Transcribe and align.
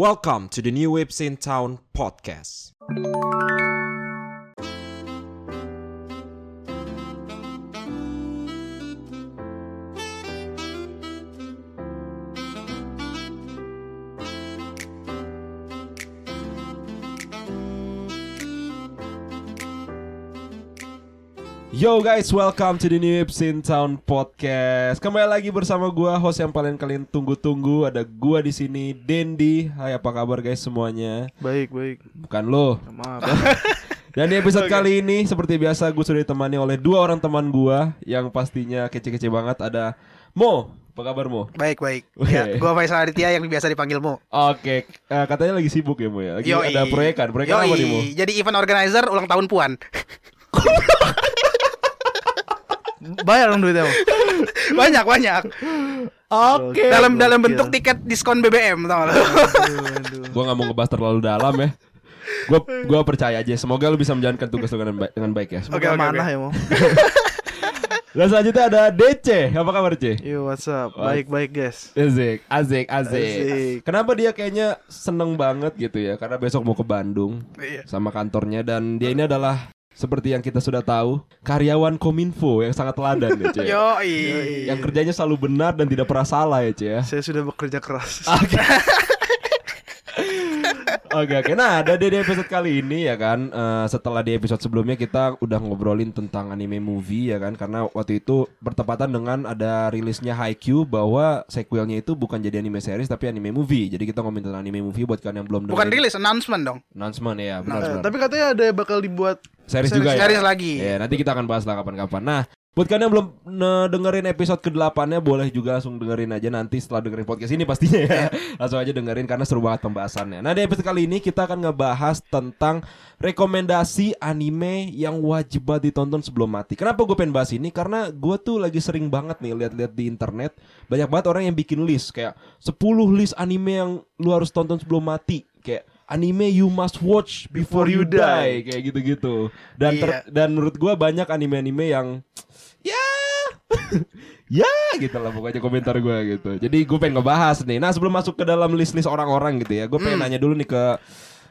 Welcome 0.00 0.48
to 0.56 0.62
the 0.62 0.70
New 0.70 0.92
Waves 0.92 1.20
in 1.20 1.36
Town 1.36 1.78
podcast. 1.94 2.72
Yo 21.80 21.96
guys, 22.04 22.28
welcome 22.28 22.76
to 22.76 22.92
the 22.92 23.00
New 23.00 23.08
Waves 23.08 23.40
in 23.40 23.64
Town 23.64 23.96
podcast. 23.96 25.00
Kembali 25.00 25.24
lagi 25.24 25.48
bersama 25.48 25.88
gua 25.88 26.20
host 26.20 26.36
yang 26.36 26.52
paling 26.52 26.76
kalian 26.76 27.08
tunggu-tunggu. 27.08 27.88
Ada 27.88 28.04
gua 28.04 28.44
di 28.44 28.52
sini, 28.52 28.92
Dendi. 28.92 29.72
Hai, 29.72 29.96
apa 29.96 30.12
kabar 30.12 30.44
guys 30.44 30.60
semuanya? 30.60 31.32
Baik, 31.40 31.72
baik. 31.72 32.04
Bukan 32.12 32.52
lo. 32.52 32.76
Maaf. 32.84 33.24
Dan 34.12 34.28
di 34.28 34.36
episode 34.36 34.68
kali 34.68 35.00
ini 35.00 35.24
seperti 35.24 35.56
biasa 35.56 35.88
gue 35.88 36.04
sudah 36.04 36.20
ditemani 36.20 36.60
oleh 36.60 36.76
dua 36.76 37.00
orang 37.00 37.16
teman 37.16 37.48
gua 37.48 37.96
yang 38.04 38.28
pastinya 38.28 38.84
kece-kece 38.92 39.32
banget. 39.32 39.56
Ada 39.64 39.96
Mo. 40.36 40.76
Apa 40.92 41.16
kabar 41.16 41.32
Mo? 41.32 41.48
Baik 41.56 41.80
baik. 41.80 42.04
Oke. 42.12 42.28
Ya, 42.28 42.60
gua 42.60 42.76
Faisal 42.76 43.08
Aditya 43.08 43.32
yang 43.32 43.48
biasa 43.48 43.72
dipanggil 43.72 44.04
Mo. 44.04 44.20
Oke, 44.28 44.84
eh, 44.84 45.24
katanya 45.24 45.56
lagi 45.56 45.72
sibuk 45.72 45.96
ya 45.96 46.12
Mo 46.12 46.20
ya. 46.20 46.44
Lagi 46.44 46.52
Yoi. 46.52 46.76
ada 46.76 46.84
proyekan. 46.92 47.32
Proyekan 47.32 47.64
apa 47.64 47.72
nih 47.72 47.88
Mo? 47.88 47.98
Jadi 48.04 48.36
event 48.36 48.60
organizer 48.60 49.08
ulang 49.08 49.24
tahun 49.24 49.48
Puan. 49.48 49.80
Bayar 53.24 53.50
dong 53.50 53.64
duitnya. 53.64 53.88
Bang. 53.88 53.96
banyak 54.80 55.04
banyak. 55.04 55.42
Oke. 56.30 56.84
dalam 56.86 57.16
gokil. 57.16 57.22
dalam 57.26 57.38
bentuk 57.40 57.66
tiket 57.72 57.98
diskon 58.04 58.38
BBM 58.38 58.86
tau 58.86 59.08
lo? 59.08 59.12
Aduh, 59.12 59.24
aduh. 59.88 60.22
Gua 60.30 60.42
nggak 60.46 60.56
mau 60.56 60.64
ngebahas 60.68 60.90
terlalu 60.92 61.18
dalam 61.24 61.54
ya. 61.56 61.68
Gua 62.46 62.60
gua 62.86 63.00
percaya 63.02 63.40
aja. 63.40 63.54
Semoga 63.56 63.88
lu 63.88 63.96
bisa 63.96 64.12
menjalankan 64.12 64.46
tugas 64.46 64.70
lu 64.70 64.78
dengan 64.78 64.96
baik, 65.00 65.12
dengan 65.16 65.30
baik 65.32 65.48
ya. 65.50 65.60
Oke, 65.60 65.66
Semoga 65.66 65.88
oke, 65.90 65.98
mana 65.98 66.20
oke. 66.20 66.30
ya, 66.30 66.36
mau? 66.38 66.52
Dan 68.10 68.26
selanjutnya 68.26 68.64
ada 68.66 68.82
DC. 68.90 69.54
Apa 69.54 69.70
kabar 69.70 69.94
C? 69.94 70.18
Yo, 70.18 70.42
what's 70.42 70.66
up? 70.66 70.98
Baik, 70.98 71.30
baik, 71.30 71.54
guys. 71.54 71.94
Azik, 71.94 72.42
Azik, 72.50 72.90
Azik. 72.90 73.86
Kenapa 73.86 74.18
dia 74.18 74.34
kayaknya 74.34 74.82
seneng 74.90 75.38
banget 75.38 75.78
gitu 75.78 76.02
ya? 76.02 76.18
Karena 76.18 76.34
besok 76.34 76.66
mau 76.66 76.74
ke 76.74 76.82
Bandung 76.82 77.46
Iya. 77.54 77.86
sama 77.86 78.10
kantornya 78.10 78.66
dan 78.66 78.98
dia 78.98 79.14
ini 79.14 79.30
adalah 79.30 79.70
seperti 80.00 80.32
yang 80.32 80.40
kita 80.40 80.64
sudah 80.64 80.80
tahu 80.80 81.20
karyawan 81.44 82.00
Kominfo 82.00 82.64
yang 82.64 82.72
sangat 82.72 82.96
teladan 82.96 83.36
ya, 83.36 83.52
Cie. 83.52 83.68
Yo 83.68 83.86
Yang 84.72 84.78
kerjanya 84.88 85.12
selalu 85.12 85.52
benar 85.52 85.76
dan 85.76 85.84
tidak 85.84 86.08
pernah 86.08 86.24
salah 86.24 86.64
ya, 86.64 86.72
Cie. 86.72 86.88
ya. 86.96 87.00
Saya 87.04 87.20
sudah 87.20 87.44
bekerja 87.44 87.84
keras. 87.84 88.24
Oke. 88.24 88.56
Oke 91.12 91.34
oke 91.36 91.52
Nah 91.52 91.82
ada 91.82 91.94
di 91.94 92.06
episode 92.12 92.46
kali 92.46 92.78
ini 92.78 93.04
ya 93.04 93.14
kan 93.14 93.46
eh, 93.46 93.86
Setelah 93.86 94.20
di 94.20 94.32
episode 94.32 94.58
sebelumnya 94.58 94.94
kita 94.94 95.34
udah 95.36 95.58
ngobrolin 95.58 96.10
tentang 96.10 96.48
anime 96.48 96.78
movie 96.78 97.28
ya 97.28 97.38
kan 97.38 97.54
Karena 97.54 97.86
waktu 97.86 98.18
itu 98.18 98.46
bertepatan 98.58 99.10
dengan 99.10 99.42
ada 99.44 99.88
rilisnya 99.88 100.32
Haikyuu 100.32 100.84
Bahwa 100.84 101.42
sequelnya 101.46 101.98
itu 101.98 102.14
bukan 102.14 102.38
jadi 102.38 102.58
anime 102.58 102.78
series 102.78 103.06
tapi 103.06 103.26
anime 103.26 103.50
movie 103.50 103.86
Jadi 103.86 104.04
kita 104.04 104.20
ngomongin 104.20 104.46
tentang 104.46 104.60
anime 104.60 104.80
movie 104.82 105.02
buat 105.02 105.18
kalian 105.18 105.42
yang 105.42 105.48
belum 105.48 105.62
Bukan 105.66 105.76
dengerin. 105.82 105.98
rilis 105.98 106.14
announcement 106.14 106.62
dong. 106.62 106.78
Announcement 106.92 107.36
ya 107.36 107.56
benar 107.60 107.76
Eh, 107.76 107.84
benar. 107.90 108.02
tapi 108.02 108.16
katanya 108.16 108.46
ada 108.52 108.64
bakal 108.70 108.98
dibuat 108.98 109.38
Series 109.66 109.90
juga 109.90 110.12
ya 110.12 110.22
Series 110.24 110.42
lagi. 110.42 110.72
Ya 110.78 110.94
nanti 110.96 111.14
kita 111.14 111.30
akan 111.30 111.46
bahas 111.46 111.62
lah 111.62 111.74
kapan-kapan 111.76 112.22
Nah 112.22 112.42
Buat 112.70 112.86
kalian 112.86 113.10
yang 113.10 113.14
belum 113.18 113.26
dengerin 113.90 114.30
episode 114.30 114.62
ke-8 114.62 114.94
nya 115.10 115.18
boleh 115.18 115.50
juga 115.50 115.74
langsung 115.74 115.98
dengerin 115.98 116.30
aja 116.30 116.54
nanti 116.54 116.78
setelah 116.78 117.02
dengerin 117.02 117.26
podcast 117.26 117.50
ini 117.50 117.66
pastinya 117.66 117.98
ya. 117.98 118.30
langsung 118.62 118.78
aja 118.78 118.94
dengerin 118.94 119.26
karena 119.26 119.42
seru 119.42 119.58
banget 119.58 119.90
pembahasannya. 119.90 120.38
Nah, 120.38 120.54
di 120.54 120.62
episode 120.62 120.86
kali 120.86 121.10
ini 121.10 121.18
kita 121.18 121.50
akan 121.50 121.66
ngebahas 121.66 122.22
tentang 122.30 122.86
rekomendasi 123.18 124.14
anime 124.22 124.86
yang 124.94 125.18
wajib 125.18 125.66
banget 125.66 125.90
ditonton 125.90 126.22
sebelum 126.22 126.46
mati. 126.46 126.78
Kenapa 126.78 127.02
gue 127.02 127.18
pengen 127.18 127.34
bahas 127.34 127.50
ini? 127.50 127.74
Karena 127.74 128.06
gue 128.06 128.36
tuh 128.38 128.62
lagi 128.62 128.78
sering 128.78 129.10
banget 129.10 129.42
nih 129.42 129.66
lihat-lihat 129.66 129.90
di 129.90 130.06
internet 130.06 130.54
banyak 130.86 131.10
banget 131.10 131.26
orang 131.26 131.50
yang 131.50 131.56
bikin 131.58 131.82
list 131.82 132.14
kayak 132.14 132.38
10 132.62 132.78
list 133.18 133.34
anime 133.34 133.82
yang 133.82 133.90
lu 134.22 134.30
harus 134.30 134.54
tonton 134.54 134.78
sebelum 134.78 135.10
mati. 135.10 135.42
Kayak 135.58 135.90
anime 136.06 136.50
you 136.50 136.70
must 136.70 137.02
watch 137.02 137.46
before, 137.50 137.86
you 137.86 138.02
die, 138.02 138.66
kayak 138.66 138.94
gitu-gitu. 138.94 139.50
Dan 139.78 139.98
ter- 140.02 140.26
dan 140.30 140.54
menurut 140.54 140.74
gua 140.78 140.98
banyak 140.98 141.26
anime-anime 141.30 141.86
yang 141.86 142.06
ya 144.52 144.66
gitu 144.96 145.14
lah 145.14 145.30
pokoknya 145.30 145.58
komentar 145.58 145.94
gue 145.94 146.16
gitu 146.28 146.50
jadi 146.58 146.78
gue 146.80 146.98
pengen 146.98 147.18
ngebahas 147.18 147.62
nih 147.62 147.78
nah 147.78 147.90
sebelum 147.90 148.10
masuk 148.12 148.34
ke 148.34 148.44
dalam 148.44 148.70
list-list 148.72 149.06
orang-orang 149.06 149.62
gitu 149.62 149.74
ya 149.74 149.84
gue 149.86 149.96
pengen 149.96 150.18
nanya 150.18 150.36
dulu 150.36 150.54
nih 150.54 150.66
ke 150.66 150.84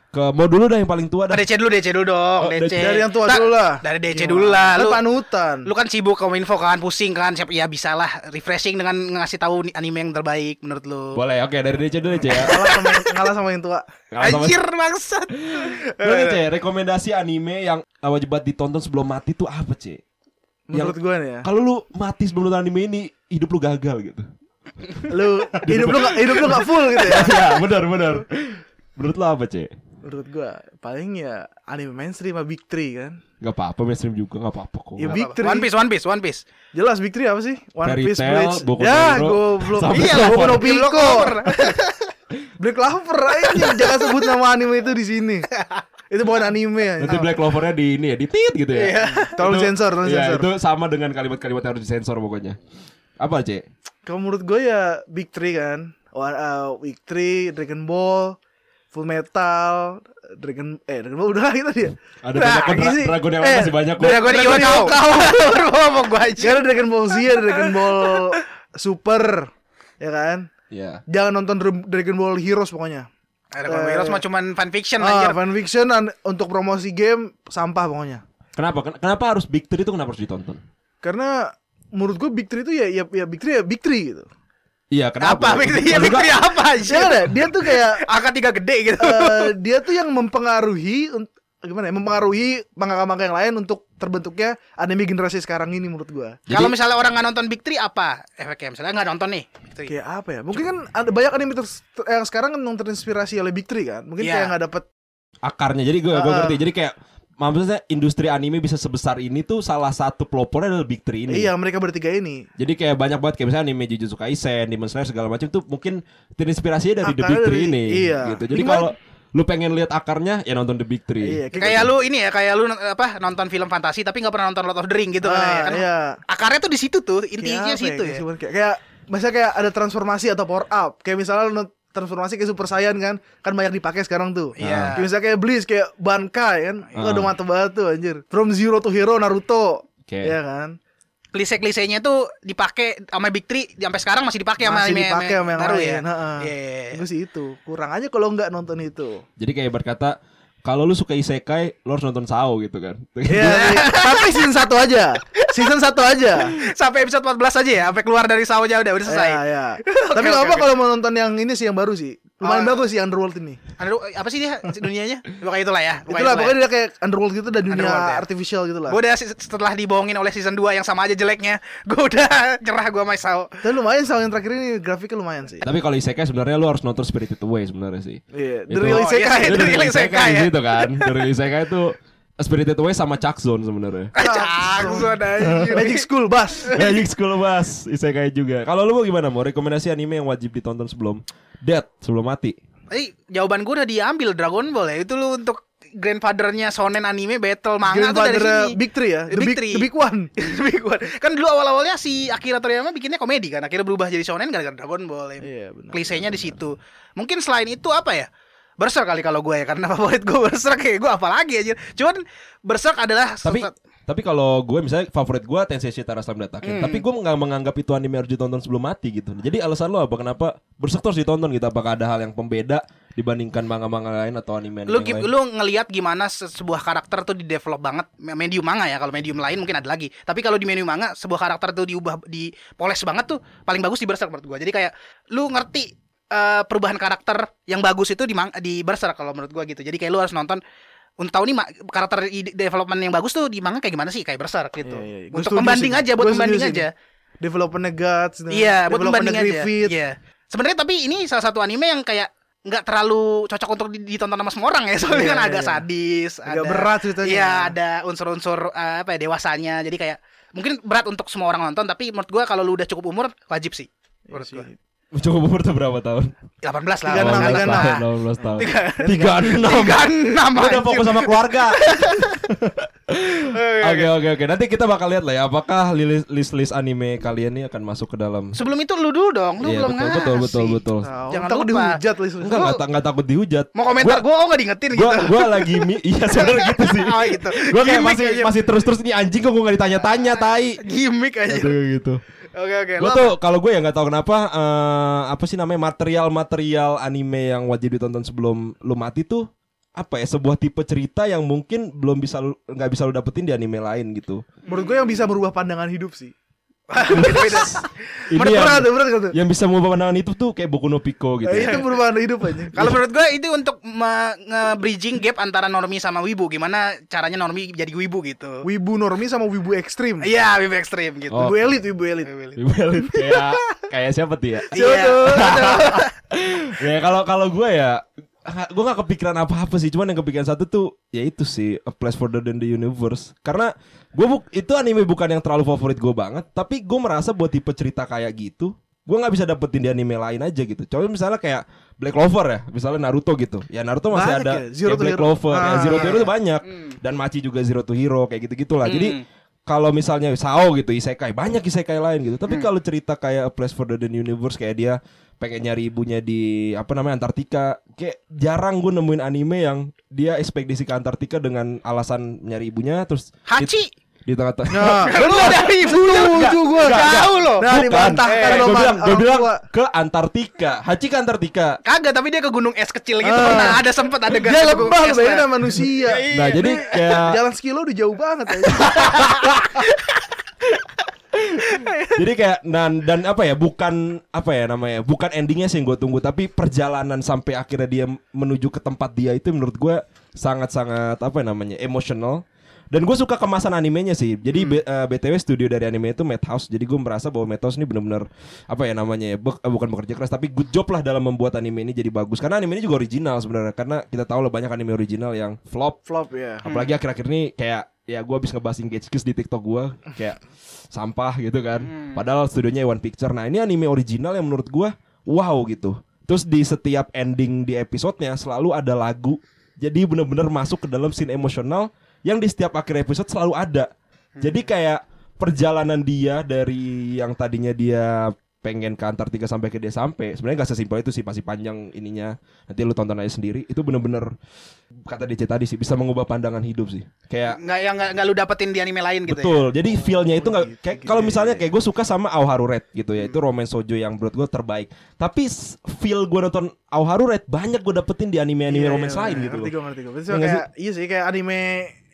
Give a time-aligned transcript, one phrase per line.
[0.10, 2.74] ke mau dulu dah yang paling tua dah DC dulu, DC dulu dong, Oh, DC.
[2.74, 3.78] dari yang tua Tak, dulu lah.
[3.78, 4.32] Dari DC Gimana?
[4.34, 4.72] dulu lah.
[4.72, 5.56] Kan Lu panutan.
[5.62, 9.70] lu kan sibuk kominfo kan, pusing kan, siap ya bisa lah refreshing dengan ngasih tahu
[9.70, 11.14] anime yang terbaik menurut lu.
[11.14, 13.80] boleh oke dari DC dulu C ya Kalah sama yang, kalah sama yang tua.
[14.10, 15.26] Nggak sama- Anjir bangsat.
[15.94, 20.09] Dulu nih C rekomendasi anime yang wajib banget ditonton sebelum mati tuh apa C
[20.70, 21.42] Menurut gue nih ya.
[21.42, 24.22] kalau lu mati sebelum nonton anime ini hidup lu gagal gitu
[25.18, 27.20] Lu hidup lu gak, hidup lu gak full gitu ya.
[27.42, 28.14] ya benar benar
[28.94, 29.66] menurut lu apa C
[30.00, 33.20] Menurut gue paling ya anime mainstream sama Big Three kan.
[33.44, 35.28] Gak apa-apa mainstream juga gak apa-apa kok Ya, Big.
[35.36, 35.44] Three.
[35.44, 36.40] One Piece, One Piece, One Piece.
[36.72, 37.60] Jelas Big Three apa sih?
[37.76, 38.58] One Fairy Piece Tail, Bleach.
[38.64, 39.82] Boku ya, goblok.
[40.00, 40.16] Iya.
[40.32, 40.88] Boku no Black Pico.
[40.88, 41.32] Clover.
[42.64, 45.38] Black Clover aja jangan sebut nama anime itu di sini.
[46.10, 46.96] Itu bukan anime ya.
[47.00, 49.06] Nanti Black Clover-nya di ini ya, di tit gitu ya.
[49.38, 50.40] Tolong Itu- sensor, tolong iya, sensor.
[50.42, 52.58] itu sama dengan kalimat-kalimat yang harus disensor pokoknya.
[53.16, 53.70] Apa, Cek?
[54.02, 55.94] Kalau menurut gue ya Big Three kan.
[56.10, 58.34] One, uh, Big Three, Dragon Ball,
[58.90, 60.02] Full Metal,
[60.34, 61.92] Dragon eh Dragon Ball udah gitu dia.
[62.20, 63.06] Ada Nah, banyak dra- sih.
[63.06, 64.04] dragon yang Eh, masih banyak kok.
[64.04, 64.82] Dragon Dragon Yokao.
[64.82, 65.10] Yokao.
[65.54, 66.42] Baru ngomong gua aja.
[66.42, 68.34] Gak ada Dragon Ball Z, ada Dragon Ball
[68.74, 69.24] Super,
[69.98, 70.38] ya kan?
[70.70, 70.92] Iya.
[71.06, 73.14] Jangan nonton Dra- Dragon Ball Heroes pokoknya.
[73.50, 75.30] Ada Dragon Heroes mah cuman fanfiction Ah, anjir.
[75.34, 78.20] fanfiction an- untuk promosi game sampah pokoknya.
[78.52, 78.78] Kenapa?
[78.82, 80.54] Ken- Kenapa harus Big Three itu kenapa harus ditonton?
[81.00, 81.50] Karena
[81.90, 84.26] menurut gue Big Three itu ya ya, ya Big Three ya Big Three gitu.
[84.90, 85.54] Iya, kenapa?
[85.54, 85.82] Apa Victory?
[85.82, 86.94] Maksud gua- Victory apa Ya anjir?
[86.96, 89.02] kan ya, dia tuh kayak Angka tiga gede gitu.
[89.02, 91.14] eh, dia tuh yang mempengaruhi
[91.62, 96.68] gimana ya mempengaruhi mangga-mangga yang lain untuk terbentuknya anime generasi sekarang ini menurut gua Kalau
[96.68, 98.74] misalnya orang nggak nonton Big Three apa efeknya?
[98.74, 99.44] Misalnya nggak nonton nih.
[99.62, 99.88] Big Three.
[99.92, 101.68] kayak apa ya mungkin kan ada banyak anime ter-
[102.08, 104.34] yang sekarang kan yang terinspirasi oleh Big Three kan mungkin Iya.
[104.34, 104.84] kayak nggak dapet
[105.40, 105.84] akarnya.
[105.84, 106.38] Jadi gue gue Ah.
[106.40, 106.56] ngerti.
[106.58, 106.94] Jadi kayak
[107.36, 111.40] maksudnya industri anime bisa sebesar ini tuh salah satu pelopornya adalah Big Three ini.
[111.40, 115.08] iya mereka bertiga ini Jadi kayak banyak banget kayak misalnya anime Jujutsu Kaisen, Demon Slayer
[115.08, 116.04] segala macam tuh mungkin
[116.36, 118.22] terinspirasinya dari The Akarnya Big Three dari- ini iya.
[118.32, 118.44] gitu.
[118.48, 118.92] Jadi kalau
[119.30, 121.26] lu pengen lihat akarnya ya nonton The Big Three.
[121.30, 124.66] iya Kayak lu ini ya, kayak lu apa nonton film fantasi tapi nggak pernah nonton
[124.66, 125.72] Lord of the Ring gitu kan, Ah, ya kan?
[125.74, 125.98] iya.
[126.26, 128.18] Akarnya tuh di situ tuh, intinya situ kayak ya.
[128.18, 132.46] cuman kayak, kayak misalnya kayak ada transformasi atau power up kayak misalnya lu transformasi kayak
[132.48, 134.94] Super Saiyan kan kan banyak dipakai sekarang tuh Iya.
[134.94, 137.12] kayak misalnya kayak Bleach kayak Bankai kan itu Ah.
[137.12, 140.18] udah mantep banget tuh anjir from zero to hero Naruto Oke.
[140.20, 140.70] Iya kan
[141.30, 145.62] klise-klisenya tuh dipakai sama Big Three sampai sekarang masih dipakai sama Masih dipakai sama yang
[145.62, 145.86] baru lain.
[145.86, 146.00] ya.
[146.02, 146.38] Heeh.
[146.42, 146.98] Iya.
[146.98, 147.46] Gue sih itu.
[147.62, 149.22] Kurang aja kalau nggak nonton itu.
[149.38, 150.18] Jadi kayak berkata
[150.60, 153.00] kalau lu suka isekai, lu harus nonton Sao gitu kan.
[153.16, 153.84] Iya, iya.
[153.96, 155.16] tapi season 1 aja.
[155.56, 156.34] Season 1 aja.
[156.80, 159.30] Sampai episode 14 aja ya, sampai keluar dari saunya udah udah selesai.
[159.32, 159.66] Iya, iya.
[159.80, 160.62] Oke, Tapi nggak apa oke.
[160.62, 162.20] kalau mau nonton yang ini sih yang baru sih.
[162.40, 162.70] Lumayan Oh.
[162.72, 163.60] bagus sih Underworld ini.
[163.76, 165.20] Ada apa sih dia dunianya?
[165.44, 165.96] Pokoknya itulah ya.
[166.02, 168.16] Itulah pokoknya dia kayak Underworld gitu dan dunia Underworld, ya.
[168.18, 168.90] artificial gitu lah.
[168.90, 171.60] Gue udah setelah dibohongin oleh season 2 yang sama aja jeleknya,
[171.90, 172.28] gue udah
[172.58, 173.42] cerah gue sama Sao.
[173.52, 175.60] Tapi lumayan soal yang terakhir ini grafiknya lumayan sih.
[175.60, 178.18] Tapi kalau isekai sebenarnya lu harus nonton Spirited Away sebenarnya sih.
[178.32, 179.20] Iya, Itu- The Real Oh, Isekai.
[179.38, 180.42] iya, Itu The Real Isekai ya.
[180.48, 180.88] gitu kan.
[180.98, 181.82] The Real Isekai itu
[182.40, 184.08] Spirited Away sama Chuck Zone sebenarnya.
[184.38, 185.76] Cangsun aja.
[185.76, 186.66] Magic School, Bas.
[186.72, 188.64] Magic School Bus Isekai juga.
[188.64, 191.20] Kalau lu mau gimana mau rekomendasi anime yang wajib ditonton sebelum
[191.60, 192.56] death, sebelum mati?
[192.90, 194.98] Eh, jawaban gue udah diambil Dragon Ball ya.
[195.04, 198.54] Itu lu untuk grandfathernya shonen anime battle manga tuh dari sini.
[198.54, 199.26] uh, Big Three ya.
[199.26, 199.74] The Big Big, Three.
[199.74, 200.20] the big One.
[200.70, 201.02] Big One.
[201.18, 205.06] Kan dulu awal-awalnya si Akira Toriyama bikinnya komedi kan, akhirnya berubah jadi shonen gara-gara Dragon
[205.06, 205.38] Ball.
[205.38, 205.42] Ya.
[205.42, 205.92] Iya, benar.
[205.92, 206.78] Klisenya di situ.
[207.18, 208.28] Mungkin selain itu apa ya?
[208.80, 211.74] Berserk kali kalau gue ya karena favorit gue Berserk kayak gue apalagi aja.
[212.00, 212.24] Cuman
[212.64, 213.60] Berserk adalah Tapi
[214.10, 216.80] tapi kalau gue misalnya favorit gue Tensei Shitara Slam Dataken.
[216.80, 216.84] Hmm.
[216.88, 219.38] Tapi gue nggak menganggap itu anime harus ditonton sebelum mati gitu.
[219.38, 221.68] Jadi alasan lo apa kenapa Berserk tuh harus ditonton gitu?
[221.70, 222.82] Apakah ada hal yang pembeda
[223.14, 225.28] dibandingkan manga-manga lain atau anime-anime lu yang lain?
[225.28, 229.42] lu ngelihat gimana se- sebuah karakter tuh di develop banget medium manga ya kalau medium
[229.42, 233.26] lain mungkin ada lagi tapi kalau di medium manga sebuah karakter tuh diubah dipoles banget
[233.28, 234.92] tuh paling bagus di Berserk menurut gua jadi kayak
[235.36, 239.82] lu ngerti eh, perubahan karakter yang bagus itu di di Berserk kalau menurut gua gitu
[239.82, 240.62] jadi kayak lu harus nonton
[241.20, 241.56] untuk tahu nih
[241.92, 245.20] karakter development yang bagus tuh di manga kayak gimana sih kayak Berserk gitu Iya, iya,
[245.28, 245.36] iya.
[245.36, 246.88] Untuk pembanding aja buat Gua pembanding aja
[247.40, 248.38] Development Guts.
[248.48, 249.62] Iya, buat development pembanding aja.
[249.88, 250.10] Iya.
[250.50, 254.52] Sebenarnya tapi ini salah satu anime yang kayak nggak terlalu cocok untuk di- ditonton sama
[254.52, 254.96] semua orang ya.
[255.00, 255.70] Soalnya Iya, kan iya, agak iya.
[255.70, 257.30] sadis, Agak ada berat ceritanya.
[257.32, 259.76] Iya, ada unsur-unsur eh, apa ya dewasanya.
[259.86, 260.18] Jadi kayak
[260.52, 263.72] mungkin berat untuk semua orang nonton, tapi menurut gua kalau lu udah cukup umur wajib
[263.72, 263.88] sih.
[264.28, 264.66] Menurut gua.
[265.10, 266.38] Coba umur tuh berapa tahun?
[266.62, 267.14] 18 lah.
[267.18, 268.60] 36, 18 tahun.
[269.10, 269.10] 36.
[269.10, 269.58] 36.
[269.58, 271.66] 36 Gue udah fokus sama keluarga.
[273.90, 274.44] Oke oke oke.
[274.46, 278.18] Nanti kita bakal lihat lah ya apakah list list anime kalian ini akan masuk ke
[278.22, 278.54] dalam.
[278.54, 280.14] Sebelum itu lu dulu dong, lu Iya belum betul, ngasih.
[280.14, 281.00] betul betul betul.
[281.34, 282.36] Jangan takut dihujat list.
[282.38, 283.66] Enggak enggak ta- enggak takut dihujat.
[283.74, 285.02] Mau komentar gua oh enggak diingetin gitu.
[285.02, 285.74] Gua gua lagi
[286.14, 287.02] iya sebenarnya gitu sih.
[287.02, 287.50] Oh, gitu.
[287.74, 288.02] Gua kayak
[288.46, 290.78] masih terus-terus ini anjing kok gua enggak ditanya-tanya tai.
[290.78, 291.58] Gimik aja.
[291.58, 292.14] Gitu gitu.
[292.50, 292.94] Oke oke.
[292.98, 297.54] Gue Lu tuh kalau gue ya nggak tahu kenapa eh, apa sih namanya material-material anime
[297.54, 299.46] yang wajib ditonton sebelum lu mati tuh
[299.94, 303.54] apa ya sebuah tipe cerita yang mungkin belum bisa lu- nggak bisa lu dapetin di
[303.54, 304.42] anime lain gitu.
[304.66, 306.34] Menurut gue yang bisa merubah pandangan hidup sih.
[308.30, 309.34] Ini yang, berat, berat, berat.
[309.34, 311.50] yang bisa mengubah pandangan itu tuh kayak Boku no Pico gitu.
[311.50, 311.74] Eh, ya.
[311.74, 312.70] itu perubahan hidup aja.
[312.74, 317.90] Kalau menurut gue itu untuk nge-bridging gap antara Normi sama Wibu Gimana caranya Normi jadi
[317.94, 320.22] Wibu gitu Wibu normi sama wibu ekstrim.
[320.26, 321.50] Iya Wibu ekstrim gitu Oh.
[321.50, 322.28] Wibu elit, wibu elit.
[322.58, 323.54] Ibu elit kayak
[323.94, 324.62] kayak siapa tuh ya?
[324.74, 324.94] Iya
[326.90, 328.02] ya kalau kalau gue ya
[328.52, 332.14] gue gak kepikiran apa-apa sih cuman yang kepikiran satu tuh ya itu sih a place
[332.14, 333.74] further than the universe karena
[334.10, 337.70] gue buk itu anime bukan yang terlalu favorit gue banget tapi gue merasa buat tipe
[337.72, 341.66] cerita kayak gitu gue nggak bisa dapetin di anime lain aja gitu coba misalnya kayak
[341.96, 345.14] Black Clover ya misalnya Naruto gitu ya Naruto masih Banyak ada ya, Zero to Black
[345.14, 345.22] Hero.
[345.26, 345.80] Clover ya Ah.
[345.82, 346.90] Zero to Hero tuh banyak Hmm.
[347.00, 349.26] dan Machi juga Zero to Hero kayak gitu gitulah jadi Hmm.
[349.62, 352.64] kalau misalnya Sao gitu isekai banyak isekai lain gitu tapi Hmm.
[352.64, 354.94] kalau cerita kayak A Place for the Universe kayak dia
[355.40, 357.80] pengen nyari ibunya di apa namanya Antartika.
[357.96, 359.78] Kayak jarang gue nemuin anime yang
[360.12, 363.88] dia ekspedisi ke Antartika dengan alasan nyari ibunya terus Hachi!
[363.90, 364.76] di, di tengah-tengah.
[364.76, 366.84] Nah, Lu ada ibunya setuju gue.
[366.92, 367.58] Jauh loh.
[367.64, 369.40] Nah, dibantahkan eh, lo gue man, bilang orang bilang
[369.72, 370.74] ke Antartika.
[370.84, 371.68] Hachi ke Antartika.
[371.82, 373.32] Kagak tapi dia ke gunung es kecil gitu.
[373.32, 373.48] Ah.
[373.48, 375.48] Pernah ada sempet ada Dia ke gunung lebah nah.
[375.48, 376.12] manusia.
[376.40, 378.60] nah jadi kayak Jalan sekilo udah jauh banget ya.
[382.20, 385.98] Jadi kayak dan dan apa ya bukan apa ya namanya bukan endingnya sih yang gue
[386.00, 389.96] tunggu tapi perjalanan sampai akhirnya dia menuju ke tempat dia itu menurut gue
[390.34, 392.44] sangat sangat apa ya namanya emosional
[392.90, 394.34] dan gue suka kemasan animenya sih.
[394.34, 396.66] Jadi B- eh, btw studio dari anime itu Madhouse.
[396.66, 398.26] Jadi gue merasa bahwa Madhouse ini benar-benar
[398.66, 401.54] apa ya namanya ya bek- eh, bukan bekerja keras tapi good job lah dalam membuat
[401.54, 402.42] anime ini jadi bagus.
[402.42, 403.78] Karena anime ini juga original sebenarnya.
[403.78, 406.02] Karena kita tahu lah banyak anime original yang flop.
[406.02, 406.58] Flop ya.
[406.66, 409.84] Apalagi akhir-akhir ini kayak ya gue habis ngebahas Engage Kiss di TikTok gue
[410.18, 410.42] kayak
[410.90, 411.86] sampah gitu kan.
[412.18, 413.30] Padahal studionya One Picture.
[413.30, 414.90] Nah ini anime original yang menurut gue
[415.30, 416.02] wow gitu.
[416.26, 419.38] Terus di setiap ending di episodenya selalu ada lagu.
[419.78, 421.94] Jadi bener-bener masuk ke dalam scene emosional
[422.26, 423.86] yang di setiap akhir episode selalu ada.
[424.36, 425.08] Jadi kayak
[425.40, 430.72] perjalanan dia dari yang tadinya dia pengen ke Antartika sampai ke dia sampai sebenarnya nggak
[430.76, 432.36] sesimpel itu sih pasti panjang ininya
[432.68, 434.36] nanti lu tonton aja sendiri itu bener-bener
[435.08, 438.70] kata DC tadi sih bisa mengubah pandangan hidup sih kayak Nggak yang nggak lu dapetin
[438.74, 439.46] di anime lain gitu ya.
[439.46, 439.66] Betul.
[439.76, 441.60] Jadi feel-nya itu nggak gitu, kayak gitu kalau ya, misalnya ya.
[441.62, 443.24] kayak gue suka sama Aoharu Red gitu ya.
[443.30, 444.88] Itu romance shoujo yang menurut gue terbaik.
[445.20, 445.44] Tapi
[446.02, 449.46] feel gue nonton Aoharu Red banyak gue dapetin di anime-anime Iya, romance iya, lain iya,
[449.46, 450.12] gitu Ngerti gue, ngerti gue.
[450.20, 451.60] Iya kayak iya sih kayak anime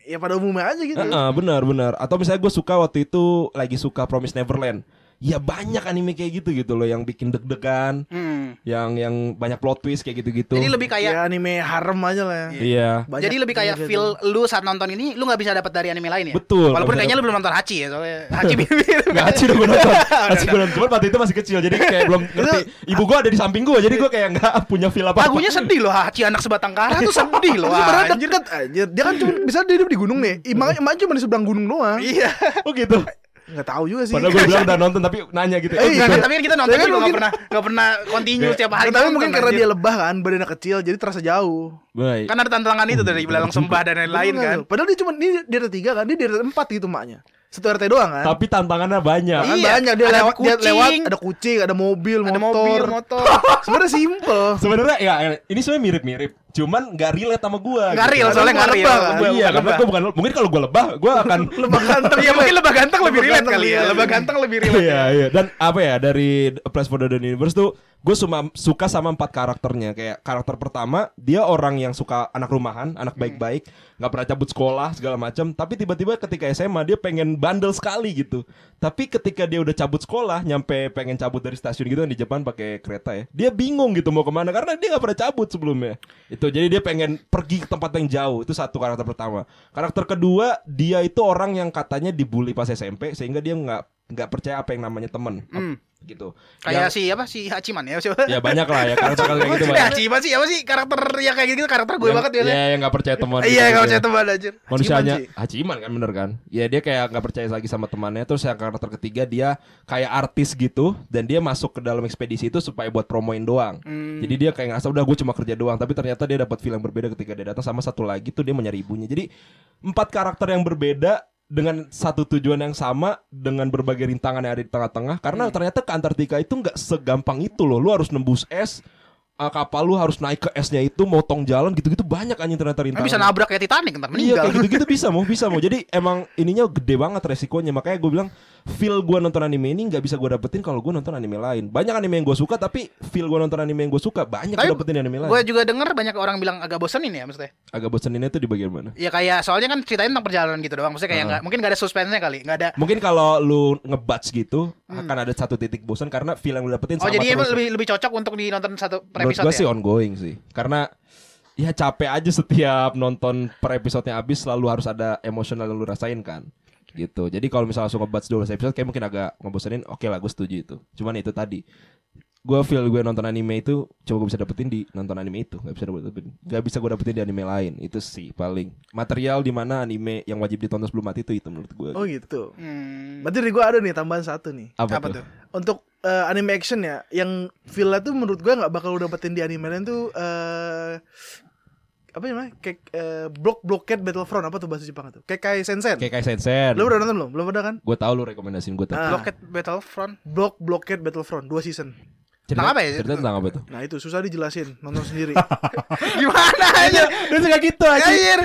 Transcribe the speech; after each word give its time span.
ya 0.05 0.17
pada 0.21 0.33
umumnya 0.37 0.65
aja 0.69 0.83
gitu. 0.83 0.99
Heeh, 0.99 1.29
benar 1.33 1.61
benar. 1.63 1.91
Atau 1.97 2.19
misalnya 2.19 2.41
gue 2.41 2.53
suka 2.53 2.73
waktu 2.77 3.07
itu 3.07 3.49
lagi 3.55 3.77
suka 3.79 4.03
Promise 4.05 4.35
Neverland. 4.35 4.83
Ya 5.17 5.37
banyak 5.37 5.79
anime 5.81 6.11
kayak 6.11 6.31
gitu 6.35 6.49
gitu 6.51 6.73
loh 6.73 6.83
yang 6.83 7.01
bikin 7.01 7.29
deg-degan, 7.29 8.03
Hmm. 8.05 8.59
yang 8.61 8.93
yang 8.93 9.13
banyak 9.31 9.57
plot 9.57 9.79
twist 9.79 10.01
kayak 10.01 10.19
gitu-gitu. 10.19 10.53
Jadi 10.53 10.67
lebih 10.67 10.85
Kayak 10.85 11.11
kayak 11.11 11.25
anime 11.25 11.53
harem 11.57 11.99
aja 12.01 12.23
lah 12.23 12.37
ya. 12.37 12.47
Iya. 12.51 12.91
Banyak- 13.05 13.23
jadi 13.23 13.35
lebih 13.37 13.55
kayak 13.55 13.75
feel 13.81 14.05
gitu. 14.13 14.27
lu 14.27 14.41
saat 14.43 14.61
nonton 14.61 14.85
ini 14.87 15.13
lu 15.13 15.23
nggak 15.23 15.37
bisa 15.37 15.51
dapat 15.51 15.71
dari 15.71 15.87
anime 15.89 16.07
lain 16.07 16.25
ya. 16.29 16.35
Betul. 16.35 16.69
Walaupun 16.69 16.93
Nggak 16.93 16.99
kayaknya 16.99 17.15
lu 17.15 17.23
belum 17.23 17.35
nonton 17.35 17.53
Hachi 17.53 17.75
ya 17.77 17.87
soalnya 17.89 18.19
Hachi 18.29 18.53
bibir. 18.55 19.01
Gak 19.07 19.25
Hachi 19.25 19.43
udah 19.45 19.55
gue 19.55 19.67
nonton 19.71 19.91
Hachi 20.05 20.45
gue 20.45 20.59
nonton 20.59 20.75
Cuman 20.75 20.89
waktu 20.91 21.07
itu 21.07 21.17
masih 21.17 21.35
kecil 21.35 21.57
Jadi 21.59 21.75
kayak 21.77 22.03
belum 22.05 22.21
ngerti 22.27 22.59
Ibu 22.85 23.01
gue 23.01 23.17
ada 23.17 23.29
di 23.29 23.37
samping 23.37 23.63
gue 23.63 23.79
Jadi 23.79 23.95
gue 23.95 24.09
kayak 24.09 24.29
gak 24.35 24.53
punya 24.65 24.87
feel 24.89 25.05
apa-apa 25.05 25.25
Lagunya 25.25 25.49
sedih 25.49 25.79
loh 25.79 25.89
Hachi 25.89 26.21
anak 26.21 26.41
sebatang 26.41 26.73
kara 26.73 26.99
tuh 26.99 27.09
sedih 27.09 27.55
loh. 27.57 27.71
Sebenarnya 27.71 28.05
anjir. 28.11 28.29
deket 28.29 28.43
anjir. 28.47 28.87
Dia 28.89 29.03
kan 29.03 29.13
cuma 29.15 29.31
bisa 29.41 29.57
dia 29.63 29.75
hidup 29.75 29.87
di 29.87 29.97
gunung 29.97 30.19
nih. 30.19 30.35
Emak 30.43 30.77
emak 30.77 30.93
cuma 30.97 31.13
di 31.13 31.21
seberang 31.21 31.43
gunung 31.43 31.65
doang. 31.65 31.97
Iya. 31.97 32.29
Oh 32.61 32.71
gitu 32.71 32.99
Enggak 33.45 33.67
tahu 33.67 33.83
juga 33.85 34.03
sih. 34.03 34.13
Padahal 34.13 34.31
gue 34.31 34.41
bilang 34.49 34.63
udah 34.63 34.77
nonton 34.77 35.01
Tapi 35.01 35.17
nanya 35.29 35.57
gitu 35.59 35.73
Eh, 35.73 35.79
Oh, 35.79 35.87
iya, 35.87 36.05
tapi 36.17 36.33
kan 36.33 36.43
kita 36.43 36.55
nonton 36.55 36.71
Ya 36.71 36.77
kan 36.77 36.81
juga 36.81 36.89
nggak 36.89 36.97
mungkin- 36.99 37.15
pernah 37.15 37.31
nggak 37.45 37.63
pernah 37.63 37.87
continue 38.07 38.41
Iya. 38.43 38.53
setiap 38.53 38.71
hari. 38.71 38.89
Nonton, 38.89 39.11
mungkin 39.11 39.31
karena 39.31 39.51
dia 39.51 39.67
lebah 39.67 39.95
kan, 39.95 40.15
badannya 40.19 40.49
kecil 40.49 40.77
jadi 40.79 40.97
terasa 40.97 41.19
jauh. 41.19 41.77
Baik 41.91 42.25
kan 42.25 42.35
ada 42.35 42.49
tantangan 42.49 42.87
itu 42.87 43.01
dari 43.01 43.23
belalang 43.23 43.49
sembah 43.49 43.81
dan 43.83 43.95
lain-lain 44.01 44.33
kan. 44.35 44.57
Padahal 44.63 44.87
dia 44.87 44.97
cuma 44.97 45.11
dia 45.13 45.41
di 45.41 45.55
RT 45.55 45.69
3 45.73 45.93
kan, 45.93 46.03
dia 46.03 46.15
di 46.15 46.25
RT 46.25 46.41
4 46.43 46.67
gitu 46.73 46.87
maknya. 46.87 47.19
Satu 47.47 47.69
RT 47.69 47.87
doang 47.87 48.11
kan. 48.11 48.25
Tapi 48.25 48.45
tantangannya 48.45 48.99
banyak 48.99 49.39
Kan 49.39 49.55
Iya, 49.55 49.67
banyak 49.71 49.93
dia 49.95 50.05
ada 50.05 50.17
lewat 50.19 50.33
dia 50.37 50.55
lewat 50.59 50.89
ada 51.05 51.17
kucing, 51.17 51.57
ada 51.61 51.71
mobil, 51.71 52.19
Ada 52.19 52.35
motor. 52.35 52.65
mobil, 52.65 52.81
motor. 52.89 53.23
Sebenarnya 53.63 53.91
simple. 53.93 54.43
Sebenarnya 54.59 54.95
ya 54.97 55.13
ini 55.45 55.59
sebenarnya 55.59 55.83
mirip-mirip 55.85 56.31
Cuman 56.55 56.95
gak 56.95 57.11
relate 57.19 57.43
sama 57.43 57.59
gue 57.59 57.83
Nggak 57.91 58.09
real, 58.09 58.27
Karena 58.31 58.35
soalnya 58.39 58.53
nggak 58.55 58.71
real. 58.71 58.85
lebah? 58.87 58.97
Lebah, 59.11 59.29
Iya 59.35 59.47
karena 59.51 59.69
gue 59.75 59.87
bukan 59.91 60.01
Mungkin 60.15 60.33
kalau 60.33 60.49
gue 60.49 60.61
lebah 60.63 60.85
Gue 60.95 61.11
akan 61.27 61.39
Lebah 61.51 61.81
ganteng. 61.83 62.19
Iya 62.23 62.31
mungkin 62.31 62.55
lebah 62.55 62.73
ganteng 62.73 63.01
lebih 63.03 63.19
relate 63.21 63.47
kali 63.47 63.67
ya. 63.67 63.71
iya. 63.75 63.81
Lebah 63.91 64.05
ganteng 64.07 64.35
lebih 64.39 64.57
relate. 64.63 64.83
Iya 64.87 64.99
iya 65.11 65.27
Dan 65.27 65.45
apa 65.59 65.79
ya 65.83 65.95
Dari 65.99 66.29
A 66.63 66.69
Place 66.71 66.87
for 66.87 66.97
the 66.97 67.11
Dead 67.11 67.19
Universe 67.19 67.51
tuh 67.51 67.75
Gue 68.05 68.13
cuma 68.13 68.45
suka 68.53 68.85
sama 68.85 69.09
empat 69.09 69.33
karakternya 69.33 69.91
Kayak 69.91 70.21
karakter 70.21 70.55
pertama 70.55 71.09
Dia 71.17 71.43
orang 71.43 71.75
yang 71.75 71.91
suka 71.91 72.29
anak 72.31 72.47
rumahan 72.47 72.93
Anak 72.95 73.17
baik-baik 73.17 73.65
nggak 73.95 74.11
pernah 74.11 74.27
cabut 74.27 74.47
sekolah 74.51 74.89
segala 74.93 75.15
macam 75.15 75.49
Tapi 75.51 75.73
tiba-tiba 75.73 76.13
ketika 76.15 76.45
SMA 76.51 76.85
Dia 76.85 76.95
pengen 76.95 77.33
bandel 77.33 77.73
sekali 77.73 78.13
gitu 78.13 78.45
Tapi 78.77 79.07
ketika 79.07 79.49
dia 79.49 79.57
udah 79.57 79.73
cabut 79.73 80.03
sekolah 80.03 80.43
Nyampe 80.43 80.91
pengen 80.91 81.17
cabut 81.17 81.41
dari 81.41 81.57
stasiun 81.57 81.89
gitu 81.89 82.03
kan 82.03 82.11
Di 82.11 82.19
Jepang 82.19 82.45
pakai 82.45 82.77
kereta 82.77 83.17
ya 83.17 83.23
Dia 83.33 83.49
bingung 83.49 83.97
gitu 83.97 84.13
mau 84.13 84.21
ke 84.21 84.29
mana 84.29 84.53
Karena 84.53 84.77
dia 84.77 84.93
nggak 84.93 85.01
pernah 85.01 85.19
cabut 85.25 85.47
sebelumnya 85.49 85.95
Itu 86.29 86.44
jadi 86.49 86.67
dia 86.67 86.81
pengen 86.81 87.21
pergi 87.29 87.63
ke 87.63 87.67
tempat 87.69 87.91
yang 87.95 88.07
jauh. 88.09 88.39
Itu 88.41 88.51
satu 88.51 88.77
karakter 88.81 89.05
pertama. 89.05 89.47
Karakter 89.71 90.03
kedua 90.05 90.59
Dia 90.65 91.05
itu 91.05 91.21
orang 91.21 91.55
yang 91.57 91.69
katanya 91.69 92.09
dibully 92.09 92.55
pas 92.55 92.67
SMP 92.67 93.13
Sehingga 93.13 93.39
dia 93.39 93.53
nggak 93.53 93.81
nggak 94.05 94.29
percaya 94.29 94.61
apa 94.61 94.77
yang 94.77 94.85
namanya 94.85 95.09
temen 95.09 95.41
Hmm. 95.49 95.75
Gitu 96.07 96.37
Kayak 96.59 96.87
Yang- 96.87 96.93
si 96.93 97.01
apa 97.07 97.23
si 97.25 97.39
Hachiman 97.45 97.83
ya 97.83 97.97
siapa? 97.99 98.23
ya 98.25 98.37
banyak 98.37 98.63
lah 98.63 98.81
ya 98.83 98.95
karakter 98.95 99.25
kayak 99.27 99.49
gitu 99.51 99.65
Eh, 99.65 99.69
banyak 99.69 99.85
Hachiman 99.87 100.19
sih 100.19 100.31
apa 100.31 100.45
sih 100.45 100.59
karakter 100.61 100.99
yang 101.19 101.33
kayak 101.33 101.49
gitu 101.51 101.59
karakter 101.65 101.95
gue 101.95 102.05
Yang- 102.05 102.17
banget 102.21 102.31
ya. 102.31 102.43
ya 102.45 102.65
yang 102.69 102.79
nggak 102.79 102.93
percaya 102.93 103.15
teman 103.15 103.39
Iya, 103.39 103.45
gitu 103.45 103.55
nggak 103.55 103.73
ya. 103.73 103.81
percaya 103.81 104.01
teman 104.01 104.23
anjir. 104.27 104.53
manusianya 104.65 105.15
Hachiman 105.15 105.35
Hachiman 105.35 105.77
kan 105.77 105.89
bener 105.91 106.11
kan 106.11 106.29
ya 106.47 106.65
dia 106.65 106.79
kayak 106.79 107.03
nggak 107.09 107.23
percaya 107.23 107.45
lagi 107.47 107.65
sama 107.65 107.85
temannya 107.85 108.23
terus 108.23 108.41
yang 108.41 108.55
karakter 108.55 108.89
ketiga 108.93 109.23
dia 109.23 109.49
kayak 109.83 110.11
artis 110.11 110.53
gitu 110.53 110.93
dan 111.07 111.23
dia 111.23 111.39
masuk 111.39 111.71
ke 111.71 111.81
dalam 111.81 112.03
ekspedisi 112.03 112.47
itu 112.47 112.59
supaya 112.59 112.87
buat 112.87 113.05
promoin 113.05 113.41
doang 113.41 113.81
Hmm. 113.81 114.19
jadi 114.19 114.33
dia 114.35 114.51
kayak 114.51 114.69
ngerasa 114.71 114.87
udah 114.87 115.01
gue 115.01 115.17
cuma 115.17 115.31
kerja 115.31 115.53
doang 115.53 115.75
tapi 115.75 115.91
ternyata 115.91 116.23
dia 116.23 116.37
dapat 116.37 116.57
yang 116.61 116.79
berbeda 116.79 117.07
ketika 117.09 117.33
dia 117.33 117.45
datang 117.47 117.65
sama 117.65 117.79
satu 117.79 118.01
lagi 118.01 118.29
tuh 118.29 118.41
dia 118.41 118.51
mau 118.51 118.59
nyari 118.59 118.79
ibunya 118.79 119.05
jadi 119.05 119.27
empat 119.81 120.07
karakter 120.09 120.47
yang 120.49 120.61
berbeda 120.61 121.23
dengan 121.45 121.85
satu 121.93 122.25
tujuan 122.25 122.57
yang 122.57 122.73
sama 122.73 123.21
dengan 123.29 123.69
berbagai 123.69 124.09
rintangan 124.09 124.41
yang 124.41 124.53
ada 124.57 124.63
di 124.65 124.71
tengah-tengah 124.71 125.21
karena 125.21 125.53
ternyata 125.53 125.85
ke 125.85 125.91
Antartika 125.93 126.35
itu 126.41 126.57
nggak 126.57 126.73
segampang 126.73 127.45
itu 127.45 127.63
loh. 127.69 127.77
Lu 127.77 127.93
harus 127.93 128.09
nembus 128.09 128.49
es 128.49 128.81
uh, 129.37 129.51
kapal 129.51 129.85
lu 129.85 129.93
harus 129.93 130.17
naik 130.17 130.47
ke 130.47 130.49
esnya 130.57 130.81
itu 130.81 131.05
motong 131.05 131.45
jalan 131.45 131.71
gitu-gitu. 131.77 132.01
Banyak 132.01 132.39
anjing 132.39 132.57
ternyata 132.59 132.81
Kan 132.81 132.85
rintangan 132.89 133.07
bisa 133.07 133.19
nabrak 133.21 133.47
kayak 133.51 133.61
Titanic 133.67 133.93
ntar 133.99 134.09
Iya 134.09 134.13
meninggal. 134.15 134.43
kayak 134.49 134.55
gitu-gitu 134.57 134.85
bisa 134.89 135.07
mau 135.13 135.23
bisa 135.23 135.45
mau 135.51 135.61
jadi 135.65 135.85
emang 135.93 136.25
ininya 136.33 136.65
gede 136.65 136.95
banget 136.97 137.21
resikonya. 137.21 137.71
Makanya 137.75 137.97
gue 138.01 138.09
bilang 138.11 138.29
feel 138.65 138.97
gue 138.99 139.17
nonton 139.19 139.37
anime 139.39 139.71
ini 139.71 139.85
nggak 139.85 140.01
bisa 140.01 140.17
gue 140.17 140.25
dapetin 140.27 140.57
kalau 140.59 140.81
gue 140.81 140.89
nonton 140.89 141.13
anime 141.13 141.37
lain 141.37 141.69
banyak 141.69 141.93
anime 141.93 142.17
yang 142.17 142.25
gue 142.25 142.33
suka 142.33 142.57
tapi 142.57 142.89
feel 143.07 143.25
gue 143.25 143.37
nonton 143.37 143.55
anime 143.55 143.77
yang 143.77 143.93
gue 143.93 144.01
suka 144.01 144.25
banyak 144.25 144.57
Tapi 144.57 144.65
gue 144.65 144.73
dapetin 144.73 144.97
anime 144.99 145.21
lain 145.21 145.29
Gue 145.29 145.41
juga 145.45 145.61
denger 145.63 145.93
banyak 145.93 146.15
orang 146.17 146.41
bilang 146.41 146.57
agak 146.59 146.81
bosenin 146.81 147.13
ya 147.13 147.23
maksudnya. 147.23 147.53
agak 147.69 147.87
boseninnya 147.87 148.27
tuh 148.27 148.41
di 148.41 148.49
bagian 148.49 148.73
mana 148.73 148.89
Ya 148.97 149.07
kayak 149.07 149.45
soalnya 149.45 149.69
kan 149.69 149.85
ceritain 149.85 150.09
tentang 150.09 150.25
perjalanan 150.25 150.57
gitu 150.59 150.75
doang. 150.75 150.91
Maksudnya 150.91 151.11
kayak 151.11 151.21
Heeh. 151.21 151.29
nggak 151.29 151.41
mungkin 151.45 151.57
gak 151.61 151.71
ada 151.71 151.79
suspense-nya 151.79 152.19
kali, 152.19 152.37
nggak 152.41 152.57
ada. 152.57 152.69
mungkin 152.75 152.97
kalau 152.97 153.37
lu 153.37 153.77
ngebatch 153.81 154.33
gitu 154.33 154.73
akan 154.85 155.17
ada 155.21 155.31
satu 155.31 155.55
titik 155.55 155.81
bosan 155.81 156.09
karena 156.09 156.33
feel 156.33 156.57
yang 156.57 156.65
lu 156.65 156.73
dapetin 156.73 156.97
Hmm. 156.97 157.05
Oh 157.05 157.11
sama 157.11 157.15
jadi 157.15 157.27
terus 157.31 157.51
lebih 157.51 157.67
lebih 157.69 157.87
cocok 157.87 158.11
untuk 158.11 158.33
dinonton 158.33 158.73
satu 158.75 159.05
per 159.05 159.23
episode 159.23 159.45
gue 159.45 159.53
ya? 159.53 159.59
sih 159.61 159.65
ongoing 159.65 160.13
sih 160.15 160.33
karena 160.51 160.89
ya 161.53 161.69
capek 161.69 162.09
aja 162.09 162.31
setiap 162.33 162.91
nonton 162.93 163.47
per 163.55 163.77
episodenya 163.77 164.17
habis 164.17 164.41
selalu 164.41 164.65
harus 164.67 164.85
ada 164.85 165.21
emosional 165.21 165.63
yang 165.65 165.77
lu 165.77 165.85
rasain 165.85 166.19
kan 166.19 166.43
gitu 166.95 167.27
jadi 167.27 167.45
kalau 167.51 167.67
misalnya 167.67 167.91
langsung 167.91 168.01
ngebatch 168.01 168.27
12 168.31 168.55
episode 168.55 168.73
kayak 168.73 168.87
mungkin 168.87 169.03
agak 169.03 169.29
ngebosenin 169.43 169.83
oke 169.85 170.05
lah 170.07 170.17
gue 170.17 170.31
setuju 170.31 170.55
itu 170.63 170.75
cuman 170.95 171.19
itu 171.19 171.29
tadi 171.29 171.61
gue 172.45 172.59
feel 172.61 172.85
gue 172.93 173.01
nonton 173.01 173.25
anime 173.25 173.57
itu 173.57 173.89
coba 174.05 174.17
gue 174.21 174.27
bisa 174.29 174.37
dapetin 174.37 174.69
di 174.69 174.85
nonton 174.93 175.17
anime 175.17 175.49
itu 175.49 175.57
nggak 175.57 175.75
bisa 175.81 175.85
dapetin 175.89 176.29
nggak 176.45 176.61
bisa 176.61 176.77
gue 176.77 176.89
dapetin 176.93 177.13
di 177.17 177.21
anime 177.25 177.41
lain 177.41 177.73
itu 177.81 177.97
sih 177.97 178.29
paling 178.37 178.69
material 178.93 179.41
di 179.41 179.49
mana 179.49 179.81
anime 179.81 180.21
yang 180.29 180.37
wajib 180.37 180.61
ditonton 180.61 180.85
sebelum 180.85 181.09
mati 181.09 181.25
itu 181.25 181.33
itu 181.33 181.49
menurut 181.49 181.73
gue 181.73 181.91
Oh 181.97 182.05
gitu. 182.05 182.53
Hmm. 182.53 183.25
Berarti 183.25 183.49
gua 183.49 183.73
ada 183.73 183.77
nih 183.81 183.97
tambahan 183.97 184.21
satu 184.21 184.53
nih. 184.53 184.77
apa, 184.77 184.99
Apa 185.01 185.07
tuh? 185.09 185.13
tuh? 185.17 185.25
Untuk 185.57 185.77
eh, 186.05 186.25
anime 186.29 186.53
action 186.53 186.85
ya, 186.85 187.01
yang 187.09 187.49
feel-nya 187.65 188.03
tuh 188.03 188.13
menurut 188.13 188.43
gua 188.45 188.53
nggak 188.61 188.69
bakal 188.69 188.93
lu 188.93 189.01
dapetin 189.01 189.33
di 189.33 189.41
anime 189.41 189.65
lain 189.65 189.81
tuh 189.81 190.11
eh 190.13 190.99
apa 192.15 192.23
namanya? 192.25 192.55
Kayak 192.57 192.77
eh, 192.89 193.27
Block 193.29 193.59
Blockade 193.61 193.99
Battlefront 193.99 194.41
apa 194.41 194.55
tuh 194.55 194.65
bahasa 194.65 194.83
Jepang 194.83 195.09
itu? 195.09 195.19
Kayak 195.21 195.41
kayak 195.43 195.63
Sensen. 195.63 195.95
kayak 195.95 196.11
kayak 196.13 196.25
Sensen 196.25 196.71
Lu 196.73 196.87
udah 196.87 196.97
nonton 196.97 197.15
belum? 197.17 197.29
Belum 197.29 197.45
ada 197.49 197.61
kan? 197.61 197.75
gue 197.77 197.97
tahu 197.97 198.11
lu 198.13 198.23
rekomendasiin 198.25 198.73
gue 198.73 198.87
tuh 198.87 198.95
Ah. 198.95 199.11
Blockade 199.11 199.39
Battlefront. 199.43 200.13
Block 200.23 200.55
Blockade 200.57 201.01
Battlefront 201.01 201.45
dua 201.45 201.59
season. 201.59 201.91
cerita, 202.45 202.61
Tentang 202.61 202.71
apa 202.71 202.79
ya? 202.79 202.89
cerita 202.95 203.13
tentang 203.17 203.35
apa 203.35 203.47
tuh 203.49 203.61
Nah 203.67 203.81
itu 203.81 203.97
susah 203.97 204.21
dijelasin, 204.21 204.77
nonton 204.79 205.01
sendiri. 205.03 205.33
Gimana 206.21 206.65
aja? 206.77 207.03
Dia 207.09 207.39
suka 207.39 207.57
gitu 207.59 207.85
aja 207.85 208.05
Anjir. 208.05 208.39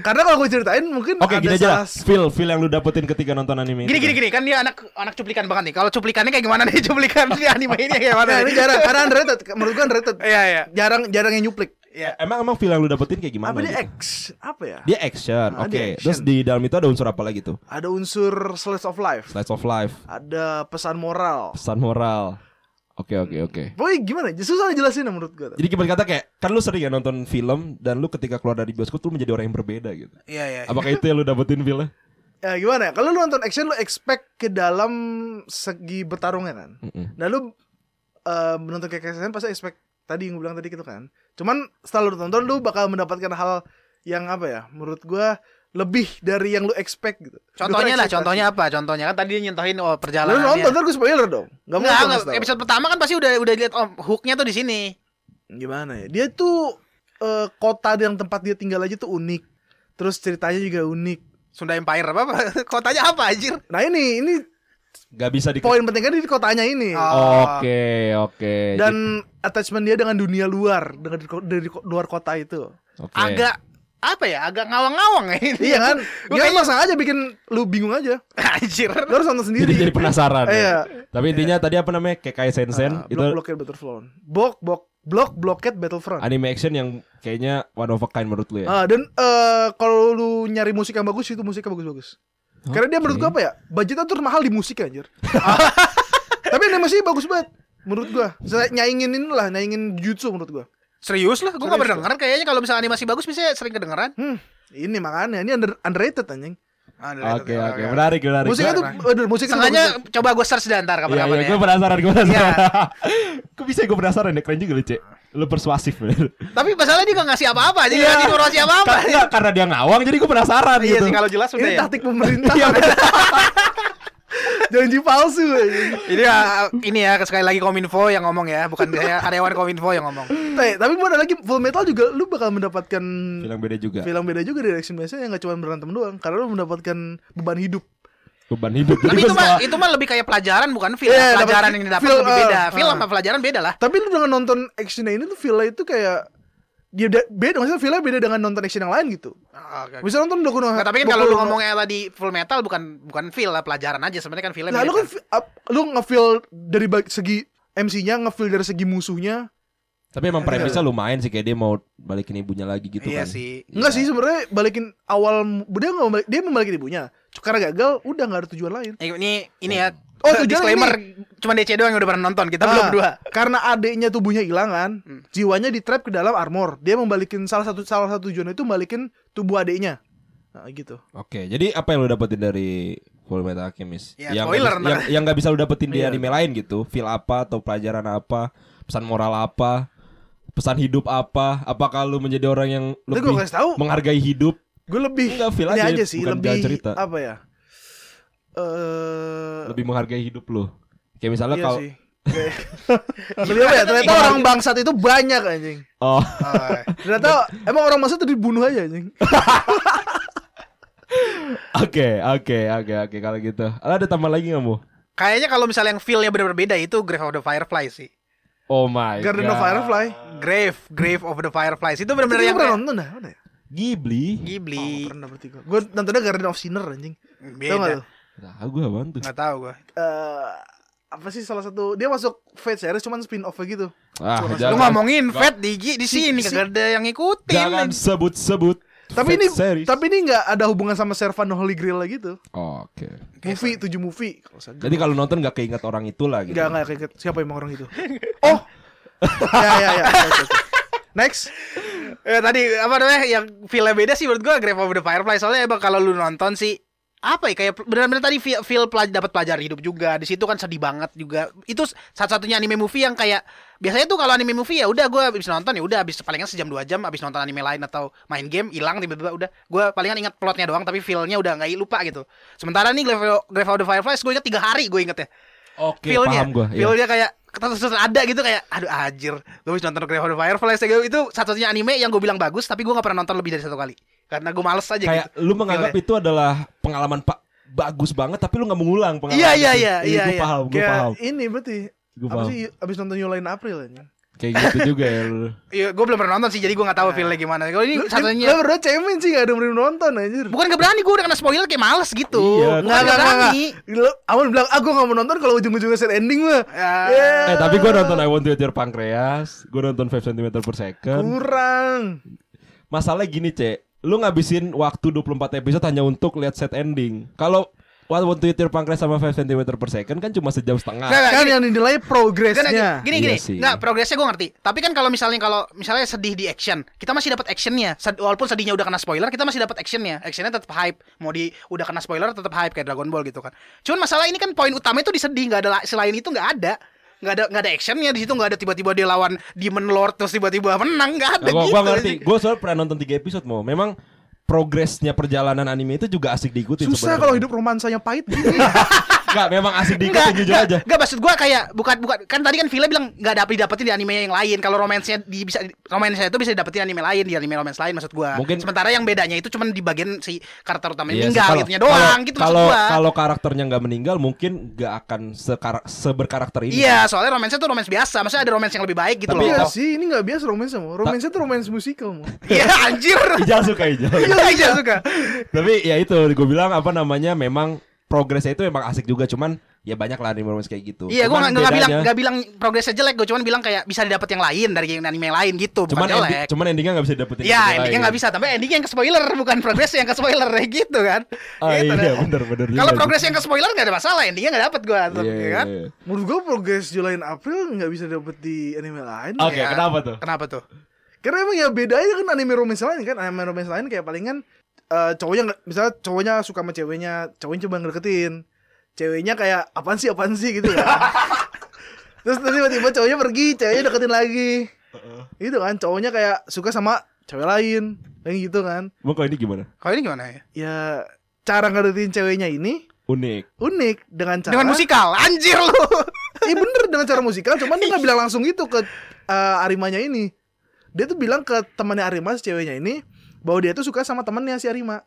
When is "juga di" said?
259.80-260.28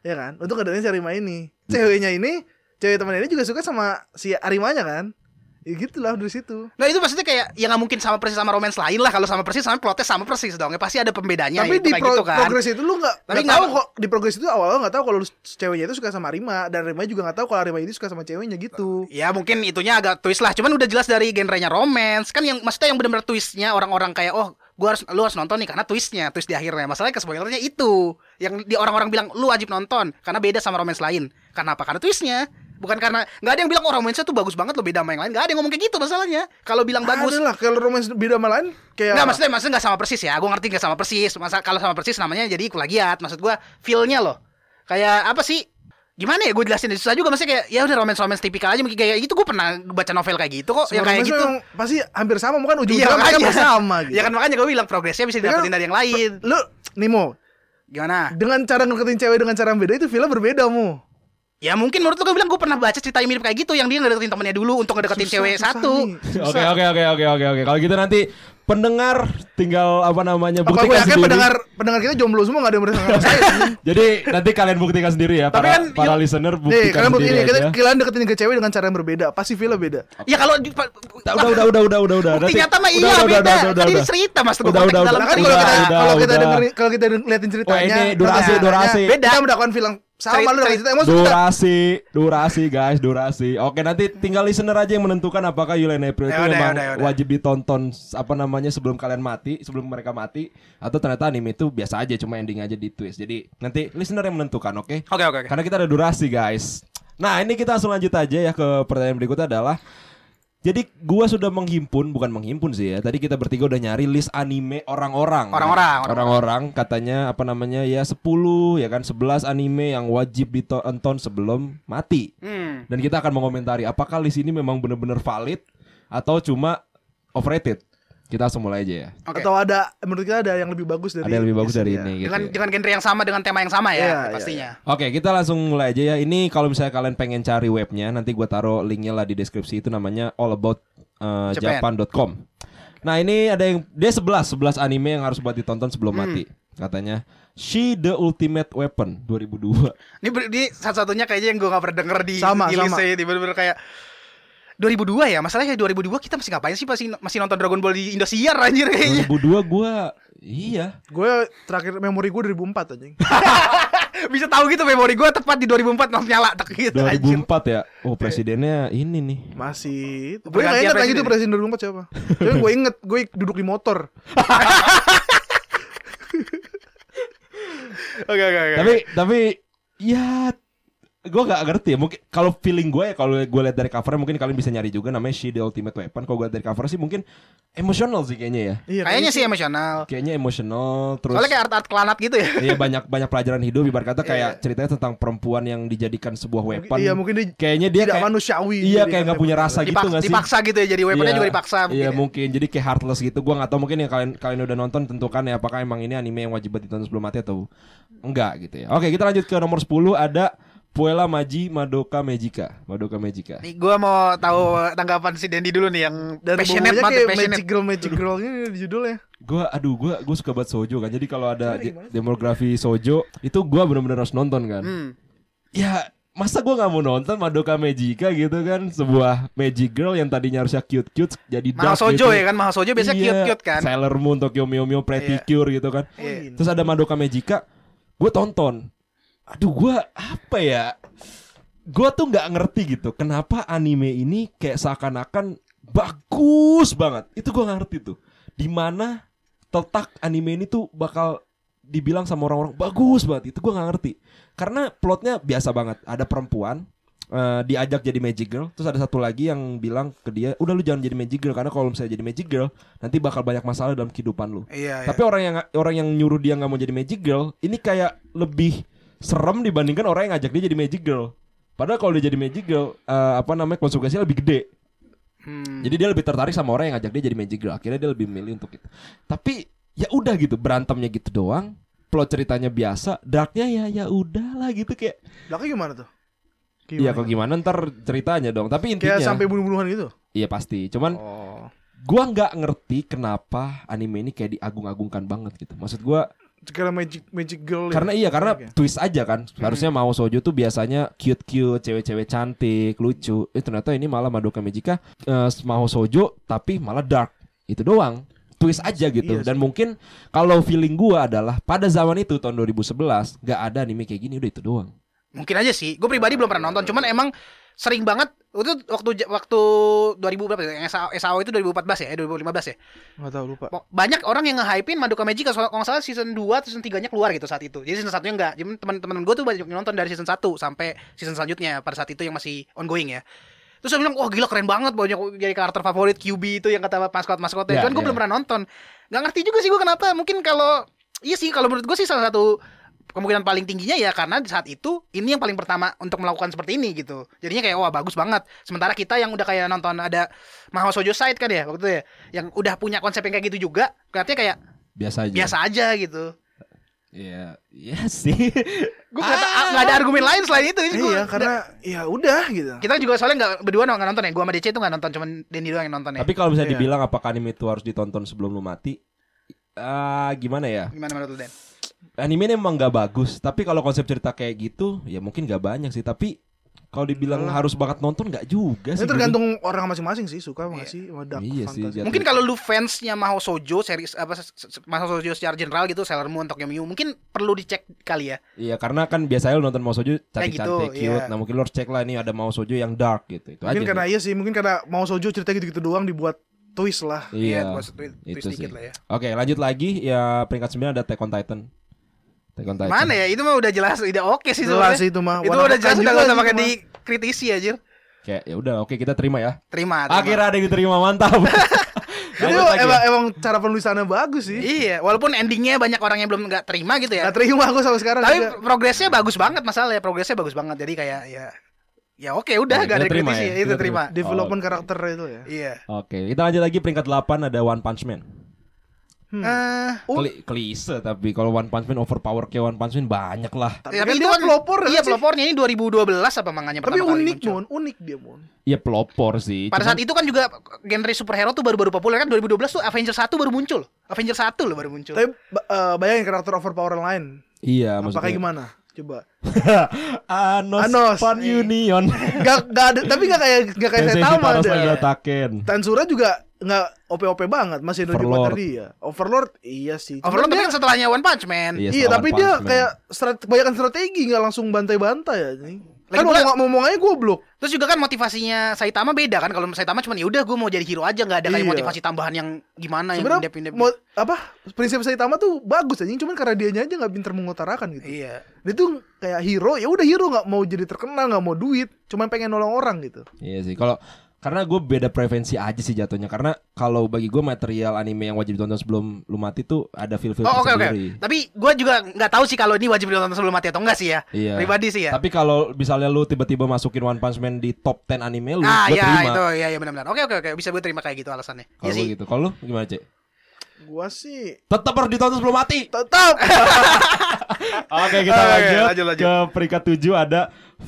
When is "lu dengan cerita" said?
90.54-90.90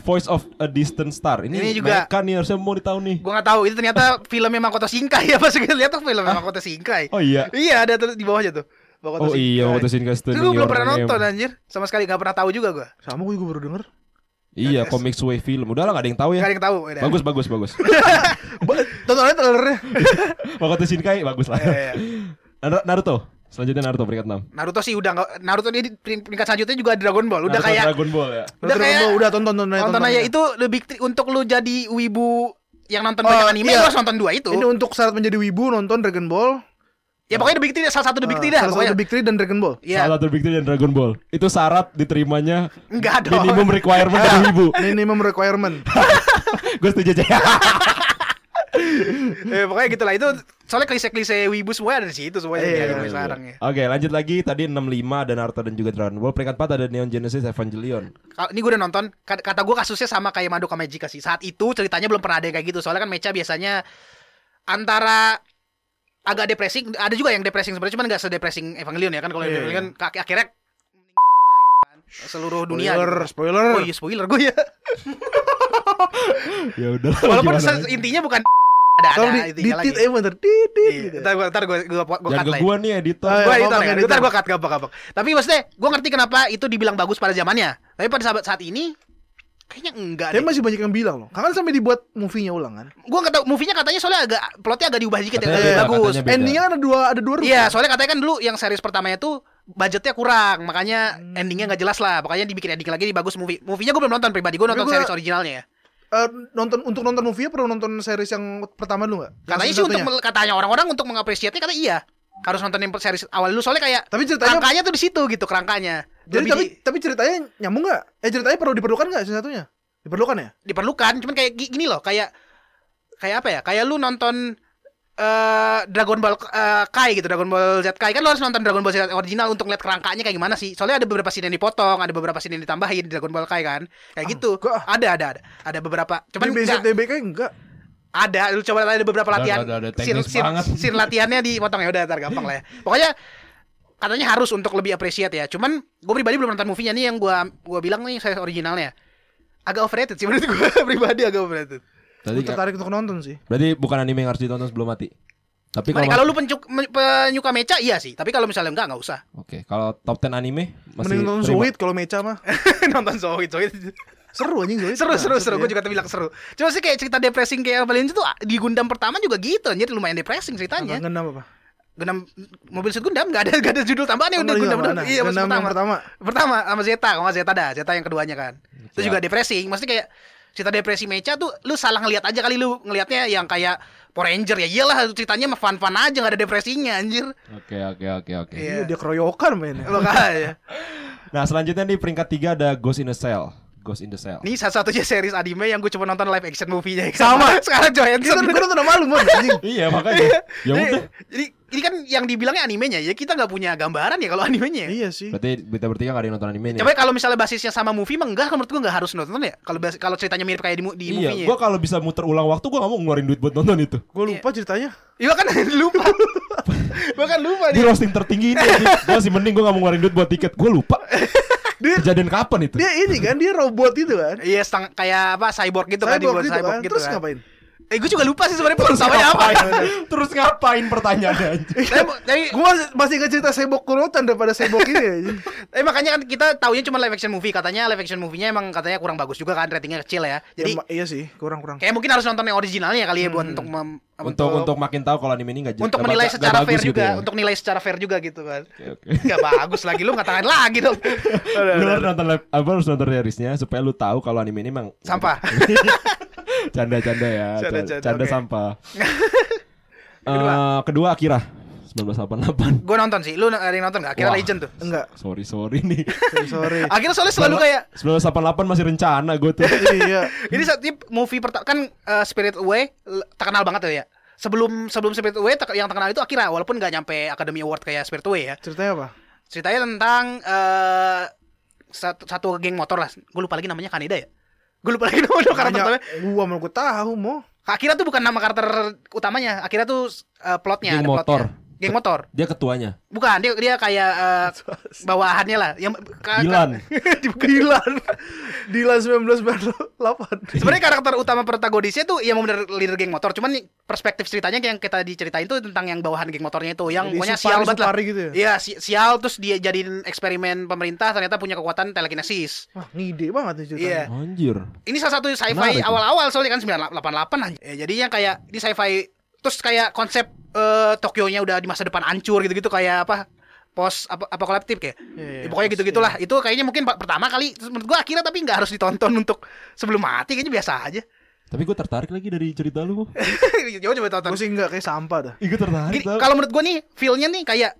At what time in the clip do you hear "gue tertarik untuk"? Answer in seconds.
152.40-152.88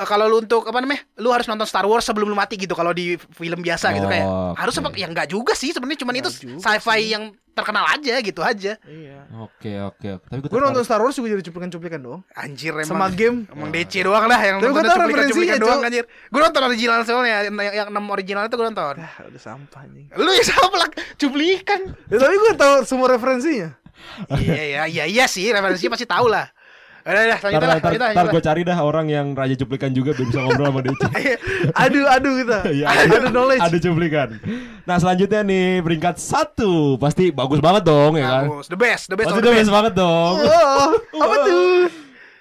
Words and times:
kalau 0.00 0.26
lu 0.26 0.38
untuk 0.38 0.62
apa 0.64 0.78
namanya? 0.78 1.02
Lu 1.16 1.30
harus 1.30 1.44
nonton 1.44 1.64
Star 1.64 1.82
Wars 1.82 2.02
sebelum 2.02 2.26
lu 2.26 2.34
mati 2.34 2.54
gitu 2.54 2.70
kalau 2.72 2.90
di 2.90 3.14
film 3.32 3.58
biasa 3.58 3.90
gitu 3.90 4.04
Oh, 4.04 4.10
kayak. 4.10 4.26
oke. 4.26 4.54
Harus 4.56 4.74
apa 4.76 4.88
ya 4.92 5.06
enggak 5.06 5.26
juga 5.26 5.52
sih 5.52 5.70
sebenarnya 5.70 5.98
cuman 5.98 6.14
itu 6.16 6.28
Nggak 6.28 6.42
juga 6.44 6.60
sci-fi 6.60 6.98
sih. 6.98 7.10
yang 7.10 7.24
terkenal 7.50 7.84
aja 7.84 8.14
gitu 8.20 8.38
aja. 8.38 8.72
Iya 8.80 9.18
Oke 9.34 9.74
oke 9.76 10.08
oke. 10.14 10.24
Tapi 10.24 10.38
gue 10.38 10.48
Gue 10.48 10.60
nonton 10.60 10.82
Star 10.82 10.98
Wars 10.98 11.14
juga 11.14 11.34
jadi 11.34 11.42
cuplikan-cuplikan 11.42 11.98
doang 11.98 12.22
Anjir 12.32 12.70
emang. 12.70 12.86
Sama 12.86 13.10
game 13.10 13.50
Emang 13.50 13.70
DC 13.70 13.98
doang 14.00 14.24
lah 14.24 14.38
yang 14.38 14.56
Tapi 14.58 14.68
gua 14.68 14.78
nontonnya 14.78 14.94
tahu 14.94 15.02
cuplikan-cuplikan 15.02 15.26
referensinya, 15.26 15.56
doang 15.58 15.80
anjir. 15.82 16.04
Gue 16.06 16.40
nonton 16.40 16.62
original 16.62 16.98
soalnya 17.02 17.34
yang, 17.42 17.54
yang 17.58 17.88
6 17.90 18.14
original 18.14 18.42
itu 18.44 18.54
gue 18.54 18.66
nonton. 18.68 18.94
Ah 18.98 19.14
udah 19.26 19.42
sampah 19.42 19.80
anjing 19.82 20.06
Lu 20.14 20.30
ya 20.30 20.44
sama 20.44 20.76
lah 20.76 20.88
cuplikan. 21.18 21.80
Ya 22.06 22.16
tapi 22.16 22.34
gue 22.36 22.52
tahu 22.54 22.74
semua 22.84 23.10
referensinya 23.10 23.74
iya 24.38 24.62
iya 24.62 24.82
iya 24.86 25.04
iya 25.04 25.24
sih 25.26 25.50
referensinya 25.50 25.98
pasti 25.98 26.06
tahu 26.06 26.30
lah. 26.30 26.46
Udah 27.08 27.22
udah 27.24 27.38
lanjut 27.40 27.62
lah, 27.64 27.76
Ntar, 27.80 27.92
lanjut 28.12 28.28
gue 28.36 28.42
cari 28.44 28.60
dah 28.68 28.78
orang 28.84 29.06
yang 29.08 29.32
raja 29.32 29.56
cuplikan 29.56 29.96
juga 29.96 30.12
biar 30.12 30.28
bisa 30.28 30.44
ngobrol 30.44 30.68
sama 30.68 30.80
DC. 30.84 31.02
Aduh 31.88 32.04
aduh 32.04 32.32
kita 32.44 32.56
Iya, 32.76 32.86
Aduh 32.92 33.32
knowledge 33.32 33.64
Ada 33.64 33.78
cuplikan. 33.80 34.28
Nah 34.84 34.96
selanjutnya 35.00 35.40
nih 35.40 35.80
peringkat 35.80 36.20
satu 36.20 37.00
pasti 37.00 37.32
bagus 37.32 37.64
banget 37.64 37.88
dong 37.88 38.20
ya 38.20 38.28
kan. 38.28 38.44
Bagus, 38.52 38.66
the 38.68 38.76
best, 38.76 39.04
the 39.08 39.16
best, 39.16 39.32
Pasti 39.32 39.40
the 39.40 39.48
best 39.48 39.60
best. 39.64 39.72
banget 39.72 39.92
dong. 39.96 40.34
Oh, 40.36 40.88
apa 41.24 41.34
tuh? 41.48 41.88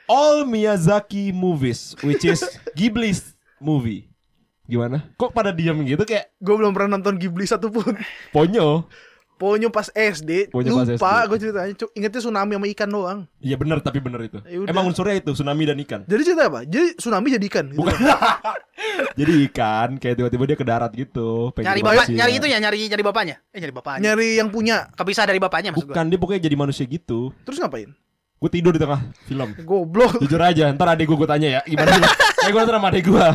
All 0.08 0.38
Miyazaki 0.44 1.32
movies, 1.32 1.96
which 2.04 2.28
is 2.28 2.44
Ghibli's 2.76 3.36
movie. 3.64 4.12
Gimana? 4.68 5.08
Kok 5.16 5.32
pada 5.32 5.56
diam 5.56 5.80
gitu 5.88 6.04
kayak 6.04 6.28
Gue 6.44 6.60
belum 6.60 6.76
pernah 6.76 7.00
nonton 7.00 7.16
Ghibli 7.16 7.48
satupun 7.48 7.96
ponyo? 8.36 8.84
Ponyo 9.38 9.70
pas 9.70 9.88
SD 9.94 10.50
Ponyo 10.50 10.82
pas 10.82 10.90
Lupa 10.90 11.12
SD. 11.22 11.28
gue 11.30 11.38
ceritanya 11.38 11.74
Cuk, 11.78 11.90
Ingetnya 11.94 12.22
tsunami 12.22 12.52
sama 12.58 12.68
ikan 12.74 12.90
doang 12.90 13.20
Iya 13.38 13.56
bener 13.56 13.78
tapi 13.86 14.02
bener 14.02 14.20
itu. 14.26 14.42
Ya 14.50 14.58
udah. 14.66 14.70
Emang 14.74 14.90
unsurnya 14.90 15.22
itu 15.22 15.32
tsunami 15.32 15.64
dan 15.70 15.78
ikan. 15.86 16.02
Jadi 16.10 16.22
cerita 16.26 16.50
apa? 16.50 16.66
Jadi 16.66 16.98
tsunami 16.98 17.28
jadi 17.38 17.46
ikan 17.48 17.66
gitu. 17.70 17.80
Bukan. 17.86 17.96
Jadi 19.20 19.34
ikan 19.50 19.90
kayak 20.02 20.16
tiba-tiba 20.18 20.44
dia 20.50 20.58
ke 20.58 20.66
darat 20.66 20.92
gitu. 20.94 21.54
pengen 21.54 21.70
Nyari 21.70 21.82
bapak, 21.82 21.94
manusia. 22.06 22.18
nyari 22.18 22.34
itu 22.38 22.48
ya, 22.50 22.58
nyari 22.58 22.78
nyari 22.90 23.04
bapaknya. 23.06 23.36
Eh 23.54 23.60
nyari 23.62 23.74
bapaknya. 23.74 24.02
Nyari 24.10 24.30
yang 24.42 24.50
punya 24.50 24.76
Kepisah 24.94 25.26
dari 25.30 25.38
bapaknya 25.38 25.70
maksud 25.74 25.86
gua. 25.86 25.94
Bukan 25.94 26.06
dia 26.10 26.18
pokoknya 26.18 26.42
jadi 26.50 26.56
manusia 26.58 26.84
gitu. 26.90 27.30
Terus 27.46 27.58
ngapain? 27.62 27.94
Gue 28.38 28.50
tidur 28.54 28.70
di 28.70 28.78
tengah 28.78 29.02
film. 29.26 29.50
Goblok 29.66 30.22
Jujur 30.22 30.38
aja, 30.38 30.70
ntar 30.70 30.94
adek 30.94 31.10
gue 31.10 31.18
gue 31.18 31.26
tanya 31.26 31.58
ya 31.58 31.62
Gimana 31.66 31.90
sih? 31.90 32.06
Kayak 32.38 32.52
gue 32.54 32.60
nonton 32.62 32.76
sama 32.78 32.88
adek 32.94 33.04
gue 33.10 33.28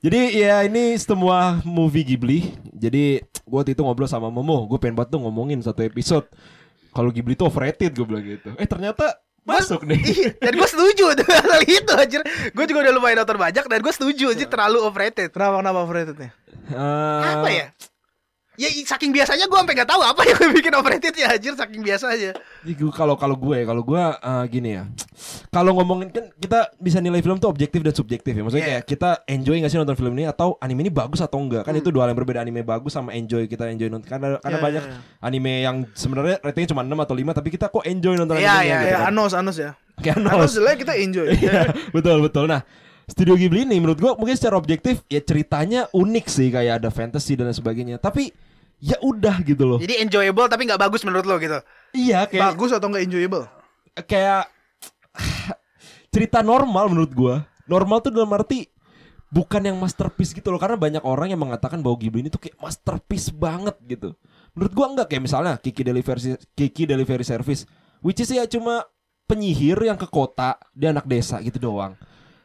Jadi 0.00 0.20
ya 0.40 0.56
ini 0.64 0.96
semua 0.96 1.60
movie 1.60 2.08
Ghibli 2.08 2.40
Jadi 2.72 3.20
gue 3.44 3.56
waktu 3.56 3.72
itu 3.72 3.84
ngobrol 3.84 4.08
sama 4.08 4.28
Momo 4.28 4.64
Gue 4.64 4.80
pengen 4.80 4.96
banget 4.96 5.14
tuh 5.14 5.20
ngomongin 5.20 5.60
satu 5.60 5.84
episode 5.84 6.24
Kalau 6.90 7.12
Ghibli 7.12 7.36
tuh 7.36 7.52
overrated 7.52 7.92
gue 7.92 8.06
bilang 8.08 8.24
gitu 8.24 8.56
Eh 8.56 8.64
ternyata 8.64 9.20
masuk 9.44 9.84
nih 9.84 10.00
Iya, 10.16 10.30
dan 10.40 10.52
gue 10.56 10.68
setuju 10.68 11.04
tuh 11.20 11.28
hal 11.28 11.60
itu 11.62 11.92
anjir. 11.92 12.20
Gue 12.56 12.64
juga 12.64 12.88
udah 12.88 12.92
lumayan 12.96 13.20
nonton 13.20 13.36
banyak 13.36 13.64
dan 13.68 13.78
gue 13.84 13.92
setuju 13.92 14.32
anjir 14.32 14.48
terlalu 14.48 14.80
overrated. 14.80 15.28
Kenapa 15.28 15.60
kenapa 15.60 15.78
overratednya? 15.84 16.30
Eh, 16.72 17.22
Apa 17.28 17.48
ya? 17.52 17.66
Ya 18.54 18.70
saking 18.70 19.10
biasanya 19.10 19.50
gue 19.50 19.58
sampai 19.58 19.74
nggak 19.74 19.90
tahu 19.90 19.98
apa 19.98 20.22
yang 20.22 20.38
bikin 20.54 20.70
overrated 20.78 21.10
ya 21.18 21.34
anjir 21.34 21.58
saking 21.58 21.82
biasa 21.82 22.14
aja. 22.14 22.30
Jadi 22.62 22.72
Kalau 22.94 23.18
kalau 23.18 23.34
gue 23.34 23.66
kalau 23.66 23.82
gue 23.82 23.98
eh, 23.98 24.44
gini 24.46 24.70
ya 24.78 24.86
Kalau 25.50 25.74
ngomongin 25.74 26.14
kan 26.14 26.30
kita 26.38 26.70
bisa 26.78 27.02
nilai 27.02 27.18
film 27.18 27.38
tuh 27.38 27.50
objektif 27.50 27.82
dan 27.82 27.94
subjektif 27.94 28.30
ya 28.30 28.42
Maksudnya 28.46 28.62
Iya. 28.62 28.70
kayak 28.78 28.84
kita 28.86 29.10
enjoy 29.26 29.58
gak 29.58 29.70
sih 29.70 29.78
nonton 29.78 29.96
film 29.98 30.12
ini 30.14 30.26
Atau 30.26 30.54
anime 30.58 30.86
ini 30.86 30.92
bagus 30.94 31.18
atau 31.18 31.38
enggak 31.38 31.66
Kan 31.66 31.74
itu 31.74 31.90
dua 31.90 32.06
hal 32.06 32.14
yang 32.14 32.18
berbeda 32.18 32.42
Anime 32.42 32.62
bagus 32.62 32.94
sama 32.94 33.10
enjoy 33.10 33.46
Kita 33.46 33.66
enjoy 33.66 33.90
nonton 33.90 34.06
Karena, 34.06 34.38
karena 34.38 34.58
Iya, 34.58 34.64
banyak 34.66 34.82
iya, 34.86 34.94
iya. 34.94 35.18
anime 35.22 35.52
yang 35.62 35.76
sebenarnya 35.94 36.36
ratingnya 36.42 36.70
cuma 36.74 36.82
6 36.86 36.94
atau 36.94 37.14
5 37.14 37.38
Tapi 37.38 37.48
kita 37.50 37.66
kok 37.70 37.84
enjoy 37.86 38.14
nonton 38.14 38.34
Iya, 38.38 38.46
animenya 38.50 38.62
iya, 38.62 38.74
gitu 38.74 38.86
Kayak 38.86 39.00
kan. 39.02 39.10
Anos 39.10 39.32
Anos 39.34 39.56
ya 39.58 39.70
Kayak 39.98 40.16
Anos 40.18 40.30
Anos 40.34 40.52
jelek 40.54 40.76
kita 40.82 40.92
enjoy 40.94 41.26
Iya, 41.42 41.60
betul 41.90 42.16
betul. 42.22 42.44
Nah, 42.46 42.62
Studio 43.04 43.36
Ghibli 43.36 43.68
ini 43.68 43.76
menurut 43.78 44.00
gua 44.00 44.12
mungkin 44.16 44.32
secara 44.32 44.56
objektif 44.56 45.04
ya 45.12 45.20
ceritanya 45.20 45.92
unik 45.92 46.24
sih 46.24 46.48
kayak 46.48 46.80
ada 46.80 46.88
fantasy 46.88 47.36
dan 47.36 47.52
sebagainya. 47.52 48.00
Tapi 48.00 48.32
ya 48.84 49.00
udah 49.00 49.40
gitu 49.40 49.64
loh. 49.64 49.78
Jadi 49.80 50.04
enjoyable 50.04 50.44
tapi 50.52 50.68
nggak 50.68 50.76
bagus 50.76 51.00
menurut 51.08 51.24
lo 51.24 51.40
gitu. 51.40 51.56
Iya 51.96 52.28
kayak 52.28 52.52
Bagus 52.52 52.70
atau 52.76 52.92
enggak 52.92 53.08
enjoyable? 53.08 53.48
kayak 53.94 54.50
cerita 56.12 56.44
normal 56.44 56.92
menurut 56.92 57.12
gua. 57.16 57.34
Normal 57.64 58.04
tuh 58.04 58.12
dalam 58.12 58.28
arti 58.36 58.68
bukan 59.32 59.64
yang 59.64 59.80
masterpiece 59.80 60.36
gitu 60.36 60.52
loh 60.52 60.60
karena 60.60 60.76
banyak 60.76 61.02
orang 61.02 61.32
yang 61.32 61.40
mengatakan 61.40 61.80
bahwa 61.80 61.96
Ghibli 61.96 62.28
ini 62.28 62.30
tuh 62.30 62.44
kayak 62.44 62.60
masterpiece 62.60 63.32
banget 63.32 63.72
gitu. 63.88 64.12
Menurut 64.52 64.72
gua 64.76 64.86
enggak 64.92 65.06
kayak 65.08 65.22
misalnya 65.24 65.56
Kiki 65.56 65.80
Delivery 65.80 66.36
Kiki 66.52 66.84
Delivery 66.84 67.24
Service 67.24 67.64
which 68.04 68.20
is 68.20 68.28
ya 68.28 68.44
cuma 68.44 68.84
penyihir 69.24 69.80
yang 69.80 69.96
ke 69.96 70.04
kota 70.04 70.60
dia 70.76 70.92
anak 70.92 71.08
desa 71.08 71.40
gitu 71.40 71.56
doang. 71.56 71.96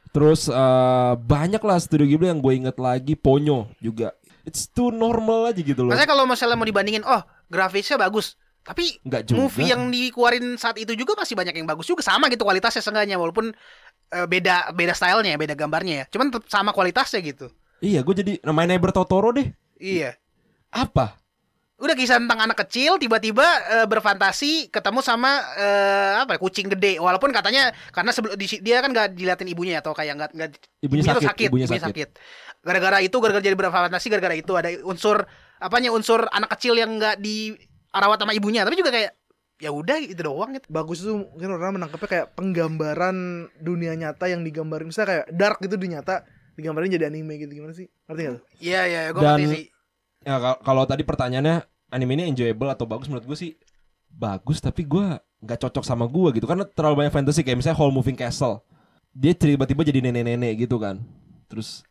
Terus 0.10 0.48
eh, 0.48 1.14
banyak 1.20 1.62
lah 1.62 1.78
studio 1.84 2.08
Ghibli 2.08 2.32
yang 2.32 2.40
gue 2.40 2.54
inget 2.56 2.78
lagi 2.80 3.14
Ponyo 3.20 3.68
juga. 3.84 4.16
It's 4.50 4.66
too 4.74 4.90
normal 4.90 5.54
aja 5.54 5.62
gitu 5.62 5.86
loh. 5.86 5.94
Maksudnya 5.94 6.10
kalau 6.10 6.26
misalnya 6.26 6.58
mau 6.58 6.66
dibandingin, 6.66 7.06
oh 7.06 7.22
grafisnya 7.48 8.02
bagus. 8.02 8.34
Tapi 8.66 8.98
Nggak 9.06 9.30
juga. 9.30 9.38
movie 9.46 9.70
yang 9.70 9.88
dikeluarin 9.94 10.58
saat 10.58 10.76
itu 10.82 10.92
juga 10.98 11.14
masih 11.16 11.38
banyak 11.38 11.54
yang 11.54 11.70
bagus 11.70 11.86
juga 11.86 12.02
sama 12.02 12.28
gitu 12.28 12.44
kualitasnya 12.44 12.84
seenggaknya 12.84 13.16
walaupun 13.22 13.54
eh, 14.12 14.28
beda 14.28 14.74
beda 14.74 14.94
stylenya, 14.98 15.38
beda 15.38 15.54
gambarnya 15.54 16.04
ya. 16.04 16.06
Cuman 16.10 16.34
tetap 16.34 16.50
sama 16.50 16.74
kualitasnya 16.74 17.22
gitu. 17.22 17.48
Iya, 17.80 18.04
gue 18.04 18.16
jadi 18.18 18.34
namanya 18.44 18.76
Neighbor 18.76 18.92
Totoro 18.92 19.32
deh. 19.32 19.48
Iya. 19.80 20.20
Apa? 20.74 21.16
Udah 21.80 21.96
kisah 21.96 22.20
tentang 22.20 22.44
anak 22.44 22.60
kecil 22.68 23.00
tiba-tiba 23.00 23.48
eh, 23.72 23.88
berfantasi 23.88 24.68
ketemu 24.68 25.00
sama 25.00 25.40
eh, 25.56 26.14
apa 26.20 26.36
ya, 26.36 26.40
kucing 26.40 26.68
gede 26.68 27.00
walaupun 27.00 27.32
katanya 27.32 27.72
karena 27.90 28.12
sebelum 28.12 28.36
di- 28.36 28.60
dia 28.60 28.84
kan 28.84 28.92
nggak 28.92 29.16
diliatin 29.16 29.48
ibunya 29.48 29.80
atau 29.80 29.96
kayak 29.96 30.14
nggak 30.20 30.32
nggak 30.36 30.50
Ibunya 30.84 31.04
tuh 31.16 31.24
sakit, 31.24 31.48
ibunya 31.48 31.66
ibunya 31.66 31.80
sakit. 31.80 31.88
sakit. 31.88 32.10
Gara-gara 32.60 33.00
itu 33.00 33.16
gara-gara 33.24 33.40
jadi 33.40 33.56
berfantasi 33.56 34.08
gara-gara 34.12 34.36
itu 34.36 34.52
ada 34.60 34.68
unsur 34.84 35.24
apanya 35.56 35.96
unsur 35.96 36.28
anak 36.30 36.52
kecil 36.60 36.76
yang 36.76 37.00
nggak 37.00 37.24
dirawat 37.24 38.20
sama 38.20 38.36
ibunya 38.36 38.68
tapi 38.68 38.76
juga 38.76 38.92
kayak 38.92 39.16
ya 39.60 39.72
udah 39.72 40.04
itu 40.04 40.20
doang 40.20 40.56
gitu. 40.56 40.68
Bagus 40.68 41.00
itu 41.00 41.16
mungkin 41.16 41.48
orang 41.56 41.80
menangkapnya 41.80 42.08
kayak 42.12 42.28
penggambaran 42.36 43.16
dunia 43.56 43.96
nyata 43.96 44.28
yang 44.28 44.44
digambarin 44.44 44.88
Misalnya 44.88 45.08
kayak 45.24 45.26
dark 45.32 45.60
itu 45.64 45.76
di 45.76 45.88
nyata 45.92 46.28
digambarin 46.56 46.92
jadi 46.92 47.08
anime 47.08 47.40
gitu 47.40 47.56
gimana 47.56 47.72
sih? 47.72 47.88
Ngerti 48.08 48.22
gak 48.24 48.34
tuh? 48.36 48.44
Iya 48.60 48.82
iya 48.84 49.02
gue 49.12 49.22
ngerti 49.24 49.46
sih. 49.48 49.66
Ya 50.30 50.38
kal- 50.38 50.62
kalau 50.62 50.86
tadi 50.86 51.02
pertanyaannya 51.02 51.66
anime 51.90 52.14
ini 52.14 52.30
enjoyable 52.30 52.70
atau 52.70 52.86
bagus? 52.86 53.10
Menurut 53.10 53.26
gue 53.26 53.34
sih 53.34 53.52
bagus 54.10 54.62
tapi 54.62 54.86
gue 54.86 55.06
nggak 55.42 55.58
cocok 55.58 55.82
sama 55.82 56.06
gue 56.06 56.38
gitu. 56.38 56.46
Karena 56.46 56.70
terlalu 56.70 57.02
banyak 57.02 57.14
fantasy 57.14 57.42
kayak 57.42 57.58
misalnya 57.58 57.78
Whole 57.82 57.90
Moving 57.90 58.14
Castle. 58.14 58.62
Dia 59.10 59.34
tiba-tiba 59.34 59.82
jadi 59.82 60.06
nenek-nenek 60.06 60.70
gitu 60.70 60.78
kan. 60.78 61.02
Terus 61.50 61.82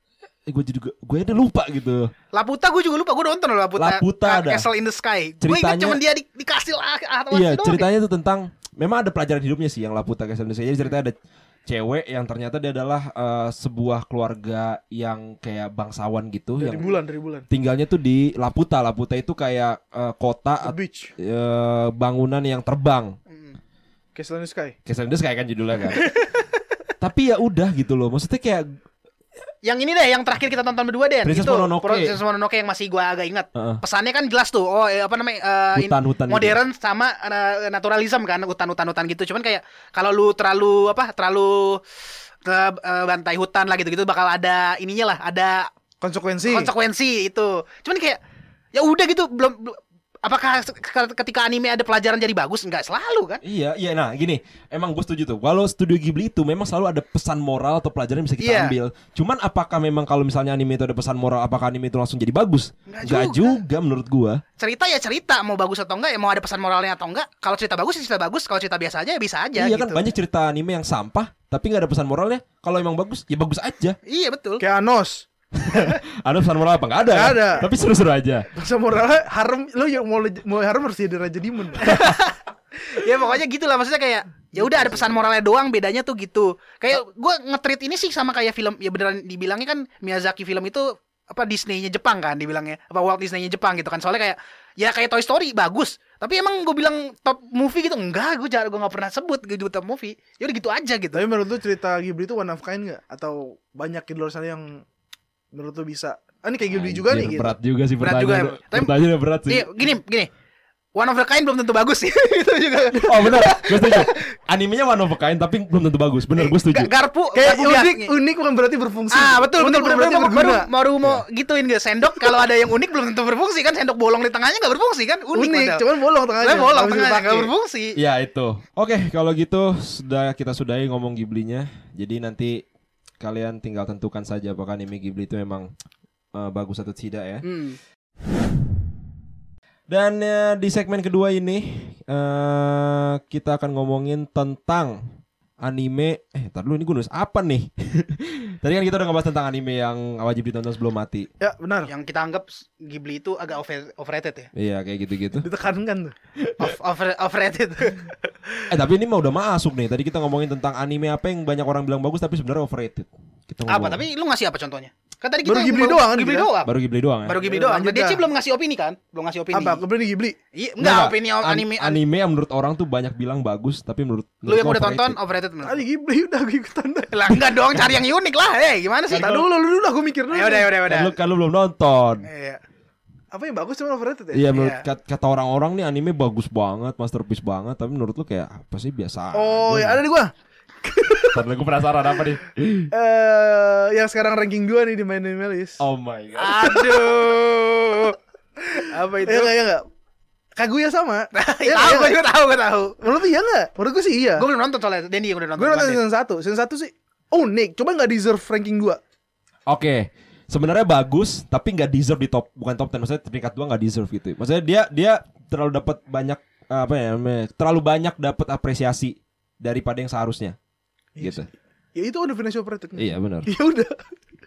eh, 0.47 0.55
gue 0.55 0.63
jadi 0.63 0.79
gue 0.79 1.19
udah 1.27 1.35
lupa 1.35 1.67
gitu. 1.67 2.07
Laputa 2.31 2.71
gue 2.71 2.83
juga 2.87 3.03
lupa. 3.03 3.11
Gue 3.11 3.27
nonton 3.27 3.49
loh 3.51 3.59
Laputa. 3.59 3.99
Laputa 3.99 4.29
ada. 4.39 4.51
Castle 4.55 4.79
in 4.79 4.87
the 4.87 4.95
Sky. 4.95 5.35
Gue 5.35 5.59
ingat 5.59 5.75
Ceritanya- 5.75 5.83
cuman 5.83 5.99
dia 5.99 6.13
di, 6.15 6.23
di 6.31 6.45
kastil 6.47 6.79
ah, 6.79 6.95
ah, 7.11 7.23
iya 7.35 7.59
ceritanya 7.59 7.99
itu 7.99 8.07
tentang 8.07 8.39
memang 8.71 9.03
ada 9.03 9.11
pelajaran 9.11 9.43
hidupnya 9.43 9.67
sih 9.67 9.83
yang 9.83 9.91
Laputa 9.91 10.23
Castle 10.23 10.47
Indonesia 10.47 10.63
jadi 10.63 10.79
ceritanya 10.79 11.03
ada 11.11 11.15
cewek 11.69 12.05
yang 12.05 12.25
ternyata 12.25 12.57
dia 12.57 12.73
adalah 12.73 13.13
eh, 13.13 13.49
sebuah 13.51 14.05
keluarga 14.05 14.63
yang 14.89 15.37
kayak 15.37 15.69
bangsawan 15.71 16.27
gitu 16.29 16.57
Dari 16.57 16.73
yang 16.73 16.81
bulan 16.81 17.05
dari 17.05 17.21
bulan. 17.21 17.41
tinggalnya 17.45 17.85
tuh 17.85 18.01
di 18.01 18.33
Laputa 18.33 18.81
Laputa 18.81 19.13
itu 19.13 19.33
kayak 19.33 19.85
eh, 19.87 20.13
kota 20.15 20.73
Beach, 20.73 21.13
eh, 21.15 21.89
bangunan 21.93 22.41
yang 22.41 22.61
terbang 22.61 23.21
Hmm. 23.21 23.61
Castle 24.11 24.37
in 24.37 24.43
the 24.43 24.51
Sky. 24.51 24.71
Castle 24.81 25.05
in 25.05 25.13
the 25.13 25.17
Sky 25.17 25.31
kan 25.33 25.45
judulnya 25.45 25.79
kan. 25.79 25.93
Tapi 27.05 27.31
ya 27.31 27.39
udah 27.39 27.71
gitu 27.71 27.95
loh. 27.95 28.11
Maksudnya 28.11 28.37
kayak 28.37 28.67
Yang 29.59 29.79
ini 29.83 29.91
deh, 29.91 30.07
yang 30.07 30.23
terakhir 30.23 30.49
kita 30.49 30.63
tonton 30.63 30.87
berdua 30.87 31.11
deh. 31.11 31.27
Princess 31.27 31.43
itu, 31.43 31.51
Mononoke. 31.51 31.91
Princess 31.91 32.23
Mononoke 32.23 32.55
yang 32.55 32.69
masih 32.69 32.87
gua 32.87 33.11
agak 33.11 33.27
ingat. 33.27 33.47
Heeh. 33.51 33.75
Pesannya 33.79 34.13
kan 34.13 34.25
jelas 34.27 34.49
tuh. 34.49 34.63
Oh, 34.63 34.87
eh, 34.87 35.03
apa 35.03 35.15
namanya? 35.15 35.39
eh, 35.41 35.83
in- 35.83 35.91
Hutan-hutan 35.91 36.27
gitu. 36.27 36.35
modern 36.35 36.69
sama 36.73 37.11
eh, 37.11 37.67
naturalism 37.69 38.23
kan, 38.23 38.39
hutan-hutan-hutan 38.41 39.05
gitu. 39.09 39.35
Cuman 39.35 39.43
kayak 39.43 39.63
kalau 39.91 40.11
lu 40.11 40.31
terlalu 40.33 40.89
apa? 40.89 41.11
Terlalu 41.11 41.83
ke 42.39 42.55
eh, 42.79 43.05
bantai 43.05 43.35
hutan 43.35 43.67
lah 43.67 43.75
gitu-gitu 43.75 44.07
bakal 44.07 44.25
ada 44.25 44.79
ininya 44.79 45.11
lah, 45.11 45.19
ada 45.21 45.49
Konsekuensi. 45.99 46.55
konsekuensi 46.55 47.27
itu. 47.27 47.49
Cuman 47.83 47.99
kayak 47.99 48.19
ya 48.71 48.81
udah 48.81 49.05
gitu 49.05 49.27
belum 49.27 49.53
belum- 49.59 49.81
apakah 50.19 50.61
ke- 50.63 51.15
ketika 51.17 51.43
anime 51.43 51.69
ada 51.69 51.81
pelajaran 51.81 52.17
jadi 52.17 52.33
bagus? 52.33 52.63
Enggak 52.63 52.83
selalu 52.83 53.23
kan? 53.25 53.39
Iya, 53.41 53.75
iya. 53.75 53.93
Nah, 53.93 54.11
gini, 54.13 54.39
emang 54.67 54.91
gue 54.91 55.03
setuju 55.03 55.23
tuh. 55.25 55.39
Kalau 55.39 55.65
studio 55.65 55.95
Ghibli 55.95 56.29
itu 56.29 56.43
memang 56.43 56.65
selalu 56.65 56.87
ada 56.91 57.01
pesan 57.01 57.39
moral 57.39 57.79
atau 57.79 57.89
pelajaran 57.89 58.21
yang 58.21 58.29
bisa 58.29 58.37
kita 58.37 58.51
Iya. 58.51 58.63
ambil. 58.67 58.85
Cuman 59.13 59.37
apakah 59.39 59.79
memang 59.79 60.05
kalau 60.05 60.23
misalnya 60.23 60.53
anime 60.53 60.75
itu 60.75 60.85
ada 60.85 60.95
pesan 60.95 61.15
moral, 61.15 61.41
apakah 61.41 61.69
anime 61.69 61.87
itu 61.87 61.97
langsung 61.97 62.17
jadi 62.17 62.31
bagus? 62.31 62.71
Nggak 62.85 63.03
Nggak 63.05 63.25
juga. 63.31 63.53
juga 63.61 63.77
menurut 63.79 64.07
gua. 64.07 64.33
Cerita 64.55 64.85
ya 64.87 64.99
cerita, 64.99 65.41
mau 65.41 65.55
bagus 65.55 65.79
atau 65.79 65.95
enggak 65.95 66.11
ya 66.11 66.19
mau 66.19 66.29
ada 66.29 66.41
pesan 66.41 66.59
moralnya 66.59 66.95
atau 66.95 67.07
enggak. 67.07 67.27
Kalau 67.39 67.55
cerita 67.55 67.75
bagus 67.75 67.95
ya 67.95 68.03
cerita 68.03 68.21
bagus, 68.21 68.43
kalau 68.45 68.59
cerita 68.59 68.77
biasa 68.77 68.97
aja 69.03 69.11
ya 69.15 69.21
bisa 69.21 69.39
aja 69.41 69.61
iya 69.65 69.71
gitu. 69.71 69.87
kan 69.87 69.89
banyak 69.93 70.13
cerita 70.13 70.41
anime 70.47 70.73
yang 70.73 70.83
sampah 70.83 71.31
tapi 71.47 71.71
nggak 71.71 71.87
ada 71.87 71.91
pesan 71.91 72.05
moralnya. 72.05 72.41
Kalau 72.59 72.77
emang 72.77 72.93
bagus, 72.93 73.25
ya 73.25 73.35
bagus 73.35 73.57
aja. 73.59 73.97
Iya 74.03 74.29
betul. 74.29 74.59
Kayak 74.59 74.83
Anos. 74.83 75.31
Ada 76.29 76.37
pesan 76.45 76.57
moral 76.61 76.77
apa? 76.77 76.85
Nggak 76.85 77.03
ada. 77.09 77.15
Nggak 77.15 77.25
kan? 77.25 77.37
ada. 77.37 77.49
Tapi 77.65 77.75
seru-seru 77.81 78.11
aja. 78.13 78.37
Masa 78.53 78.77
moralnya 78.77 79.25
harem 79.33 79.65
lo 79.73 79.85
yang 79.89 80.05
mau 80.05 80.21
mau 80.45 80.61
harem 80.61 80.83
harus 80.85 80.99
jadi 81.01 81.17
raja 81.17 81.41
demon. 81.41 81.73
ya 83.09 83.17
pokoknya 83.17 83.47
gitu 83.49 83.65
lah 83.65 83.81
maksudnya 83.81 84.01
kayak 84.01 84.23
ya 84.53 84.63
udah 84.63 84.87
ada 84.87 84.91
pesan 84.93 85.11
moralnya 85.11 85.43
doang 85.43 85.73
bedanya 85.73 86.07
tuh 86.07 86.15
gitu 86.15 86.57
kayak 86.79 87.01
gue 87.17 87.35
nge-treat 87.53 87.81
ini 87.85 87.97
sih 87.99 88.13
sama 88.13 88.31
kayak 88.31 88.55
film 88.55 88.79
ya 88.79 88.93
beneran 88.93 89.25
dibilangnya 89.25 89.67
kan 89.67 89.81
Miyazaki 90.05 90.47
film 90.47 90.63
itu 90.69 90.95
apa 91.29 91.45
Disney-nya 91.45 91.93
Jepang 91.93 92.23
kan 92.23 92.41
dibilangnya 92.41 92.81
apa 92.89 93.01
Walt 93.03 93.21
Disney-nya 93.21 93.53
Jepang 93.53 93.77
gitu 93.77 93.93
kan 93.93 94.01
soalnya 94.01 94.21
kayak 94.21 94.37
ya 94.79 94.89
kayak 94.95 95.11
Toy 95.11 95.21
Story 95.21 95.53
bagus 95.53 96.01
tapi 96.23 96.41
emang 96.41 96.65
gue 96.65 96.73
bilang 96.73 97.13
top 97.21 97.45
movie 97.53 97.85
gitu 97.85 97.99
enggak 97.99 98.41
gue 98.41 98.49
jarang 98.49 98.73
gue 98.73 98.81
nggak 98.81 98.95
pernah 98.95 99.11
sebut 99.11 99.41
gitu 99.45 99.69
top 99.69 99.85
movie 99.85 100.17
ya 100.41 100.49
udah 100.49 100.57
gitu 100.57 100.69
aja 100.73 100.95
gitu 100.97 101.13
Tapi 101.13 101.27
menurut 101.29 101.51
lu 101.51 101.59
cerita 101.61 102.01
Ghibli 102.01 102.25
itu 102.25 102.35
one 102.39 102.49
of 102.49 102.63
kind 102.65 102.89
nggak? 102.89 103.03
Atau 103.11 103.61
banyak 103.77 104.07
di 104.07 104.15
luar 104.17 104.33
sana 104.33 104.49
yang 104.49 104.87
menurut 105.51 105.75
lu 105.75 105.85
bisa? 105.85 106.17
Ah, 106.39 106.49
ini 106.49 106.57
kayak 106.57 106.71
Ghibli 106.73 106.93
juga 106.93 107.11
nih 107.13 107.27
gitu. 107.29 107.41
Berat 107.41 107.59
juga 107.59 107.83
sih 107.85 107.97
Berat 107.97 108.23
juga. 108.23 108.35
Tapi- 108.65 108.85
Pertanyaannya 108.85 109.19
berat 109.19 109.41
sih. 109.43 109.53
Iya, 109.53 109.65
gini 109.73 109.93
gini 110.03 110.27
One 110.89 111.05
of 111.07 111.21
a 111.21 111.27
Kind 111.27 111.45
belum 111.45 111.61
tentu 111.61 111.71
bagus 111.71 112.01
sih 112.01 112.11
itu 112.41 112.53
juga 112.59 112.91
Oh 113.07 113.21
benar, 113.21 113.39
gue 113.61 113.77
setuju. 113.77 114.03
Animenya 114.47 114.83
one 114.83 114.99
of 114.99 115.13
a 115.13 115.19
kind 115.21 115.37
tapi 115.37 115.61
belum 115.61 115.85
tentu 115.85 116.01
bagus. 116.01 116.25
Bener, 116.25 116.49
gue 116.49 116.59
setuju. 116.59 116.81
Ga- 116.81 116.91
Garpu 116.91 117.23
Kayak 117.31 117.55
Garpu 117.55 117.63
unik, 117.63 117.77
biak- 117.77 118.11
unik 118.11 118.35
bukan 118.35 118.53
berarti 118.57 118.77
berfungsi. 118.79 119.15
Ah 119.15 119.39
betul 119.39 119.63
Unik 119.63 119.69
betul 119.69 119.79
bukan 119.79 119.95
betul 119.95 119.99
berarti 120.01 120.17
baru, 120.17 120.33
baru, 120.33 120.53
baru 120.67 120.93
mau 120.97 121.15
gituin 121.29 121.69
gak 121.69 121.83
sendok 121.85 122.17
kalau 122.17 122.41
ada 122.41 122.57
yang 122.57 122.67
unik 122.69 122.89
belum 122.89 123.05
tentu 123.13 123.23
berfungsi 123.23 123.61
kan 123.61 123.75
sendok 123.75 123.95
bolong 123.95 124.23
di 124.23 124.33
tengahnya 124.33 124.59
nggak 124.59 124.75
berfungsi 124.75 125.03
kan 125.05 125.19
unik, 125.21 125.39
Unik, 125.45 125.61
padahal. 125.61 125.79
cuman 125.79 125.97
bolong 126.01 126.25
tengahnya. 126.25 126.49
Saya 126.49 126.59
bolong 126.59 126.87
tengahnya 126.89 127.21
nggak 127.21 127.39
berfungsi 127.47 127.85
Ya 127.95 128.13
itu. 128.19 128.47
Oke, 128.73 128.97
kalau 129.11 129.31
gitu 129.33 129.63
sudah 129.77 130.33
kita 130.33 130.51
sudahi 130.51 130.89
ngomong 130.89 131.15
Ghibli-nya. 131.15 131.69
Jadi 131.95 132.17
nanti 132.19 132.51
kalian 133.19 133.59
tinggal 133.59 133.85
tentukan 133.85 134.23
saja 134.23 134.55
apakah 134.55 134.79
anime 134.79 135.03
Ghibli 135.03 135.27
itu 135.27 135.35
memang 135.35 135.75
eh, 136.33 136.51
bagus 136.55 136.79
atau 136.79 136.95
tidak 136.95 137.27
ya. 137.27 137.39
Hmm. 137.43 137.75
Dan 139.89 140.23
eh, 140.23 140.55
di 140.57 140.69
segmen 140.71 141.03
kedua 141.03 141.35
ini 141.35 141.91
eh 142.09 143.15
kita 143.29 143.61
akan 143.61 143.77
ngomongin 143.77 144.25
tentang 144.31 145.18
anime. 145.59 146.23
Eh, 146.31 146.49
tar 146.49 146.63
dulu 146.63 146.79
ini 146.79 146.87
gue 146.87 146.95
nulis 147.03 147.11
apa 147.11 147.43
nih? 147.43 147.69
Tadi 148.63 148.73
kan 148.75 148.85
kita 148.87 148.97
udah 148.99 149.07
ngebahas 149.11 149.27
tentang 149.31 149.47
anime 149.47 149.75
yang 149.77 149.99
wajib 150.19 150.47
ditonton 150.47 150.71
sebelum 150.71 150.95
mati. 150.95 151.27
Ya, 151.39 151.55
benar. 151.59 151.85
yang 151.87 152.03
kita 152.03 152.23
anggap 152.23 152.47
Ghibli 152.79 153.19
itu 153.19 153.35
agak 153.35 153.59
over, 153.59 153.91
overrated 153.99 154.35
ya 154.35 154.47
Iya, 154.55 154.77
kayak 154.87 154.99
gitu-gitu. 155.05 155.39
Ditekankan 155.47 156.11
tuh. 156.11 156.15
Off- 156.63 156.83
over, 156.83 157.13
overrated 157.19 157.75
Eh, 158.73 158.79
tapi 158.79 158.97
ini 158.97 159.05
mah 159.05 159.21
udah 159.21 159.35
masuk 159.35 159.77
nih. 159.77 159.93
Tadi 159.93 160.03
kita 160.07 160.23
ngomongin 160.23 160.57
tentang 160.57 160.73
anime 160.73 161.13
apa 161.13 161.29
yang 161.29 161.45
banyak 161.45 161.67
orang 161.67 161.85
bilang 161.85 162.01
bagus 162.01 162.23
tapi 162.23 162.39
sebenarnya 162.39 162.65
overrated. 162.65 163.05
Kita 163.45 163.65
apa 163.65 163.89
tapi 163.89 164.13
lu 164.17 164.25
ngasih 164.29 164.49
apa 164.49 164.61
contohnya 164.61 164.93
kan 165.19 165.29
tadi 165.29 165.43
kita 165.43 165.51
Baru 165.51 165.67
Ghibli 165.67 165.85
doang 165.85 166.09
kan 166.09 166.17
Ghibli 166.17 166.31
kita? 166.33 166.45
doang 166.47 166.65
baru 166.65 166.79
Ghibli 166.79 167.01
doang 167.01 167.21
ya? 167.21 167.27
baru 167.27 167.39
Ghibli 167.43 167.59
doang 167.59 167.75
nah, 167.77 167.91
Deci 167.91 168.07
dah. 168.07 168.17
belum 168.17 168.31
ngasih 168.33 168.51
opini 168.55 168.75
kan 168.75 168.93
belum 169.11 169.25
ngasih 169.27 169.41
opini 169.43 169.57
Apa? 169.57 169.71
Kemudian 169.77 170.07
Ghibli. 170.07 170.31
iya 170.49 170.71
enggak 170.73 170.99
opini 171.05 171.29
An- 171.29 171.47
anime 171.49 171.75
anime 171.77 172.17
yang 172.17 172.31
menurut 172.31 172.51
orang 172.51 172.73
tuh 172.73 172.87
banyak 172.87 173.13
bilang 173.13 173.43
bagus 173.43 173.83
tapi 173.83 174.03
menurut 174.03 174.31
lu 174.41 174.55
yang 174.55 174.63
udah 174.65 174.79
tonton 174.81 175.19
overrated. 175.19 175.51
menurut 175.51 175.69
Tadi 175.69 175.83
lu? 175.83 175.89
Ghibli 175.89 176.17
udah 176.29 176.41
gue 176.41 176.57
ikutan 176.57 176.87
lah 177.13 177.29
enggak 177.29 177.51
dong 177.53 177.73
cari 177.75 177.93
yang 177.93 178.07
unik 178.09 178.35
lah 178.35 178.51
eh 178.63 178.75
gimana 178.79 179.05
sih 179.05 179.19
Kata 179.19 179.29
dulu, 179.29 179.51
lu 179.53 179.69
dulu 179.75 179.89
gue 179.93 180.05
mikir 180.07 180.23
dulu. 180.23 180.35
ya 180.35 180.45
udah 180.45 180.55
ya 180.57 180.67
udah 180.67 180.79
ya 180.79 180.87
udah 180.87 181.01
lu, 181.03 181.11
kan 181.13 181.27
lu 181.27 181.35
belum 181.35 181.51
nonton. 181.51 182.15
Iya. 182.23 182.57
Apa 183.29 183.45
yang 183.45 183.57
bagus 183.57 183.77
cuma 183.77 183.93
overrated 183.93 184.25
ya? 184.25 184.35
Iya 184.39 184.51
menurut 184.51 184.73
Iya. 184.73 184.87
kat- 184.87 185.05
kata 185.05 185.27
orang-orang 185.27 185.77
nih 185.77 185.85
anime 185.85 186.11
bagus 186.13 186.49
banget, 186.49 186.95
masterpiece 186.95 187.43
banget, 187.43 187.75
tapi 187.75 187.91
menurut 187.91 188.15
lu 188.15 188.25
kayak 188.25 188.49
apa 188.49 188.77
sih 188.79 188.89
biasa? 188.89 189.35
Oh, 189.35 189.77
ya 189.77 189.91
ada 189.91 190.01
di 190.01 190.09
gua. 190.09 190.33
Ntar 191.37 191.45
gue 191.45 191.67
penasaran 191.67 192.05
apa 192.05 192.23
nih? 192.25 192.37
Eh, 192.91 193.87
yang 193.95 194.09
sekarang 194.11 194.35
ranking 194.35 194.67
2 194.67 194.89
nih 194.89 194.97
di 194.99 195.05
main 195.07 195.23
Minimalis. 195.23 195.79
Oh 195.79 195.95
my 195.95 196.23
god. 196.33 196.41
aduh 196.41 198.11
apa 198.99 199.15
itu 199.23 199.31
Iya 199.31 199.39
enggak, 199.39 199.55
iya 199.55 199.65
enggak? 199.65 199.83
Kaguya 200.59 200.89
sama. 200.91 201.31
Iya 201.63 201.75
tahu 201.79 201.93
gue 202.03 202.09
iya 202.11 202.11
juga 202.11 202.25
tahu 202.27 202.43
gue 202.51 202.59
tahu? 202.59 202.83
Menurut 202.99 203.21
lu 203.23 203.29
iya 203.31 203.41
enggak? 203.41 203.67
Menurut 203.79 203.93
gue 203.95 204.05
sih 204.05 204.15
iya. 204.27 204.35
gue 204.43 204.47
belum 204.51 204.61
nonton 204.61 204.79
soalnya 204.83 205.01
Dendi 205.07 205.29
yang 205.31 205.39
udah 205.39 205.49
nonton 205.55 205.63
Gue 205.63 205.69
nonton 205.71 205.89
season 205.95 206.11
1. 206.11 206.43
Season 206.43 206.59
1 206.59 206.83
sih 206.83 206.91
unik, 207.29 207.69
coba 207.77 207.91
nggak 207.95 208.11
deserve 208.11 208.43
ranking 208.51 208.77
2. 208.81 208.91
Oke. 209.69 210.11
Sebenarnya 210.49 210.89
bagus, 210.89 211.45
tapi 211.45 211.77
nggak 211.77 211.93
deserve 211.93 212.25
di 212.25 212.29
top, 212.33 212.49
bukan 212.57 212.73
top 212.73 212.89
10 212.89 213.05
maksudnya 213.05 213.23
peringkat 213.23 213.53
2 213.53 213.69
nggak 213.69 213.83
deserve 213.85 214.09
gitu. 214.09 214.29
Maksudnya 214.35 214.63
dia 214.65 214.83
dia 214.89 215.13
terlalu 215.53 215.77
dapat 215.77 216.01
banyak 216.09 216.41
apa 216.69 216.95
ya 216.97 217.07
namanya? 217.15 217.45
Terlalu 217.53 217.81
banyak 217.85 218.15
dapat 218.17 218.47
apresiasi 218.49 219.21
daripada 219.61 220.01
yang 220.01 220.09
seharusnya. 220.11 220.57
Iya 221.19 221.31
gitu. 221.35 221.43
Ya 221.97 222.03
itu 222.07 222.19
udah 222.21 222.35
finish 222.39 222.55
overrated. 222.55 222.95
Iya 222.95 223.19
benar. 223.19 223.43
Ya 223.53 223.61
udah. 223.61 223.91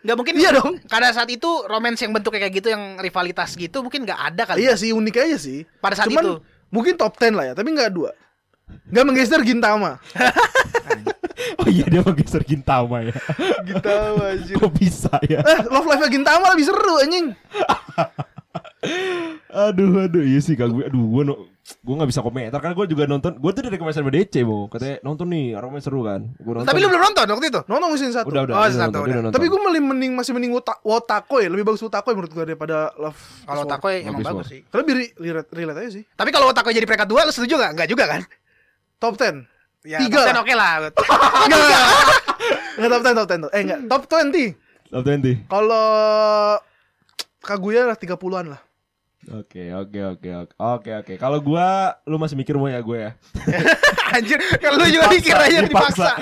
Gak 0.02 0.16
mungkin 0.18 0.34
Iya 0.40 0.50
dong. 0.58 0.80
Karena 0.88 1.14
saat 1.14 1.30
itu 1.30 1.46
romance 1.68 2.02
yang 2.02 2.10
bentuknya 2.16 2.48
kayak 2.48 2.56
gitu 2.58 2.68
yang 2.74 2.98
rivalitas 2.98 3.54
gitu 3.54 3.84
mungkin 3.84 4.08
gak 4.08 4.18
ada 4.34 4.44
kali. 4.50 4.64
Iya 4.66 4.74
sih 4.74 4.96
unik 4.96 5.16
aja 5.20 5.38
sih. 5.38 5.68
Pada 5.78 5.94
saat 5.94 6.10
Cuman 6.10 6.24
itu. 6.26 6.34
mungkin 6.74 6.98
top 6.98 7.14
10 7.20 7.38
lah 7.38 7.46
ya, 7.52 7.54
tapi 7.54 7.70
nggak 7.70 7.92
dua. 7.92 8.16
Nggak 8.88 9.06
menggeser 9.06 9.42
Gintama. 9.44 10.00
Oh 11.58 11.66
iya 11.66 11.86
dia 11.90 12.06
mau 12.06 12.14
geser 12.14 12.46
Gintama 12.46 13.02
ya. 13.02 13.18
Gintama 13.66 14.30
anjir. 14.38 14.56
Kok 14.62 14.72
bisa 14.78 15.14
ya? 15.26 15.42
Eh, 15.42 15.60
Love 15.74 15.90
Life 15.90 16.06
Gintama 16.14 16.54
lebih 16.54 16.70
seru 16.70 17.02
anjing. 17.02 17.34
Aduh 19.52 20.06
aduh 20.08 20.24
iya 20.24 20.40
sih 20.40 20.56
kagak 20.56 20.90
aduh 20.90 21.04
gua 21.10 21.24
no, 21.28 21.34
gua 21.80 21.94
nggak 21.96 22.10
bisa 22.10 22.22
komentar 22.22 22.58
karena 22.58 22.74
gua 22.74 22.86
juga 22.86 23.04
nonton 23.06 23.38
gua 23.38 23.52
tuh 23.52 23.62
dari 23.62 23.76
kemarin 23.76 23.94
sama 23.94 24.10
DC 24.10 24.34
mau 24.42 24.66
katanya 24.66 24.98
nonton 25.02 25.26
nih 25.26 25.54
aromanya 25.54 25.82
seru 25.82 26.02
kan 26.02 26.26
gua 26.36 26.54
nonton 26.58 26.68
Tapi 26.68 26.78
lu 26.78 26.88
belum 26.88 27.04
nonton 27.04 27.26
waktu 27.28 27.48
itu? 27.48 27.62
Nonton 27.64 27.88
season 27.92 28.14
1. 28.16 28.26
udah 28.26 28.42
udah 28.44 28.54
Oh, 28.54 28.64
dia 28.64 28.72
satu, 28.72 28.82
nonton, 28.84 29.02
udah. 29.04 29.16
nonton. 29.22 29.32
Tapi 29.32 29.46
gue 29.46 29.60
mending, 29.62 29.86
mending 29.86 30.12
masih 30.12 30.32
mending 30.32 30.52
Wota- 30.52 30.82
Wotako 30.82 31.36
ya 31.38 31.48
Lebih 31.48 31.64
bagus 31.64 31.82
Wotako 31.82 32.08
ya 32.08 32.16
menurut 32.16 32.32
gue 32.32 32.44
daripada 32.46 32.78
Love 32.96 33.20
Kalau 33.42 33.54
is 33.56 33.62
War. 33.62 33.70
Otakoy 33.72 33.96
emang 34.02 34.22
Bagus, 34.22 34.46
sih. 34.48 34.60
Karena 34.64 34.82
lebih 34.82 34.96
re- 34.96 35.14
relate, 35.16 35.50
relate 35.52 35.80
aja 35.80 35.90
sih 35.92 36.04
Tapi 36.08 36.30
kalau 36.30 36.46
Otakoy 36.48 36.72
jadi 36.72 36.84
peringkat 36.84 37.08
2 37.08 37.18
lu 37.22 37.32
setuju 37.32 37.54
gak? 37.58 37.72
Enggak 37.72 37.88
juga 37.88 38.04
kan? 38.08 38.22
Top 38.98 39.14
10 39.16 39.46
Ya, 39.82 39.98
Tiga 40.00 40.14
top 40.14 40.26
10 40.26 40.34
lah. 40.34 40.42
oke 40.42 40.54
lah. 40.54 40.72
Enggak 41.46 41.62
Enggak 42.76 42.90
top 42.90 43.02
10 43.02 43.14
top 43.16 43.28
10 43.28 43.38
tuh. 43.40 43.52
Eh 43.52 43.62
enggak 43.62 43.80
Top 43.86 44.02
20 44.04 44.46
Top 44.88 45.04
20 45.04 45.46
Kalau 45.48 45.86
Kaguya 47.40 47.82
lah 47.84 47.96
30an 47.96 48.46
lah 48.48 48.62
Oke 49.24 49.70
oke 49.70 50.00
oke 50.10 50.30
oke 50.36 50.56
oke 50.58 50.92
oke 50.98 51.14
kalau 51.16 51.38
gua 51.40 51.68
lu 52.04 52.18
masih 52.18 52.34
mikir 52.34 52.58
mau 52.58 52.66
ya 52.66 52.80
gue 52.80 52.98
ya 53.00 53.12
Anjir, 54.18 54.42
kalau 54.58 54.76
lu 54.76 54.90
juga 54.90 55.08
dikira 55.08 55.46
aja 55.46 55.62
dipaksa. 55.62 56.18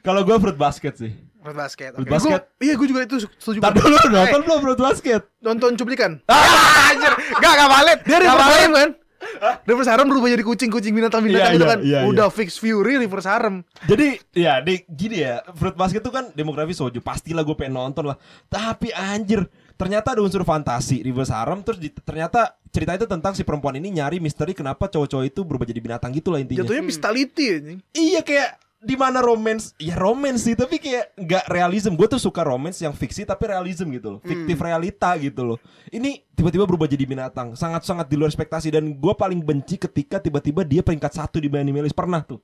kalau 0.00 0.20
gua 0.20 0.36
fruit 0.36 0.54
basket 0.54 0.94
sih 0.94 1.12
Fruit 1.38 1.56
basket. 1.56 1.90
fruit 1.92 2.06
basket 2.06 2.44
Gua- 2.44 2.60
Iya 2.60 2.74
gue 2.76 2.86
juga 2.86 3.00
itu 3.02 3.16
setuju 3.34 3.58
banget. 3.58 3.80
dulu 3.80 3.96
nonton 4.06 4.40
belum 4.42 4.58
fruit 4.60 4.80
basket 4.80 5.22
Nonton 5.40 5.70
cuplikan 5.74 6.20
Ah, 6.24 6.38
anjir. 6.92 7.12
Enggak, 7.32 7.52
enggak 7.52 7.70
valid. 7.72 7.98
Dia 8.04 8.18
reverse 8.20 8.38
valid. 8.38 8.70
kan 8.70 8.90
Reverse 9.62 9.86
harem 9.88 10.06
berubah 10.06 10.28
jadi 10.28 10.44
kucing-kucing 10.44 10.92
binatang-binatang 10.92 11.46
Iya, 11.48 11.56
gitu 11.56 11.64
iya, 11.64 11.72
kan 11.72 11.78
iya, 11.80 11.98
iya. 11.98 12.00
Udah 12.04 12.26
fix 12.28 12.58
Fury 12.58 12.94
reverse 12.96 13.24
harem 13.24 13.62
Jadi 13.82 14.18
ya 14.34 14.58
di, 14.58 14.82
gini 14.84 15.18
ya 15.20 15.40
Fruit 15.52 15.72
Basket 15.72 15.98
tuh 15.98 16.10
kan 16.10 16.30
demografi 16.32 16.70
soju 16.72 16.98
Pastilah 16.98 17.40
gue 17.40 17.54
pengen 17.54 17.74
nonton 17.76 18.02
lah 18.04 18.18
Tapi 18.46 18.90
anjir 18.90 19.46
Ternyata 19.82 20.14
ada 20.14 20.22
unsur 20.22 20.46
fantasi 20.46 21.02
Reverse 21.02 21.34
harem 21.34 21.58
Terus 21.66 21.78
di- 21.82 21.90
ternyata 21.90 22.54
cerita 22.70 22.94
itu 22.94 23.06
tentang 23.10 23.34
si 23.34 23.42
perempuan 23.42 23.76
ini 23.76 23.90
nyari 23.90 24.22
misteri 24.22 24.54
Kenapa 24.54 24.86
cowok-cowok 24.86 25.24
itu 25.26 25.40
berubah 25.42 25.66
jadi 25.66 25.80
binatang 25.82 26.14
gitu 26.14 26.30
lah 26.30 26.38
intinya. 26.38 26.62
Jatuhnya 26.62 26.86
pistality 26.86 27.44
anjing. 27.58 27.78
Iya 27.92 28.22
kayak 28.22 28.50
di 28.82 28.98
mana 28.98 29.22
romance 29.22 29.78
ya 29.78 29.94
romance 29.94 30.42
sih 30.42 30.58
tapi 30.58 30.82
kayak 30.82 31.14
nggak 31.14 31.44
realism. 31.50 31.94
Gue 31.94 32.10
tuh 32.10 32.18
suka 32.18 32.42
romance 32.42 32.82
yang 32.82 32.90
fiksi 32.90 33.22
tapi 33.22 33.46
realism 33.50 33.90
gitu 33.94 34.18
loh. 34.18 34.20
Fiktif 34.22 34.58
realita 34.58 35.14
gitu 35.22 35.42
loh. 35.54 35.58
Ini 35.92 36.26
tiba-tiba 36.34 36.66
berubah 36.66 36.90
jadi 36.90 37.06
binatang. 37.06 37.54
Sangat 37.54 37.86
sangat 37.86 38.10
di 38.10 38.18
luar 38.18 38.32
ekspektasi 38.32 38.74
dan 38.74 38.90
gue 38.90 39.14
paling 39.14 39.38
benci 39.42 39.78
ketika 39.78 40.18
tiba-tiba 40.18 40.66
dia 40.66 40.82
peringkat 40.82 41.12
satu 41.14 41.38
di 41.38 41.46
Animalis 41.52 41.94
pernah 41.94 42.26
tuh. 42.26 42.42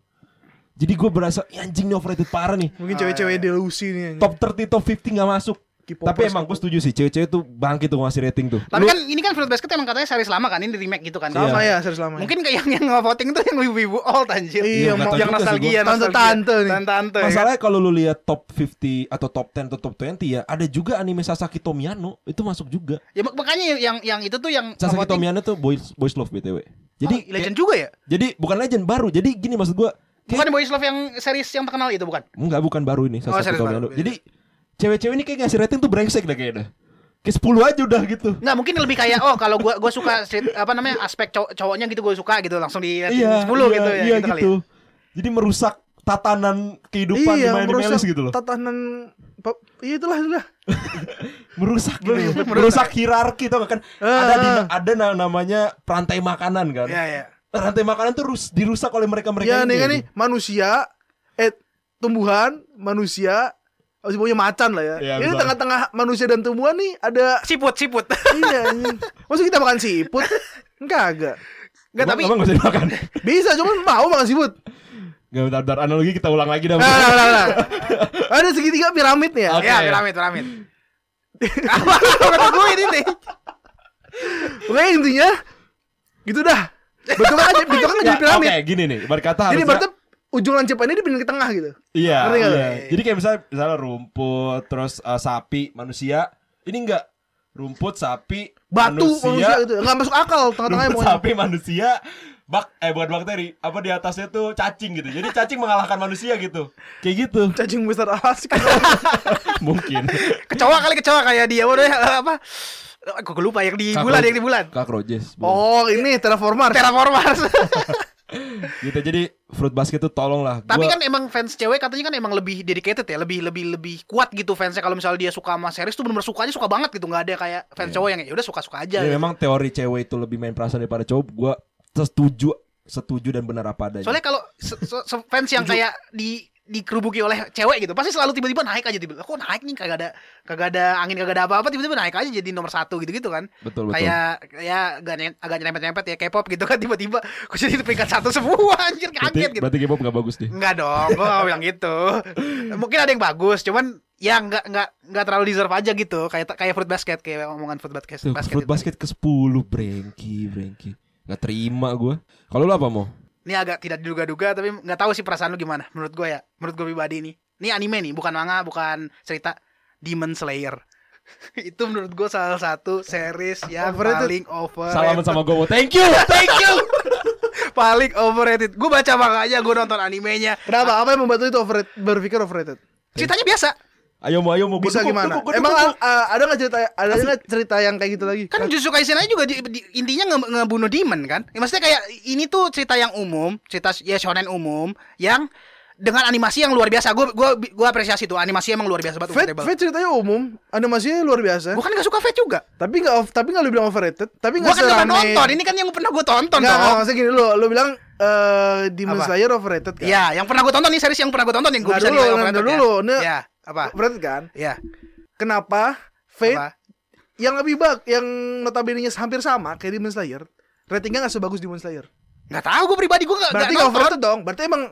Jadi 0.78 0.94
gue 0.94 1.10
berasa 1.10 1.42
"Ih, 1.50 1.58
anjing 1.58 1.90
nih 1.90 1.96
overrated 1.98 2.30
parah 2.30 2.54
nih. 2.54 2.70
Mungkin 2.78 2.94
cewek-cewek 2.94 3.34
iya. 3.34 3.42
delusi 3.42 3.90
nih 3.90 4.04
anjing. 4.14 4.22
top 4.22 4.32
30 4.38 4.70
top 4.70 4.82
50 4.86 5.16
nggak 5.18 5.30
masuk 5.34 5.58
Tapi 5.94 6.20
emang 6.26 6.44
gue 6.44 6.52
setuju 6.52 6.76
sih, 6.78 6.90
cewek-cewek 6.90 7.28
tuh 7.28 7.40
bangkit 7.40 7.88
tuh 7.88 7.96
ngasih 7.96 8.20
rating 8.22 8.46
tuh. 8.48 8.60
Tapi 8.62 8.82
Lu- 8.82 8.88
kan 8.88 8.98
ini 9.00 9.16
kan 9.18 9.32
Fruit 9.32 9.46
Basket 9.46 9.70
emang 9.70 9.84
katanya 9.84 10.04
series 10.04 10.26
lama 10.26 10.46
kan 10.46 10.58
ini 10.58 10.74
remake 10.74 11.00
gitu 11.02 11.16
kan. 11.16 11.30
sama 11.30 11.58
Iya. 11.58 11.78
ya 11.78 11.86
serius 11.86 11.96
lama. 11.96 12.18
Mungkin 12.18 12.38
kayak 12.40 12.56
yang 12.58 12.68
yang 12.76 13.00
voting 13.00 13.30
tuh 13.30 13.40
yang 13.42 13.56
ibu-ibu 13.62 13.98
old 13.98 14.28
anjir. 14.28 14.60
Iya, 14.60 14.92
tahu 14.92 15.14
yang 15.14 15.30
sih 15.30 15.36
nostalgia. 15.38 15.80
Tante-tante 15.82 16.54
nih. 16.58 16.70
Tante-tante. 16.70 17.18
ya? 17.18 17.24
Masalahnya 17.24 17.58
kalau 17.58 17.78
lu 17.78 17.90
lihat 17.90 18.18
top 18.22 18.50
50 18.50 19.06
atau 19.08 19.28
top 19.28 19.46
10 19.50 19.68
atau 19.68 19.78
top 19.78 19.94
20 19.94 20.26
ya, 20.26 20.40
ada 20.42 20.64
juga 20.64 20.96
anime 20.96 21.22
Sasaki 21.22 21.56
Tomiyano 21.56 22.20
itu 22.24 22.42
masuk 22.42 22.66
juga. 22.66 23.00
Ya 23.12 23.22
mak- 23.22 23.32
makanya 23.32 23.78
yang 23.78 23.96
yang 24.02 24.20
itu 24.20 24.36
tuh 24.36 24.48
yang 24.48 24.74
Sasaki 24.74 25.06
Tomiyano 25.06 25.40
tuh 25.40 25.54
boys 25.54 25.94
boys 25.94 26.12
love 26.12 26.28
BTW. 26.28 26.60
Jadi 26.98 27.16
Jadi 27.20 27.30
legend 27.30 27.54
juga 27.54 27.74
ya? 27.76 27.88
jadi 28.04 28.34
bukan 28.34 28.56
legend 28.56 28.82
baru. 28.82 29.06
Jadi 29.08 29.30
gini 29.32 29.54
maksud 29.54 29.72
gua, 29.72 29.94
Bukan 30.26 30.44
Boys 30.50 30.68
Love 30.68 30.82
yang 30.82 30.98
series 31.16 31.48
yang 31.48 31.64
terkenal 31.64 31.88
itu 31.88 32.04
bukan? 32.04 32.20
enggak 32.34 32.60
bukan 32.60 32.82
baru 32.82 33.06
ini 33.06 33.22
Oh, 33.22 33.32
Sasaki 33.32 33.56
Tomiyano. 33.56 33.88
baru. 33.88 33.96
Jadi 33.96 34.12
cewek-cewek 34.78 35.14
ini 35.14 35.24
kayak 35.24 35.38
ngasih 35.44 35.58
rating 35.58 35.78
tuh 35.78 35.90
brengsek 35.90 36.22
dah 36.22 36.32
kayaknya. 36.32 36.70
Kayak 37.18 37.34
10 37.36 37.68
aja 37.68 37.80
udah 37.82 38.02
gitu. 38.06 38.30
Nggak 38.38 38.56
mungkin 38.56 38.74
lebih 38.78 38.96
kayak 38.96 39.18
oh 39.20 39.34
kalau 39.34 39.58
gua 39.58 39.74
gua 39.76 39.90
suka 39.90 40.22
street, 40.22 40.54
apa 40.54 40.70
namanya 40.70 41.02
aspek 41.02 41.28
cow- 41.28 41.50
cowoknya 41.50 41.86
gitu 41.86 42.00
gua 42.00 42.14
suka 42.14 42.38
gitu 42.40 42.56
langsung 42.56 42.78
di 42.78 43.02
Iya, 43.02 43.42
10 43.42 43.50
iya, 43.50 43.66
gitu 43.68 43.90
ya 43.90 44.02
iya 44.06 44.16
gitu, 44.16 44.28
kali 44.28 44.40
gitu. 44.40 44.52
Jadi 45.12 45.28
merusak 45.28 45.74
tatanan 46.00 46.56
kehidupan 46.88 47.34
di 47.34 47.42
iya, 47.42 47.52
main 47.52 47.66
merusak 47.66 48.00
gitu 48.00 48.20
loh. 48.22 48.32
tatanan 48.32 48.76
iya 49.80 49.98
itulah 49.98 50.16
itulah. 50.16 50.44
merusak 51.60 51.98
gitu. 51.98 52.14
Merusak. 52.14 52.46
merusak 52.46 52.88
hierarki 52.94 53.50
tau 53.50 53.58
gak 53.60 53.70
kan 53.76 53.80
Ah. 53.98 54.22
ada 54.22 54.34
di, 54.36 54.48
ada 54.70 54.92
na- 54.94 55.18
namanya 55.18 55.74
perantai 55.82 56.22
makanan 56.22 56.70
kan 56.70 56.86
ya. 56.86 56.94
Iya 56.94 57.04
iya. 57.04 57.22
rantai 57.50 57.82
makanan 57.82 58.12
tuh 58.12 58.28
rus, 58.28 58.52
dirusak 58.52 58.92
oleh 58.92 59.10
mereka 59.10 59.34
mereka 59.34 59.50
Ya 59.50 59.64
nih 59.64 59.76
kan 59.76 59.88
nih 59.90 60.00
manusia 60.14 60.86
eh 61.34 61.50
tumbuhan 61.98 62.62
manusia 62.72 63.57
masih 63.98 64.16
punya 64.16 64.36
macan 64.36 64.70
lah 64.72 64.84
ya. 64.84 64.96
Iya, 64.98 65.14
Ini 65.18 65.26
betul. 65.26 65.40
tengah-tengah 65.42 65.80
manusia 65.90 66.26
dan 66.26 66.40
tumbuhan 66.40 66.74
nih 66.74 66.94
ada 66.98 67.42
Siput 67.42 67.74
siput. 67.74 68.06
iya 68.32 68.70
anjing. 68.70 68.96
Maksud 69.26 69.44
kita 69.44 69.58
makan 69.58 69.78
siput? 69.78 70.24
Enggak 70.78 71.02
agak. 71.12 71.34
Enggak 71.90 72.06
tapi 72.06 72.20
emang 72.22 72.38
gak 72.38 72.46
bisa 72.46 72.54
dimakan 72.54 72.86
Bisa 73.20 73.50
cuman 73.58 73.76
mau 73.82 74.06
makan 74.06 74.26
siput. 74.26 74.52
Gak 75.28 75.42
bentar, 75.44 75.60
bentar 75.60 75.78
analogi 75.82 76.12
kita 76.14 76.28
ulang 76.30 76.48
lagi 76.48 76.64
dah 76.66 76.78
Nah, 76.78 76.86
nah, 76.86 77.10
nah, 77.10 77.28
nah. 77.28 77.46
Ada 78.32 78.48
segitiga 78.54 78.94
piramid 78.94 79.34
nih 79.34 79.44
ya. 79.44 79.50
Oke. 79.58 79.66
ya 79.66 79.76
piramid 79.82 80.12
piramid. 80.14 80.44
Apa 81.74 81.94
kata 82.28 82.46
gue 82.50 82.66
ini 82.72 82.84
nih? 82.92 83.04
Pokoknya 84.64 84.88
intinya 84.90 85.28
gitu 86.24 86.40
dah. 86.42 86.60
Bentuknya 87.08 87.44
kan 87.44 87.54
bentuknya 87.64 87.88
kan 87.88 87.96
Ya, 87.98 88.04
jadi 88.04 88.18
piramid. 88.20 88.48
Oke 88.48 88.56
gini 88.64 88.82
nih 88.84 88.98
berkata 89.04 89.42
Jadi 89.48 89.62
harusnya 89.62 89.68
berarti 89.68 89.86
ujung 90.28 90.60
ini 90.60 90.68
dipindahin 90.68 91.24
ke 91.24 91.28
tengah 91.28 91.48
gitu. 91.56 91.70
Iya, 91.96 92.18
Ngerti 92.28 92.38
iya. 92.40 92.68
Jadi 92.92 93.00
kayak 93.00 93.16
misalnya, 93.16 93.40
misalnya 93.48 93.76
rumput 93.80 94.62
Terus 94.68 95.00
uh, 95.00 95.16
sapi, 95.16 95.72
manusia 95.72 96.28
Ini 96.68 96.78
enggak 96.84 97.04
Rumput, 97.56 97.98
sapi, 97.98 98.52
Batu 98.70 99.02
manusia, 99.02 99.64
gitu. 99.64 99.80
Enggak 99.80 99.96
masuk 100.04 100.14
akal 100.14 100.42
tengah-tengahnya 100.52 100.90
Rumput, 100.92 101.06
sapi, 101.08 101.30
manusia 101.32 101.90
Bak, 102.48 102.72
eh 102.80 102.92
bukan 102.92 103.08
bakteri 103.12 103.56
Apa 103.60 103.80
di 103.80 103.90
atasnya 103.92 104.28
tuh 104.28 104.52
cacing 104.52 105.00
gitu 105.00 105.08
Jadi 105.12 105.28
cacing 105.32 105.58
mengalahkan 105.60 105.96
manusia 105.96 106.36
gitu 106.36 106.72
Kayak 107.00 107.28
gitu 107.28 107.42
Cacing 107.56 107.88
besar 107.88 108.08
asik. 108.12 108.52
Mungkin 109.66 110.08
Kecoa 110.48 110.76
kali 110.80 110.94
kecoa 111.00 111.20
kayak 111.24 111.46
dia 111.48 111.64
udah 111.64 112.20
apa? 112.24 112.36
Gue 113.24 113.40
lupa 113.40 113.64
yang 113.64 113.78
di 113.80 113.96
bulan 113.96 114.20
yang 114.20 114.36
di 114.36 114.42
bulan. 114.44 114.64
Kak 114.68 114.84
Rojes 114.90 115.32
Oh, 115.40 115.88
ini 115.88 116.20
Terraformers. 116.20 116.76
Terraformers. 116.76 117.40
Gitu 118.84 118.98
jadi 119.00 119.32
Fruit 119.48 119.72
Basket 119.72 119.96
tuh 119.96 120.12
tolong 120.12 120.44
lah 120.44 120.60
Tapi 120.60 120.84
Gua- 120.84 120.92
kan 120.92 121.00
emang 121.00 121.32
fans 121.32 121.56
cewek 121.56 121.80
katanya 121.80 122.12
kan 122.12 122.14
emang 122.20 122.32
lebih 122.36 122.60
dedicated 122.60 123.08
ya, 123.08 123.16
lebih 123.16 123.40
lebih 123.40 123.64
lebih 123.72 123.96
kuat 124.04 124.28
gitu 124.36 124.52
fansnya. 124.52 124.84
Kalau 124.84 124.92
misalnya 124.92 125.16
dia 125.16 125.32
suka 125.32 125.56
sama 125.56 125.72
series 125.72 125.96
tuh 125.96 126.04
benar-benar 126.04 126.28
sukanya 126.28 126.52
suka 126.52 126.68
banget 126.68 126.92
gitu, 126.92 127.08
nggak 127.08 127.22
ada 127.24 127.34
kayak 127.40 127.62
fans 127.72 127.92
cowok 127.96 128.08
yang 128.12 128.20
ya 128.20 128.32
udah 128.36 128.44
suka-suka 128.44 128.76
aja. 128.84 129.00
Jadi 129.00 129.08
gitu. 129.08 129.16
memang 129.16 129.32
teori 129.32 129.68
cewek 129.72 130.00
itu 130.04 130.14
lebih 130.20 130.36
main 130.36 130.52
perasaan 130.52 130.84
daripada 130.84 131.08
cowok 131.08 131.24
Gua 131.32 131.52
setuju 131.96 132.52
Setuju 132.88 133.36
dan 133.36 133.44
benar 133.44 133.68
apa 133.68 133.92
adanya. 133.92 134.00
Soalnya 134.08 134.24
kalau 134.24 134.40
se- 134.56 134.80
se- 134.80 135.04
se- 135.04 135.26
fans 135.28 135.52
yang 135.52 135.68
kayak 135.68 135.92
di 136.08 136.40
dikerubuki 136.68 137.24
oleh 137.24 137.48
cewek 137.50 137.88
gitu, 137.88 137.96
pasti 137.96 138.12
selalu 138.12 138.36
tiba-tiba 138.36 138.60
naik 138.60 138.84
aja 138.84 139.00
tiba 139.00 139.18
Kok 139.24 139.40
naik 139.40 139.64
nih 139.64 139.74
kagak 139.74 139.96
ada 139.96 140.08
kagak 140.44 140.68
ada 140.76 140.84
angin 141.00 141.16
kagak 141.16 141.34
ada 141.40 141.44
apa-apa 141.48 141.72
tiba-tiba 141.72 141.96
naik 141.96 142.14
aja 142.14 142.28
jadi 142.28 142.50
nomor 142.52 142.68
satu 142.68 143.00
gitu-gitu 143.00 143.32
kan. 143.32 143.48
Betul 143.64 143.88
betul 143.88 143.96
Kayak 143.96 144.44
ya 144.60 145.00
agak 145.00 145.40
agak 145.40 145.56
nyerempet-nyerempet 145.58 146.04
ya 146.04 146.16
K-pop 146.20 146.44
gitu 146.52 146.64
kan 146.68 146.76
tiba-tiba 146.76 147.18
kok 147.48 147.56
jadi 147.56 147.80
peringkat 147.80 148.08
satu 148.12 148.28
semua 148.28 148.76
anjir 148.78 149.08
Berarti, 149.08 149.40
kaget 149.40 149.50
gitu. 149.56 149.62
berarti 149.64 149.78
K-pop 149.82 150.00
gak 150.04 150.14
bagus 150.14 150.34
deh 150.36 150.50
Enggak 150.52 150.74
dong, 150.76 151.08
gua 151.16 151.24
gak 151.24 151.44
bilang 151.48 151.62
gitu. 151.64 151.96
Mungkin 152.76 152.98
ada 153.00 153.10
yang 153.10 153.22
bagus, 153.22 153.64
cuman 153.64 153.84
ya 154.20 154.36
enggak 154.38 154.62
enggak 154.68 154.88
enggak 155.08 155.24
terlalu 155.24 155.44
deserve 155.48 155.72
aja 155.72 155.90
gitu. 155.96 156.20
Kayak 156.28 156.46
kayak 156.54 156.74
fruit 156.76 156.90
basket 156.90 157.18
kayak 157.24 157.48
omongan 157.48 157.80
fruit 157.80 157.96
basket. 157.96 158.18
Tuh, 158.20 158.36
basket 158.36 158.54
fruit 158.54 158.68
basket 158.68 158.94
ke 159.00 159.06
10 159.08 159.16
Brengki 159.64 160.46
Brengki 160.52 160.92
Gak 161.28 161.44
terima 161.44 161.92
gue 161.92 162.16
Kalau 162.48 162.64
lu 162.64 162.72
apa 162.72 162.88
mau? 162.88 163.04
Ini 163.48 163.54
agak 163.56 163.80
tidak 163.80 164.04
diduga-duga 164.04 164.52
tapi 164.52 164.68
nggak 164.84 165.00
tahu 165.00 165.16
sih 165.16 165.24
perasaan 165.24 165.56
lu 165.56 165.58
gimana 165.58 165.88
menurut 165.96 166.12
gue 166.12 166.28
ya. 166.36 166.44
Menurut 166.60 166.74
gue 166.76 166.86
pribadi 166.92 167.24
ini. 167.24 167.32
Ini 167.58 167.72
anime 167.72 168.04
nih, 168.04 168.12
bukan 168.12 168.36
manga, 168.36 168.60
bukan 168.60 169.08
cerita 169.24 169.56
Demon 170.04 170.36
Slayer. 170.36 170.76
itu 171.72 171.82
menurut 171.88 172.12
gue 172.12 172.28
salah 172.28 172.60
satu 172.60 173.00
series 173.00 173.64
yang 173.72 173.96
Overrated. 173.96 174.20
paling 174.20 174.44
over. 174.52 174.92
Salaman 174.92 175.24
sama 175.24 175.40
gue 175.44 175.64
Thank 175.68 175.96
you 175.96 176.04
Thank 176.28 176.52
you 176.60 176.74
paling 177.78 178.12
overrated. 178.18 178.76
Gue 178.76 178.90
baca 178.90 179.12
manganya, 179.16 179.58
gue 179.62 179.74
nonton 179.74 180.00
animenya. 180.02 180.60
Kenapa? 180.66 181.00
Apa 181.00 181.14
yang 181.14 181.24
membuat 181.24 181.46
itu 181.46 181.56
overrated, 181.56 181.94
berpikir 181.96 182.38
overrated? 182.42 182.78
Ceritanya 183.14 183.44
biasa. 183.48 183.68
Ayo 184.20 184.42
mau 184.42 184.50
ayo 184.50 184.66
mau 184.66 184.76
Gua 184.76 184.84
Bisa 184.84 184.98
dukung, 184.98 185.14
gimana? 185.14 185.38
dukung, 185.38 185.54
Emang 185.54 185.70
dukung. 185.70 185.94
uh, 185.96 186.24
ada 186.26 186.42
nggak 186.42 186.58
cerita 186.58 186.78
ada 186.90 187.12
nggak 187.14 187.38
cerita 187.44 187.76
yang 187.78 187.94
kayak 187.96 188.12
gitu 188.14 188.24
lagi? 188.24 188.42
Kan 188.46 188.66
Jujutsu 188.66 188.90
Kaisen 188.90 189.14
aja 189.14 189.26
juga 189.26 189.44
di, 189.44 189.62
di- 189.62 189.86
intinya 189.94 190.34
nge, 190.34 190.38
ngebunuh 190.48 190.88
demon 190.88 191.22
kan. 191.24 191.46
Ya, 191.48 191.58
maksudnya 191.58 191.82
kayak 191.84 192.00
ini 192.24 192.44
tuh 192.44 192.66
cerita 192.68 192.94
yang 192.94 193.14
umum, 193.14 193.62
cerita 193.64 193.94
ya 194.00 194.16
shonen 194.16 194.46
umum 194.46 194.90
yang 195.16 195.46
dengan 195.94 196.22
animasi 196.24 196.62
yang 196.62 196.70
luar 196.70 196.86
biasa. 196.88 197.10
Gue 197.10 197.30
gua 197.30 197.54
gua 197.54 197.88
apresiasi 197.88 198.26
tuh 198.26 198.34
animasi 198.34 198.70
emang 198.70 198.86
luar 198.86 198.98
biasa 199.00 199.18
banget. 199.18 199.34
Fate. 199.34 199.54
Fate 199.56 199.78
ceritanya 199.80 200.10
umum, 200.10 200.50
animasinya 200.68 201.22
luar 201.22 201.38
biasa. 201.38 201.74
Gua 201.74 201.84
kan 201.84 201.92
gak 201.92 202.02
suka 202.04 202.18
Fate 202.18 202.34
juga. 202.36 202.58
Tapi 202.74 202.94
nggak 202.98 203.14
off- 203.16 203.30
tapi 203.30 203.48
nggak 203.50 203.62
lu 203.62 203.70
bilang 203.70 203.86
overrated, 203.86 204.34
tapi 204.36 204.58
Gua 204.58 204.66
nggak 204.68 204.82
kan 204.82 205.06
serame. 205.06 205.14
nonton. 205.14 205.46
Ini 205.48 205.62
kan 205.62 205.74
yang 205.76 205.90
pernah 205.90 206.10
gue 206.10 206.24
tonton 206.24 206.58
Nggak, 206.58 206.74
nggak, 206.76 206.94
maksudnya 206.96 207.16
gini 207.16 207.30
lu, 207.30 207.46
lu 207.54 207.66
bilang 207.68 207.88
eh 208.18 208.90
Demon 208.90 209.14
Apa? 209.14 209.26
Slayer 209.26 209.50
overrated 209.52 209.94
kan? 209.94 210.02
Iya, 210.02 210.24
yang 210.34 210.46
pernah 210.46 210.62
gue 210.62 210.74
tonton 210.74 210.90
nih 210.90 210.98
series 210.98 211.18
yang 211.18 211.30
pernah 211.30 211.46
gue 211.46 211.54
tonton 211.54 211.70
yang 211.70 211.82
gue 211.82 211.94
bisa 211.94 212.10
dulu, 212.10 212.18
overrated 212.18 212.58
dulu. 212.60 212.90
ya. 212.90 213.06
Nih- 213.06 213.22
Iya, 213.22 213.38
apa? 213.68 213.92
Overrated 213.92 214.20
kan? 214.24 214.42
Iya. 214.56 214.80
Kenapa 215.36 216.00
Fate 216.24 216.56
Apa? 216.56 216.68
yang 217.36 217.54
lebih 217.60 217.76
bag, 217.76 218.02
yang 218.08 218.24
notabene-nya 218.64 219.12
hampir 219.14 219.44
sama 219.44 219.76
kayak 219.76 220.00
Demon 220.00 220.10
Slayer, 220.10 220.42
ratingnya 220.88 221.28
nggak 221.28 221.34
sebagus 221.36 221.60
Demon 221.60 221.78
Slayer. 221.78 222.08
Nggak 222.48 222.64
tahu 222.64 222.82
gue 222.88 222.98
pribadi 223.04 223.28
gue 223.28 223.36
nggak 223.36 223.52
Berarti 223.52 223.74
nggak 223.76 223.88
overrated 223.92 224.20
dong. 224.24 224.40
Berarti 224.42 224.62
emang 224.64 224.82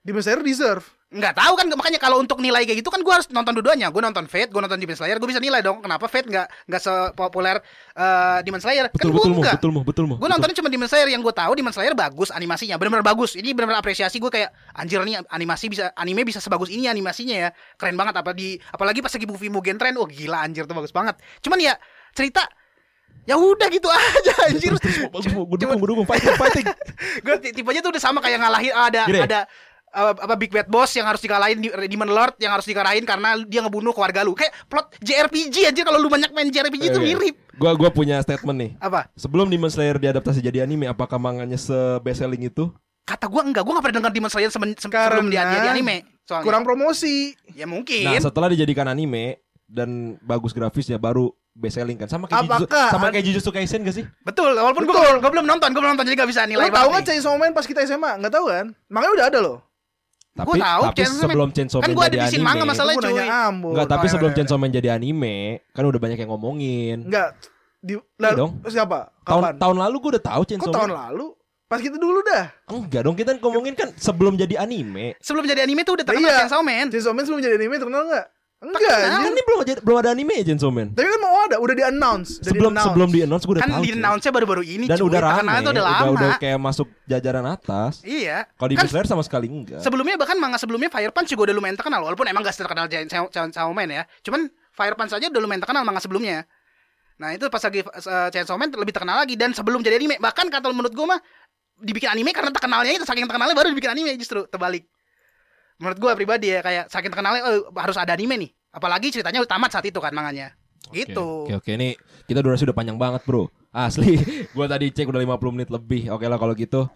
Demon 0.00 0.22
Slayer 0.24 0.40
deserve. 0.40 0.86
Nggak 1.06 1.38
tahu 1.38 1.54
kan 1.54 1.70
makanya 1.70 2.02
kalau 2.02 2.18
untuk 2.18 2.42
nilai 2.42 2.66
kayak 2.66 2.82
gitu 2.82 2.90
kan 2.90 2.98
gue 2.98 3.14
harus 3.14 3.30
nonton 3.30 3.54
dua-duanya. 3.54 3.94
Gue 3.94 4.02
nonton 4.02 4.26
Fate, 4.26 4.50
gue 4.50 4.58
nonton 4.58 4.74
Demon 4.74 4.98
Slayer, 4.98 5.22
gue 5.22 5.28
bisa 5.30 5.38
nilai 5.38 5.62
dong 5.62 5.78
kenapa 5.78 6.10
Fate 6.10 6.26
nggak 6.26 6.66
nggak 6.66 6.80
sepopuler 6.82 7.62
eh, 7.94 8.38
Demon 8.42 8.58
Slayer. 8.58 8.90
Betul 8.90 9.14
kan 9.14 9.22
betul 9.22 9.32
gue 9.38 9.44
betul 9.46 9.70
betul 9.86 10.04
mau 10.10 10.18
Gue 10.18 10.26
nontonnya 10.26 10.56
cuma 10.58 10.66
Demon 10.66 10.90
Slayer 10.90 11.06
yang 11.14 11.22
gue 11.22 11.30
tahu 11.30 11.54
Demon 11.54 11.70
Slayer 11.70 11.94
bagus 11.94 12.34
animasinya, 12.34 12.74
benar-benar 12.74 13.06
bagus. 13.06 13.38
Ini 13.38 13.54
benar-benar 13.54 13.86
apresiasi 13.86 14.18
gue 14.18 14.30
kayak 14.34 14.50
anjir 14.74 14.98
nih 15.06 15.22
animasi 15.30 15.70
bisa 15.70 15.94
anime 15.94 16.26
bisa 16.26 16.42
sebagus 16.42 16.74
ini 16.74 16.90
animasinya 16.90 17.38
ya. 17.38 17.48
Keren 17.78 17.94
banget 17.94 18.18
apa 18.18 18.34
di 18.34 18.58
apalagi 18.74 18.98
pas 18.98 19.14
lagi 19.14 19.30
movie 19.30 19.46
Mugen 19.46 19.78
Train, 19.78 19.94
oh 19.94 20.10
gila 20.10 20.42
anjir 20.42 20.66
tuh 20.66 20.74
bagus 20.74 20.90
banget. 20.90 21.22
Cuman 21.38 21.62
ya 21.62 21.78
cerita 22.18 22.42
ya 23.26 23.34
udah 23.34 23.68
gitu 23.68 23.90
aja 23.90 24.32
anjir. 24.46 24.72
gue 24.78 25.58
dukung 25.58 25.78
gue 25.78 25.88
dukung 25.90 26.06
fighting 26.06 26.34
fighting 26.38 26.66
gue 27.26 27.34
tipenya 27.50 27.82
tuh 27.82 27.90
udah 27.90 28.02
sama 28.02 28.22
kayak 28.22 28.38
ngalahin 28.38 28.70
ada 28.70 29.02
Gini. 29.10 29.20
ada 29.26 29.40
uh, 29.96 30.12
apa 30.14 30.36
Big 30.36 30.52
Bad 30.52 30.68
Boss 30.68 30.92
yang 30.92 31.02
harus 31.02 31.18
dikalahin 31.18 31.56
di 31.56 31.66
Demon 31.88 32.06
Lord 32.06 32.36
yang 32.36 32.52
harus 32.52 32.62
dikalahin 32.62 33.02
karena 33.02 33.40
dia 33.42 33.60
ngebunuh 33.60 33.90
keluarga 33.90 34.20
lu. 34.20 34.36
Kayak 34.36 34.52
plot 34.68 34.92
JRPG 35.00 35.54
anjir 35.66 35.82
kalau 35.82 35.96
lu 35.96 36.06
banyak 36.06 36.30
main 36.30 36.46
JRPG 36.46 36.92
itu 36.92 37.00
mirip. 37.00 37.34
gue 37.56 37.70
gue 37.72 37.88
punya 37.88 38.20
statement 38.20 38.52
nih 38.54 38.70
Apa? 38.76 39.08
sebelum 39.16 39.48
Demon 39.48 39.72
Slayer 39.72 39.96
diadaptasi 39.96 40.44
jadi 40.44 40.60
anime 40.60 40.84
apakah 40.84 41.16
manganya 41.16 41.56
se 41.56 41.72
best 42.04 42.20
selling 42.20 42.44
itu 42.44 42.68
Kata 43.00 43.30
gua 43.30 43.40
enggak, 43.40 43.62
gua 43.62 43.78
gak 43.78 43.84
pernah 43.86 43.96
dengar 44.02 44.12
Demon 44.12 44.28
Slayer 44.28 44.50
semen, 44.50 44.74
se- 44.74 44.90
Karena 44.90 45.08
sebelum 45.08 45.30
dia, 45.30 45.46
di 45.46 45.68
anime. 45.70 45.96
Soalnya. 46.20 46.42
Kurang 46.42 46.62
promosi. 46.62 47.32
ya 47.54 47.64
mungkin. 47.64 48.02
nah 48.02 48.18
setelah 48.18 48.50
dijadikan 48.50 48.84
anime 48.84 49.38
dan 49.62 50.18
bagus 50.20 50.50
grafisnya 50.50 50.94
baru 50.96 51.30
best 51.50 51.78
selling 51.78 51.96
kan 51.96 52.06
sama 52.06 52.26
kayak 52.26 52.44
Jujutsu, 52.44 52.66
Apakah 52.66 52.86
sama 52.90 53.06
ad- 53.06 53.12
kayak 53.14 53.24
Jujutsu 53.24 53.50
Kaisen 53.50 53.80
gak 53.80 53.94
sih 53.94 54.04
Betul, 54.20 54.52
walaupun 54.52 54.84
gua, 54.84 54.94
Betul. 54.98 55.14
gua 55.18 55.30
belum 55.32 55.46
nonton, 55.46 55.68
gua 55.70 55.80
belum 55.80 55.92
nonton 55.94 56.04
jadi 56.04 56.16
gak 56.18 56.28
bisa 56.28 56.42
nilai 56.44 56.66
Lo 56.66 56.74
tau 56.74 56.90
nih. 56.92 57.02
Chainsaw 57.02 57.34
Man 57.34 57.50
pas 57.50 57.64
kita 57.64 57.80
SMA? 57.82 58.10
Nggak 58.20 58.32
tahu 58.32 58.46
kan? 58.46 58.66
Makanya 58.86 59.12
udah 59.14 59.26
ada 59.30 59.38
loh. 59.40 59.56
Tapi 60.36 60.46
Gua 60.46 60.56
tahu 60.60 60.82
tapi 60.84 60.96
Chainsaw 61.00 61.22
sebelum 61.24 61.48
Chainsaw 61.50 61.80
Kan 61.80 61.88
Man 61.88 61.96
gua 61.96 62.04
ada 62.04 62.16
di 62.28 62.38
manga 62.38 62.60
anime 62.60 62.68
masalah. 62.68 62.92
Itu 62.92 63.00
gua 63.00 63.08
cuy. 63.08 63.16
nanya 63.16 63.36
Ambon. 63.48 63.70
Enggak, 63.72 63.88
tapi 63.88 64.06
sebelum. 64.06 64.30
Chainsaw 64.36 64.58
Man 64.60 64.70
jadi 64.70 64.88
anime 64.92 65.36
kan 65.72 65.82
udah 65.82 66.00
banyak 66.00 66.18
yang 66.20 66.30
ngomongin. 66.30 66.96
Enggak. 67.08 67.28
Di, 67.80 67.94
Iya 67.94 68.02
lalu, 68.20 68.36
dong. 68.36 68.52
Siapa? 68.66 68.98
Tahun 69.22 69.42
Kapan? 69.42 69.54
tahun 69.56 69.76
lalu 69.80 69.94
gue 69.96 70.10
udah 70.14 70.24
tahu 70.24 70.42
Kok 70.42 70.48
Chainsaw 70.52 70.72
tahun 70.72 70.90
Man. 70.92 70.98
lalu? 71.08 71.26
Pas 71.66 71.80
kita 71.82 71.96
dulu 71.96 72.22
dah. 72.22 72.44
Enggak 72.68 73.00
dong, 73.02 73.16
kita 73.16 73.30
ngomongin 73.40 73.74
kan 73.74 73.88
sebelum 73.96 74.36
jadi 74.36 74.60
anime. 74.60 75.18
Sebelum 75.18 75.42
jadi 75.42 75.66
anime 75.66 75.82
tuh 75.82 75.96
udah 75.96 76.04
terkenal 76.04 76.28
Iya. 76.28 76.38
Chainsaw 76.44 76.62
Man. 76.62 76.86
Chainsaw 76.92 77.10
Man 77.10 77.24
sebelum 77.24 77.40
jadi 77.40 77.56
anime 77.56 77.74
terkenal 77.74 78.02
nggak? 78.06 78.26
Enggak, 78.56 78.88
Kan 78.88 79.28
ini 79.28 79.42
belum 79.44 79.58
ada 79.68 79.72
belum 79.84 79.98
ada 80.00 80.10
anime 80.16 80.40
Chainsaw 80.40 80.72
Man. 80.72 80.88
Tapi 80.96 81.04
kan 81.04 81.20
mau 81.20 81.44
ada, 81.44 81.60
udah 81.60 81.74
di 81.76 81.84
announce. 81.84 82.40
Sebelum 82.40 82.72
sebelum 82.72 83.08
di 83.12 83.20
announce 83.20 83.44
gue 83.44 83.60
udah 83.60 83.62
Kan 83.62 83.70
tahu. 83.76 83.82
di 83.84 83.90
cuy. 83.92 83.98
announce-nya 84.00 84.32
baru-baru 84.32 84.62
ini 84.64 84.84
Dan 84.88 84.96
cuy. 84.96 85.06
udah 85.12 85.20
rame, 85.20 85.32
Terkenalnya 85.36 85.60
tuh 85.60 85.72
udah 85.76 85.84
udah, 85.84 86.00
lama. 86.00 86.12
udah 86.16 86.30
kayak 86.40 86.58
masuk 86.58 86.88
jajaran 87.04 87.44
atas. 87.44 87.92
Iya. 88.00 88.48
Kalau 88.48 88.68
di 88.72 88.76
Kan 88.80 88.88
Slayer 88.88 89.04
sama 89.04 89.20
sekali 89.20 89.46
enggak. 89.52 89.84
sebelumnya 89.84 90.16
bahkan 90.16 90.40
manga 90.40 90.56
sebelumnya 90.56 90.88
Fire 90.88 91.12
Punch 91.12 91.28
juga 91.28 91.52
udah 91.52 91.54
lumayan 91.54 91.76
terkenal 91.76 92.00
walaupun 92.00 92.24
emang 92.24 92.40
gak 92.40 92.56
terkenal 92.56 92.88
Chainsaw 92.88 93.68
Man 93.76 93.92
ya. 93.92 94.08
Cuman 94.24 94.48
Fire 94.72 94.96
Punch 94.96 95.12
aja 95.12 95.26
udah 95.28 95.40
lumayan 95.44 95.60
terkenal 95.60 95.84
manga 95.84 96.00
sebelumnya. 96.00 96.48
Nah, 97.20 97.36
itu 97.36 97.44
pas 97.52 97.60
lagi 97.60 97.84
uh, 97.84 98.28
Chainsaw 98.32 98.56
Man 98.56 98.72
lebih 98.72 98.96
terkenal 98.96 99.20
lagi 99.20 99.36
dan 99.36 99.52
sebelum 99.52 99.84
jadi 99.84 100.00
anime 100.00 100.16
bahkan 100.16 100.48
kata 100.48 100.72
menurut 100.72 100.96
gua 100.96 101.16
mah 101.16 101.20
dibikin 101.76 102.08
anime 102.08 102.32
karena 102.32 102.48
terkenalnya 102.48 102.96
itu 102.96 103.04
saking 103.04 103.28
terkenalnya 103.28 103.52
baru 103.52 103.68
dibikin 103.68 103.92
anime 103.92 104.16
justru 104.16 104.48
terbalik. 104.48 104.88
Menurut 105.76 105.98
gua 106.00 106.12
pribadi 106.16 106.52
ya 106.52 106.64
kayak 106.64 106.88
saking 106.88 107.12
terkenalnya 107.12 107.42
oh, 107.44 107.72
harus 107.76 107.96
ada 108.00 108.16
anime 108.16 108.48
nih. 108.48 108.50
Apalagi 108.72 109.12
ceritanya 109.12 109.44
udah 109.44 109.50
tamat 109.50 109.70
saat 109.72 109.86
itu 109.88 110.00
kan 110.00 110.12
manganya. 110.12 110.52
Gitu. 110.94 111.50
Oke 111.50 111.54
oke 111.58 111.70
ini 111.74 111.98
kita 112.30 112.40
durasi 112.40 112.62
udah 112.64 112.76
panjang 112.76 112.96
banget 112.96 113.22
bro. 113.26 113.50
Asli, 113.76 114.16
gua 114.56 114.64
tadi 114.64 114.88
cek 114.88 115.12
udah 115.12 115.20
50 115.36 115.54
menit 115.56 115.68
lebih. 115.68 116.08
Oke 116.08 116.24
lah 116.24 116.40
kalau 116.40 116.56
gitu. 116.56 116.88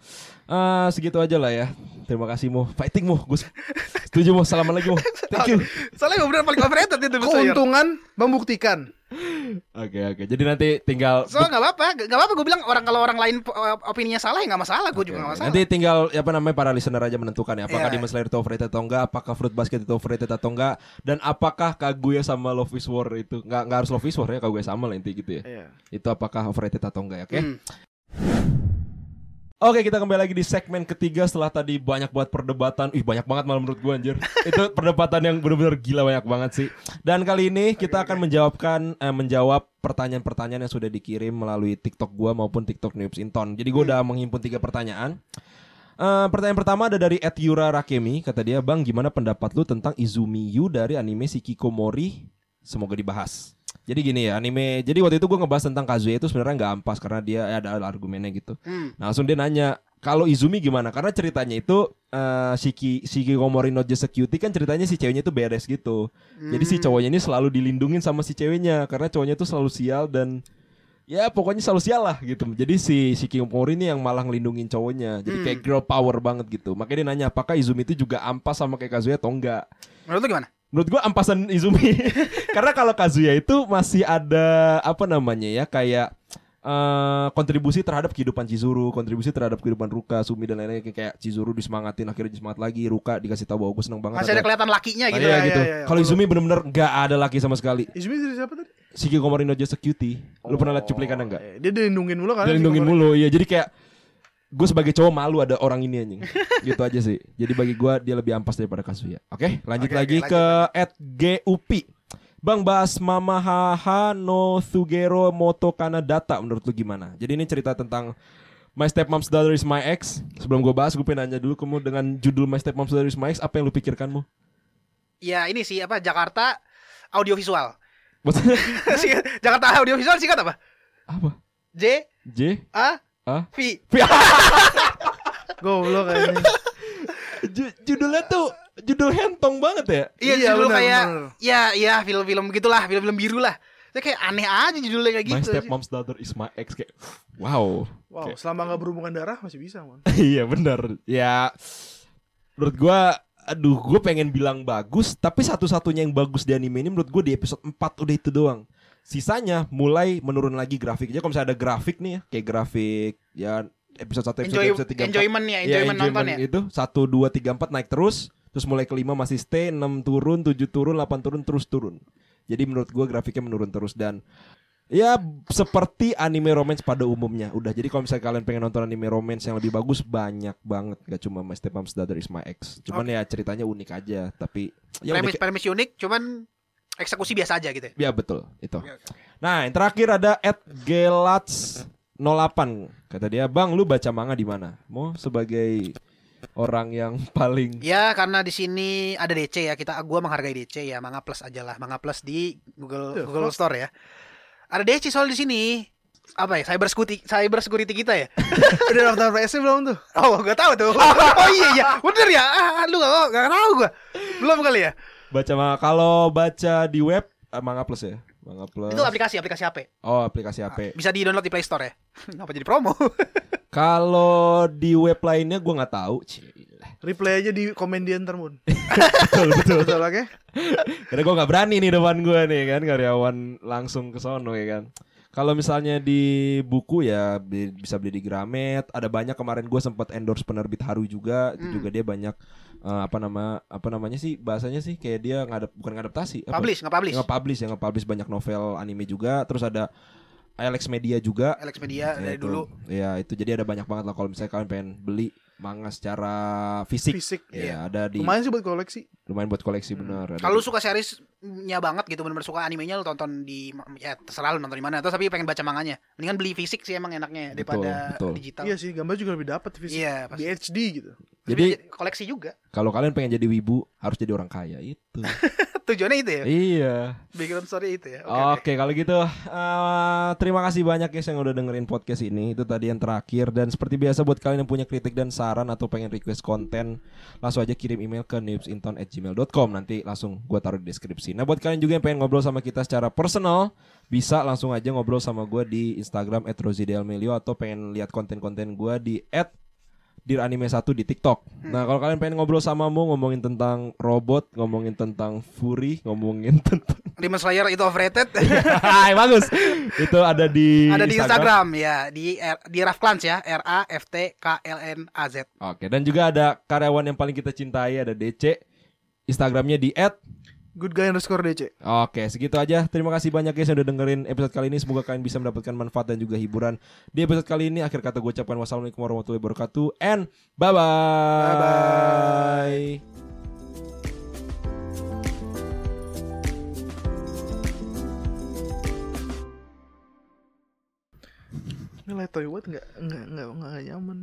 Ah 0.49 0.89
segitu 0.89 1.21
aja 1.21 1.37
lah 1.37 1.53
ya. 1.53 1.69
Terima 2.09 2.25
kasih 2.25 2.49
mu. 2.49 2.65
Fighting 2.73 3.05
mu. 3.05 3.21
Gue 3.29 3.45
setuju 4.09 4.33
mu. 4.33 4.41
Salaman 4.41 4.81
lagi 4.81 4.89
mu. 4.89 4.97
Thank 5.29 5.53
you. 5.53 5.57
Soalnya 5.93 6.25
bener 6.25 6.41
paling 6.41 6.61
overrated 6.65 6.99
itu. 6.99 7.17
Keuntungan 7.21 8.01
membuktikan. 8.17 8.89
Oke 9.75 9.99
oke. 10.15 10.23
Jadi 10.23 10.43
nanti 10.47 10.69
tinggal 10.87 11.27
So 11.27 11.43
nggak 11.43 11.59
apa-apa, 11.59 11.85
nggak 12.07 12.15
apa-apa 12.15 12.33
gue 12.39 12.45
bilang 12.47 12.61
orang 12.63 12.83
kalau 12.87 12.99
orang 13.03 13.19
lain 13.19 13.35
uh, 13.43 13.75
opininya 13.91 14.17
salah 14.17 14.39
ya 14.39 14.47
nggak 14.47 14.63
masalah, 14.63 14.89
gue 14.95 15.03
juga 15.03 15.19
nggak 15.19 15.31
masalah. 15.35 15.47
Nanti 15.51 15.61
tinggal 15.67 15.97
ya 16.15 16.23
apa 16.23 16.31
namanya 16.31 16.55
para 16.55 16.71
listener 16.71 17.03
aja 17.03 17.19
menentukan 17.19 17.59
ya 17.59 17.65
apakah 17.67 17.87
Iya. 17.91 17.93
Demon 17.99 18.07
Slayer 18.07 18.27
itu 18.31 18.37
overrated 18.39 18.71
atau 18.71 18.81
enggak, 18.87 19.01
apakah 19.11 19.33
Fruit 19.35 19.51
Basket 19.51 19.83
itu 19.83 19.91
overrated 19.91 20.31
atau 20.31 20.49
enggak, 20.49 20.79
dan 21.03 21.19
apakah 21.19 21.75
Kaguya 21.75 22.23
sama 22.23 22.55
Love 22.55 22.71
is 22.79 22.87
War 22.87 23.11
itu 23.19 23.43
enggak 23.43 23.61
enggak 23.67 23.77
harus 23.83 23.91
Love 23.91 24.07
is 24.07 24.15
War 24.15 24.29
ya 24.31 24.39
Kaguya 24.39 24.63
sama 24.63 24.87
lah 24.87 24.95
inti 24.95 25.11
gitu 25.11 25.31
ya. 25.39 25.43
Iya. 25.43 25.65
Itu 25.91 26.07
apakah 26.07 26.47
overrated 26.47 26.79
atau 26.79 27.03
enggak 27.03 27.19
ya, 27.19 27.25
oke? 27.27 27.39
Hmm. 27.43 27.55
Oke 29.61 29.85
kita 29.85 30.01
kembali 30.01 30.25
lagi 30.25 30.33
di 30.33 30.41
segmen 30.41 30.81
ketiga 30.81 31.21
setelah 31.29 31.53
tadi 31.53 31.77
banyak 31.77 32.09
buat 32.09 32.33
perdebatan. 32.33 32.89
Ih 32.97 33.05
banyak 33.05 33.29
banget 33.29 33.45
malah 33.45 33.61
menurut 33.61 33.77
gue 33.77 33.93
anjir. 33.93 34.15
Itu 34.49 34.73
perdebatan 34.73 35.21
yang 35.21 35.37
bener-bener 35.37 35.77
gila 35.77 36.01
banyak 36.01 36.25
banget 36.25 36.51
sih. 36.57 36.67
Dan 37.05 37.21
kali 37.21 37.53
ini 37.53 37.77
kita 37.77 38.01
akan 38.01 38.25
menjawabkan 38.25 38.97
eh, 38.97 39.13
Menjawab 39.13 39.69
pertanyaan-pertanyaan 39.85 40.65
yang 40.65 40.73
sudah 40.73 40.89
dikirim 40.89 41.29
melalui 41.29 41.77
TikTok 41.77 42.09
gue 42.09 42.33
maupun 42.33 42.65
TikTok 42.65 42.97
Noobs 42.97 43.21
Inton. 43.21 43.53
Jadi 43.53 43.69
gue 43.69 43.83
udah 43.85 44.01
menghimpun 44.01 44.41
tiga 44.41 44.57
pertanyaan. 44.57 45.21
Eh, 45.93 46.25
Pertanyaan 46.33 46.57
pertama 46.57 46.89
ada 46.89 46.97
dari 46.97 47.21
Ed 47.21 47.37
Yura 47.37 47.69
Rakemi. 47.69 48.25
Kata 48.25 48.41
dia 48.41 48.65
Bang 48.65 48.81
gimana 48.81 49.13
pendapat 49.13 49.53
lu 49.53 49.61
tentang 49.61 49.93
Izumi 49.93 50.49
Yu 50.57 50.73
dari 50.73 50.97
anime 50.97 51.29
Shikikomori 51.29 52.25
Semoga 52.65 52.97
dibahas 52.97 53.60
jadi 53.81 53.99
gini 54.05 54.21
ya 54.29 54.37
anime 54.37 54.85
Jadi 54.85 55.01
waktu 55.01 55.17
itu 55.17 55.25
gue 55.25 55.39
ngebahas 55.41 55.65
tentang 55.65 55.85
Kazuya 55.89 56.21
itu 56.21 56.29
sebenarnya 56.29 56.53
nggak 56.53 56.71
ampas 56.81 56.97
Karena 57.01 57.19
dia 57.19 57.41
ya, 57.49 57.57
ada 57.59 57.81
argumennya 57.81 58.29
gitu 58.29 58.53
Hmm. 58.61 58.93
Nah, 58.99 59.09
langsung 59.09 59.25
dia 59.25 59.33
nanya, 59.33 59.81
kalau 60.01 60.25
Izumi 60.29 60.61
gimana? 60.61 60.89
Karena 60.93 61.09
ceritanya 61.09 61.57
itu 61.57 61.89
eh 62.13 62.53
Shiki 62.57 63.05
Shiki 63.05 63.33
Komori 63.37 63.69
no 63.73 63.81
Just 63.81 64.05
a 64.05 64.09
Cutie 64.09 64.37
kan 64.37 64.53
ceritanya 64.53 64.85
si 64.85 64.97
ceweknya 64.97 65.25
itu 65.25 65.33
beres 65.33 65.65
gitu. 65.65 66.09
Jadi 66.37 66.65
si 66.67 66.75
cowoknya 66.81 67.09
ini 67.09 67.21
selalu 67.21 67.47
dilindungin 67.53 68.01
sama 68.03 68.21
si 68.21 68.33
ceweknya 68.37 68.85
karena 68.85 69.07
cowoknya 69.07 69.33
itu 69.37 69.45
selalu 69.45 69.69
sial 69.71 70.05
dan 70.09 70.41
ya 71.09 71.29
pokoknya 71.29 71.61
selalu 71.61 71.81
sial 71.81 72.01
lah 72.05 72.17
gitu. 72.21 72.49
Jadi 72.53 72.75
si 72.81 72.97
Shiki 73.17 73.41
Komori 73.41 73.77
ini 73.77 73.89
yang 73.89 74.01
malah 74.01 74.25
ngelindungin 74.25 74.69
cowoknya. 74.69 75.21
Jadi 75.25 75.37
kayak 75.45 75.59
girl 75.61 75.81
power 75.81 76.17
banget 76.21 76.49
gitu. 76.49 76.73
Makanya 76.73 76.97
dia 76.97 77.07
nanya 77.07 77.25
apakah 77.29 77.53
Izumi 77.57 77.85
itu 77.85 77.93
juga 77.93 78.21
ampas 78.25 78.57
sama 78.57 78.77
kayak 78.77 78.97
Kazuya 78.97 79.15
atau 79.17 79.31
enggak? 79.31 79.65
Menurut 80.05 80.21
lu 80.21 80.27
gimana? 80.33 80.47
Menurut 80.71 80.87
gua 80.87 81.01
ampasan 81.03 81.51
Izumi. 81.51 81.99
Karena 82.55 82.71
kalau 82.71 82.95
Kazuya 82.95 83.35
itu 83.35 83.67
masih 83.67 84.07
ada 84.07 84.79
apa 84.79 85.03
namanya 85.03 85.51
ya 85.51 85.67
kayak 85.67 86.15
eh, 86.63 87.27
kontribusi 87.35 87.83
terhadap 87.83 88.15
kehidupan 88.15 88.47
Chizuru, 88.47 88.95
kontribusi 88.95 89.35
terhadap 89.35 89.59
kehidupan 89.59 89.91
Ruka, 89.91 90.23
Sumi 90.23 90.47
dan 90.47 90.63
lain-lain 90.63 90.79
kayak, 90.95 91.19
Chizuru 91.19 91.51
disemangatin 91.51 92.07
akhirnya 92.07 92.31
disemangat 92.31 92.63
lagi, 92.63 92.87
Ruka 92.87 93.19
dikasih 93.19 93.43
tahu 93.43 93.67
bahwa 93.67 93.71
gue 93.75 93.83
seneng 93.83 93.99
banget. 93.99 94.23
Masih 94.23 94.33
ada 94.33 94.43
kelihatan 94.47 94.69
lakinya 94.71 95.07
gitu. 95.11 95.27
iya, 95.27 95.35
ya, 95.35 95.39
gitu. 95.43 95.61
iya, 95.61 95.75
iya. 95.83 95.85
Kalau 95.91 95.99
Izumi 95.99 96.23
bener-bener 96.23 96.59
nggak 96.63 96.91
ada 97.09 97.15
laki 97.19 97.37
sama 97.43 97.59
sekali. 97.59 97.91
Izumi 97.91 98.15
dari 98.15 98.35
siapa 98.39 98.53
tadi? 98.55 98.71
Shiki 98.95 99.17
Komori 99.19 99.43
no 99.43 99.55
Just 99.59 99.75
a 99.75 99.79
Cutie. 99.79 100.19
Lu 100.47 100.55
pernah 100.55 100.79
liat 100.79 100.87
cuplikannya 100.87 101.25
enggak? 101.27 101.41
Eh, 101.43 101.55
Dia 101.59 101.71
dilindungin 101.75 102.15
mulu 102.15 102.31
kan? 102.31 102.47
Dia 102.47 102.55
lindungin 102.55 102.83
mulu, 102.87 103.11
iya. 103.11 103.27
Jadi 103.27 103.43
kayak 103.43 103.67
gue 104.51 104.67
sebagai 104.67 104.91
cowok 104.91 105.13
malu 105.15 105.39
ada 105.39 105.55
orang 105.63 105.81
ini 105.87 106.03
anjing. 106.03 106.21
gitu 106.67 106.81
aja 106.83 106.99
sih. 106.99 107.17
Jadi 107.39 107.53
bagi 107.55 107.73
gue 107.73 107.93
dia 108.03 108.15
lebih 108.19 108.35
ampas 108.35 108.59
daripada 108.59 108.83
Kazuya. 108.83 109.23
Oke, 109.31 109.63
lanjut 109.63 109.89
Oke, 109.89 109.97
lagi 109.97 110.17
oke, 110.19 110.27
ke 110.27 110.43
at 110.75 110.91
GUP. 110.99 111.87
Bang 112.41 112.65
bahas 112.65 112.97
Mama 112.97 113.37
Haha 113.37 114.17
no 114.17 114.57
Sugero 114.65 115.29
Moto 115.29 115.69
Kana 115.69 116.01
Data 116.01 116.41
menurut 116.41 116.65
lu 116.65 116.73
gimana? 116.73 117.13
Jadi 117.21 117.37
ini 117.37 117.45
cerita 117.45 117.77
tentang 117.77 118.17
My 118.73 118.89
Stepmom's 118.89 119.29
Daughter 119.29 119.53
is 119.53 119.61
My 119.61 119.83
Ex. 119.85 120.25
Sebelum 120.41 120.65
gue 120.65 120.73
bahas, 120.73 120.97
gue 120.97 121.05
pengen 121.05 121.27
nanya 121.27 121.37
dulu 121.37 121.53
kamu 121.53 121.85
dengan 121.85 122.03
judul 122.17 122.49
My 122.49 122.57
Stepmom's 122.57 122.89
Daughter 122.89 123.07
is 123.07 123.19
My 123.19 123.29
Ex, 123.29 123.37
apa 123.37 123.61
yang 123.61 123.69
lu 123.69 123.73
pikirkanmu? 123.73 124.25
Ya 125.21 125.45
ini 125.45 125.61
sih 125.61 125.77
apa 125.85 126.01
Jakarta 126.01 126.57
audiovisual. 127.13 127.77
Jakarta 129.45 129.77
audiovisual 129.77 130.17
singkat 130.17 130.41
apa? 130.41 130.57
apa? 131.05 131.29
J 131.77 132.09
J? 132.25 132.63
A 132.73 132.99
A? 133.23 133.45
V. 133.47 133.57
Goblok 135.63 136.05
kayaknya. 136.07 136.41
Ju- 137.43 137.75
judulnya 137.83 138.21
tuh 138.25 138.49
judul 138.81 139.09
hentong 139.11 139.57
banget 139.57 139.85
ya? 139.85 140.05
Iya, 140.17 140.33
Iya, 140.35 140.49
judul 140.51 140.67
benar, 140.67 140.77
kayak 140.77 141.03
benar. 141.03 141.25
ya 141.37 141.61
ya 141.73 141.93
film-film 142.01 142.45
gitulah, 142.49 142.81
film-film 142.85 143.13
biru 143.13 143.37
lah. 143.37 143.57
Saya 143.91 144.01
kayak 144.01 144.19
aneh 144.23 144.47
aja 144.47 144.77
judulnya 144.79 145.11
kayak 145.13 145.27
My 145.27 145.35
gitu. 145.37 145.51
Stepmom's 145.51 145.85
Daughter 145.85 146.15
is 146.15 146.31
My 146.31 146.47
Ex 146.55 146.73
kayak 146.73 146.95
wow. 147.35 147.83
Wow, 148.07 148.33
selama 148.33 148.65
nggak 148.65 148.79
berhubungan 148.79 149.11
darah 149.11 149.37
masih 149.37 149.59
bisa, 149.59 149.83
man. 149.83 149.99
iya 150.17 150.43
bener 150.43 150.95
Ya 151.03 151.51
Menurut 152.55 152.75
gua 152.75 152.99
Aduh 153.41 153.79
gue 153.81 153.99
pengen 153.99 154.29
bilang 154.29 154.61
bagus 154.61 155.11
Tapi 155.13 155.41
satu-satunya 155.41 156.03
yang 156.03 156.13
bagus 156.13 156.43
di 156.43 156.53
anime 156.53 156.77
ini 156.77 156.93
Menurut 156.93 157.09
gue 157.09 157.23
di 157.23 157.33
episode 157.33 157.57
4 157.59 157.73
udah 157.73 158.13
itu 158.13 158.29
doang 158.29 158.63
Sisanya 159.11 159.67
mulai 159.67 160.23
menurun 160.23 160.55
lagi 160.55 160.79
grafiknya. 160.79 161.19
Kalau 161.19 161.35
misalnya 161.35 161.51
ada 161.51 161.57
grafik 161.59 161.99
nih 161.99 162.11
ya 162.15 162.21
Kayak 162.31 162.45
grafik 162.47 163.13
Ya 163.35 163.53
episode 163.99 164.23
1 164.31 164.47
episode, 164.47 164.47
Enjoy, 164.47 164.65
episode 164.71 164.89
3 164.95 165.07
enjoyment 165.11 165.45
ya, 165.45 165.59
Iya, 165.59 165.83
enjoyment 165.83 165.99
nonton 165.99 166.25
ya. 166.31 166.37
Itu 166.39 166.59
1, 166.71 166.71
2, 166.71 167.27
3, 167.27 167.59
4 167.59 167.75
naik 167.75 167.87
terus 167.91 168.31
Terus 168.51 168.65
mulai 168.67 168.83
kelima 168.87 169.15
masih 169.15 169.39
stay 169.39 169.71
6 169.71 169.79
turun, 170.03 170.43
7 170.43 170.55
turun, 170.67 170.95
8 170.99 171.23
turun, 171.23 171.41
terus 171.43 171.63
turun. 171.67 172.03
Jadi 172.51 172.63
menurut 172.67 172.91
gua 172.91 173.07
grafiknya 173.07 173.47
menurun 173.47 173.71
terus 173.71 173.95
Dan 173.95 174.19
Ya 174.91 175.15
seperti 175.47 176.11
anime 176.19 176.51
romance 176.51 176.83
pada 176.83 177.07
umumnya. 177.07 177.47
Udah 177.55 177.71
jadi 177.71 177.87
kalau 177.87 178.03
misalnya 178.03 178.27
kalian 178.27 178.43
pengen 178.43 178.67
nonton 178.67 178.83
anime 178.83 179.07
romance 179.07 179.47
yang 179.47 179.55
lebih 179.55 179.71
bagus 179.71 180.03
Banyak 180.03 180.59
banget. 180.67 180.99
Gak 181.07 181.21
cuma 181.23 181.39
My 181.47 181.55
Stepmom's 181.55 181.95
Daughter 181.95 182.19
is 182.19 182.27
My 182.27 182.43
Ex. 182.43 182.83
Cuman 182.83 183.07
ya 183.07 183.23
ceritanya 183.23 183.63
unik 183.63 183.87
aja 183.87 184.35
Tapi 184.35 184.75
ya 184.99 185.15
premis 185.15 185.31
unik 185.31 185.39
premis 185.39 185.63
unik, 185.63 185.89
cuman 185.95 186.43
eksekusi 187.01 187.33
biasa 187.33 187.57
aja 187.57 187.69
gitu. 187.73 187.89
ya. 187.97 188.07
Ya 188.07 188.09
betul 188.13 188.45
itu. 188.61 188.79
Nah 189.41 189.65
yang 189.65 189.73
terakhir 189.73 190.07
ada 190.21 190.37
Ed 190.39 190.61
Gelats 190.85 191.85
08 192.21 193.01
Kata 193.11 193.27
dia 193.27 193.43
Bang 193.51 193.75
lu 193.75 193.83
baca 193.83 194.07
manga 194.15 194.31
di 194.37 194.47
mana? 194.47 194.79
Mau 194.87 195.11
sebagai 195.19 195.91
orang 196.55 196.95
yang 196.95 197.13
paling 197.37 197.83
Ya 197.83 198.15
karena 198.15 198.39
di 198.39 198.55
sini 198.55 199.19
ada 199.19 199.35
DC 199.35 199.67
ya. 199.67 199.75
Kita 199.75 199.99
gua 200.07 200.23
menghargai 200.23 200.55
DC 200.55 200.87
ya. 200.87 201.03
Manga 201.03 201.19
Plus 201.19 201.43
aja 201.43 201.59
lah. 201.65 201.75
Manga 201.75 201.99
Plus 201.99 202.23
di 202.23 202.55
Google 202.79 203.19
The 203.19 203.27
Google 203.27 203.51
Store 203.51 203.75
ya. 203.75 203.91
Ada 204.71 204.87
DC 204.87 205.11
soal 205.11 205.27
di 205.27 205.35
sini. 205.35 205.83
Apa 206.39 206.63
ya? 206.63 206.71
Cyber 206.71 206.87
security 206.87 207.19
cyber 207.27 207.59
security 207.59 207.91
kita 207.91 208.15
ya? 208.15 208.31
Udah 208.95 209.11
daftar 209.11 209.35
PS 209.35 209.59
belum 209.59 209.91
tuh? 209.91 209.97
oh 210.23 210.39
gak 210.39 210.55
tahu 210.55 210.71
tuh. 210.79 210.95
Oh 210.95 211.49
iya 211.51 211.67
iya. 211.75 211.85
Bener 211.99 212.27
ya? 212.31 212.45
Ah, 212.47 212.87
lu 212.87 212.95
gak, 213.03 213.27
gak 213.35 213.51
tahu 213.51 213.69
gua. 213.83 213.89
Belum 214.39 214.57
kali 214.63 214.87
ya 214.87 214.95
baca 215.31 215.53
manga. 215.55 215.75
Kalau 215.79 216.29
baca 216.29 216.75
di 216.85 216.99
web 216.99 217.25
eh, 217.25 217.61
Manga 217.63 217.83
Plus 217.87 218.03
ya. 218.03 218.19
Manga 218.41 218.65
Plus. 218.65 218.89
itu 218.91 219.03
aplikasi 219.05 219.37
aplikasi 219.37 219.61
HP 219.61 220.01
Oh, 220.01 220.25
aplikasi 220.25 220.65
HP. 220.65 220.97
bisa 220.97 221.13
di 221.13 221.21
download 221.21 221.45
di 221.45 221.53
Play 221.53 221.61
Store 221.61 221.85
ya 221.85 221.93
ngapa 222.35 222.51
jadi 222.57 222.65
promo 222.65 222.89
Kalau 223.71 224.67
di 224.67 224.99
web 224.99 225.15
lainnya 225.23 225.55
gua 225.63 225.79
nggak 225.79 225.95
tahu. 225.95 226.19
Replay 227.01 227.39
aja 227.39 227.55
di 227.55 227.71
komen 227.71 228.03
di 228.03 228.11
mun. 228.35 228.59
betul 229.31 229.47
betul. 229.55 229.77
Betul 229.87 230.01
oke? 230.03 230.21
Karena 231.07 231.21
gua 231.23 231.33
nggak 231.39 231.49
berani 231.49 231.79
nih 231.79 231.95
depan 231.95 232.19
gua 232.19 232.43
nih 232.51 232.67
kan 232.67 232.83
karyawan 232.83 233.35
langsung 233.63 234.11
ke 234.11 234.19
sono 234.19 234.59
ya 234.59 234.65
kan. 234.75 234.83
Kalau 235.31 235.51
misalnya 235.51 235.95
di 235.95 236.21
buku 236.61 237.03
ya 237.03 237.39
bi- 237.39 237.71
bisa 237.71 237.95
beli 237.95 238.19
di 238.19 238.21
Gramet. 238.21 238.87
Ada 238.89 239.07
banyak 239.07 239.33
kemarin 239.33 239.63
gua 239.63 239.79
sempat 239.79 240.11
endorse 240.11 240.43
penerbit 240.43 240.79
Haru 240.79 241.03
juga. 241.05 241.55
Itu 241.55 241.65
Hmm. 241.65 241.73
juga 241.73 241.87
dia 241.87 242.03
banyak 242.03 242.35
eh, 242.81 243.01
apa 243.01 243.15
nama 243.15 243.61
apa 243.63 243.87
namanya 243.87 244.17
sih 244.17 244.35
bahasanya 244.35 244.81
sih 244.81 244.97
kayak 244.97 245.19
dia 245.21 245.37
ngadap 245.43 245.69
bukan 245.71 245.93
ngadaptasi 245.93 246.43
publish 246.43 246.81
nggak 246.81 246.89
publish 246.91 247.13
nge-publish 247.13 247.59
ya 247.59 247.67
nge-publish 247.69 248.05
banyak 248.05 248.25
novel 248.25 248.73
anime 248.73 249.05
juga 249.05 249.45
terus 249.45 249.61
ada 249.61 249.93
Alex 250.57 250.89
Media 250.89 251.17
juga 251.17 251.53
Alex 251.55 251.77
Media 251.77 252.11
Ya, 252.11 252.19
dari 252.19 252.41
itu. 252.41 252.49
dulu 252.49 252.65
ya 252.89 253.21
itu 253.21 253.33
jadi 253.33 253.53
ada 253.53 253.63
banyak 253.63 253.85
banget 253.85 254.03
lah 254.03 254.13
kalau 254.13 254.33
misalnya 254.33 254.49
kalian 254.49 254.65
pengen 254.67 254.89
beli 254.97 255.29
manga 255.61 255.87
secara 255.87 256.33
fisik. 256.83 257.13
Fisik, 257.13 257.41
Ya, 257.47 257.85
ada 257.85 258.09
di 258.09 258.17
Lumayan 258.17 258.41
sih 258.41 258.49
buat 258.49 258.61
koleksi. 258.61 259.05
lumayan 259.23 259.47
buat 259.47 259.61
koleksi 259.61 259.93
bener. 259.93 260.25
Ada 260.27 260.41
Kalau 260.41 260.57
lu 260.57 260.59
di- 260.59 260.65
suka 260.65 260.81
seriesnya 260.81 261.77
banget 261.77 262.03
gitu 262.05 262.19
bener-bener 262.19 262.43
suka 262.43 262.61
animenya 262.61 262.97
lu 262.97 263.05
tonton 263.05 263.45
di 263.45 263.69
ya 263.95 264.17
terserah 264.17 264.51
lu 264.51 264.59
nonton 264.59 264.75
di 264.75 264.81
mana 264.81 264.99
atau 264.99 265.07
tapi 265.07 265.29
pengen 265.29 265.45
baca 265.45 265.61
manganya. 265.61 266.01
Mendingan 266.17 266.35
beli 266.35 266.51
fisik 266.51 266.81
sih 266.81 266.93
emang 266.93 267.13
enaknya 267.13 267.53
daripada 267.53 268.17
betul. 268.17 268.33
digital. 268.33 268.63
Iya 268.65 268.75
sih, 268.75 268.89
gambar 268.91 269.15
juga 269.15 269.31
lebih 269.31 269.47
dapat 269.47 269.71
fisik. 269.77 269.95
Iya, 269.95 270.15
Di 270.25 270.29
pasti. 270.33 270.43
HD 270.49 270.77
gitu. 270.91 271.11
Jadi 271.41 271.65
koleksi 271.89 272.23
juga. 272.25 272.53
Kalau 272.71 272.89
kalian 272.95 273.11
pengen 273.11 273.35
jadi 273.35 273.47
wibu 273.51 273.83
harus 273.99 274.15
jadi 274.15 274.31
orang 274.31 274.47
kaya 274.47 274.79
itu. 274.79 275.19
Tujuannya 275.91 276.17
itu 276.23 276.31
ya. 276.31 276.43
iya. 276.47 276.97
Background 277.35 277.67
story 277.67 277.99
itu 277.99 278.07
ya. 278.07 278.23
Oke, 278.55 278.79
kalau 278.79 278.95
gitu 278.95 279.17
eh, 279.27 280.29
terima 280.39 280.63
kasih 280.63 280.87
banyak 280.87 281.11
guys 281.11 281.27
yang 281.27 281.43
udah 281.43 281.51
dengerin 281.51 281.83
podcast 281.83 282.23
ini. 282.23 282.55
Itu 282.55 282.63
tadi 282.63 282.87
yang 282.87 283.01
terakhir 283.01 283.51
dan 283.51 283.67
seperti 283.67 283.99
biasa 283.99 284.23
buat 284.23 284.39
kalian 284.39 284.63
yang 284.63 284.69
punya 284.71 284.85
kritik 284.87 285.11
dan 285.11 285.33
saran 285.33 285.67
atau 285.67 285.91
pengen 285.91 286.07
request 286.07 286.39
konten, 286.45 287.03
langsung 287.43 287.59
aja 287.59 287.75
kirim 287.75 287.99
email 287.99 288.23
ke 288.23 288.39
newsinton@gmail.com 288.39 289.67
nanti 289.73 289.99
langsung 290.07 290.39
gua 290.47 290.63
taruh 290.63 290.79
di 290.79 290.87
deskripsi. 290.87 291.35
Nah, 291.35 291.43
buat 291.43 291.59
kalian 291.59 291.83
juga 291.83 291.99
yang 291.99 292.03
pengen 292.07 292.23
ngobrol 292.23 292.45
sama 292.45 292.63
kita 292.63 292.87
secara 292.87 293.11
personal, 293.11 293.75
bisa 294.07 294.39
langsung 294.47 294.71
aja 294.71 294.95
ngobrol 294.95 295.19
sama 295.19 295.43
gua 295.43 295.67
di 295.67 295.99
Instagram 295.99 296.47
@rozidelmelio 296.47 297.35
atau 297.35 297.51
pengen 297.57 297.91
lihat 297.91 298.15
konten-konten 298.15 298.79
gua 298.79 298.95
di 298.95 299.19
@diranime1 300.21 300.85
di 300.93 301.03
TikTok. 301.03 301.65
Nah, 301.65 301.85
kalau 301.89 301.97
kalian 301.97 302.21
pengen 302.21 302.35
ngobrol 302.37 302.61
sama 302.61 302.87
mu 302.87 303.09
ngomongin 303.09 303.41
tentang 303.41 303.91
robot, 303.97 304.49
ngomongin 304.53 304.93
tentang 304.93 305.41
furry, 305.41 305.99
ngomongin 306.05 306.61
tentang 306.67 306.97
Demon 307.17 307.37
Slayer 307.37 307.69
itu 307.69 307.81
overrated. 307.85 308.33
Hai, 308.85 309.13
bagus. 309.13 309.45
Itu 310.01 310.21
ada 310.25 310.49
di 310.49 310.89
Ada 310.89 311.05
di 311.05 311.15
Instagram 311.21 311.65
ya, 311.77 311.95
di 312.09 312.37
R- 312.41 312.65
di 312.65 312.79
Raf 312.81 312.97
Clans 312.97 313.21
ya, 313.21 313.41
R 313.45 313.61
A 313.61 313.85
F 313.85 314.09
T 314.09 314.37
K 314.41 314.57
L 314.61 314.79
N 314.81 314.99
A 315.13 315.25
Z. 315.29 315.45
Oke, 315.61 315.85
dan 315.85 316.01
juga 316.01 316.33
ada 316.33 316.57
karyawan 316.65 317.13
yang 317.13 317.17
paling 317.17 317.33
kita 317.37 317.53
cintai 317.53 318.01
ada 318.01 318.17
DC. 318.17 318.57
Instagramnya 319.29 319.77
di 319.77 319.93
Good 320.71 320.95
guy 320.95 321.11
underscore 321.11 321.43
DC. 321.43 321.75
Oke, 321.83 322.23
segitu 322.31 322.55
aja. 322.55 322.87
Terima 322.87 323.11
kasih 323.11 323.27
banyak 323.27 323.51
guys 323.51 323.67
yang 323.67 323.75
udah 323.75 323.87
dengerin 323.91 324.23
episode 324.23 324.55
kali 324.55 324.71
ini. 324.71 324.79
Semoga 324.79 325.03
kalian 325.03 325.19
bisa 325.19 325.35
mendapatkan 325.35 325.75
manfaat 325.75 326.07
dan 326.07 326.15
juga 326.15 326.39
hiburan 326.39 326.79
di 327.11 327.27
episode 327.27 327.43
kali 327.43 327.67
ini. 327.67 327.83
Akhir 327.83 327.99
kata 327.99 328.23
gue 328.23 328.31
ucapkan 328.31 328.55
wassalamualaikum 328.55 329.03
warahmatullahi 329.03 329.43
wabarakatuh 329.43 329.99
and 329.99 330.31
bye 330.55 330.71
bye. 330.71 331.51
Bye-bye. 331.51 333.03
Ini 342.07 342.13
letoy 342.15 342.47
banget 342.47 342.79
nggak 342.79 342.85
nggak 343.27 343.47
nggak 343.59 343.83
nyaman. 343.91 344.19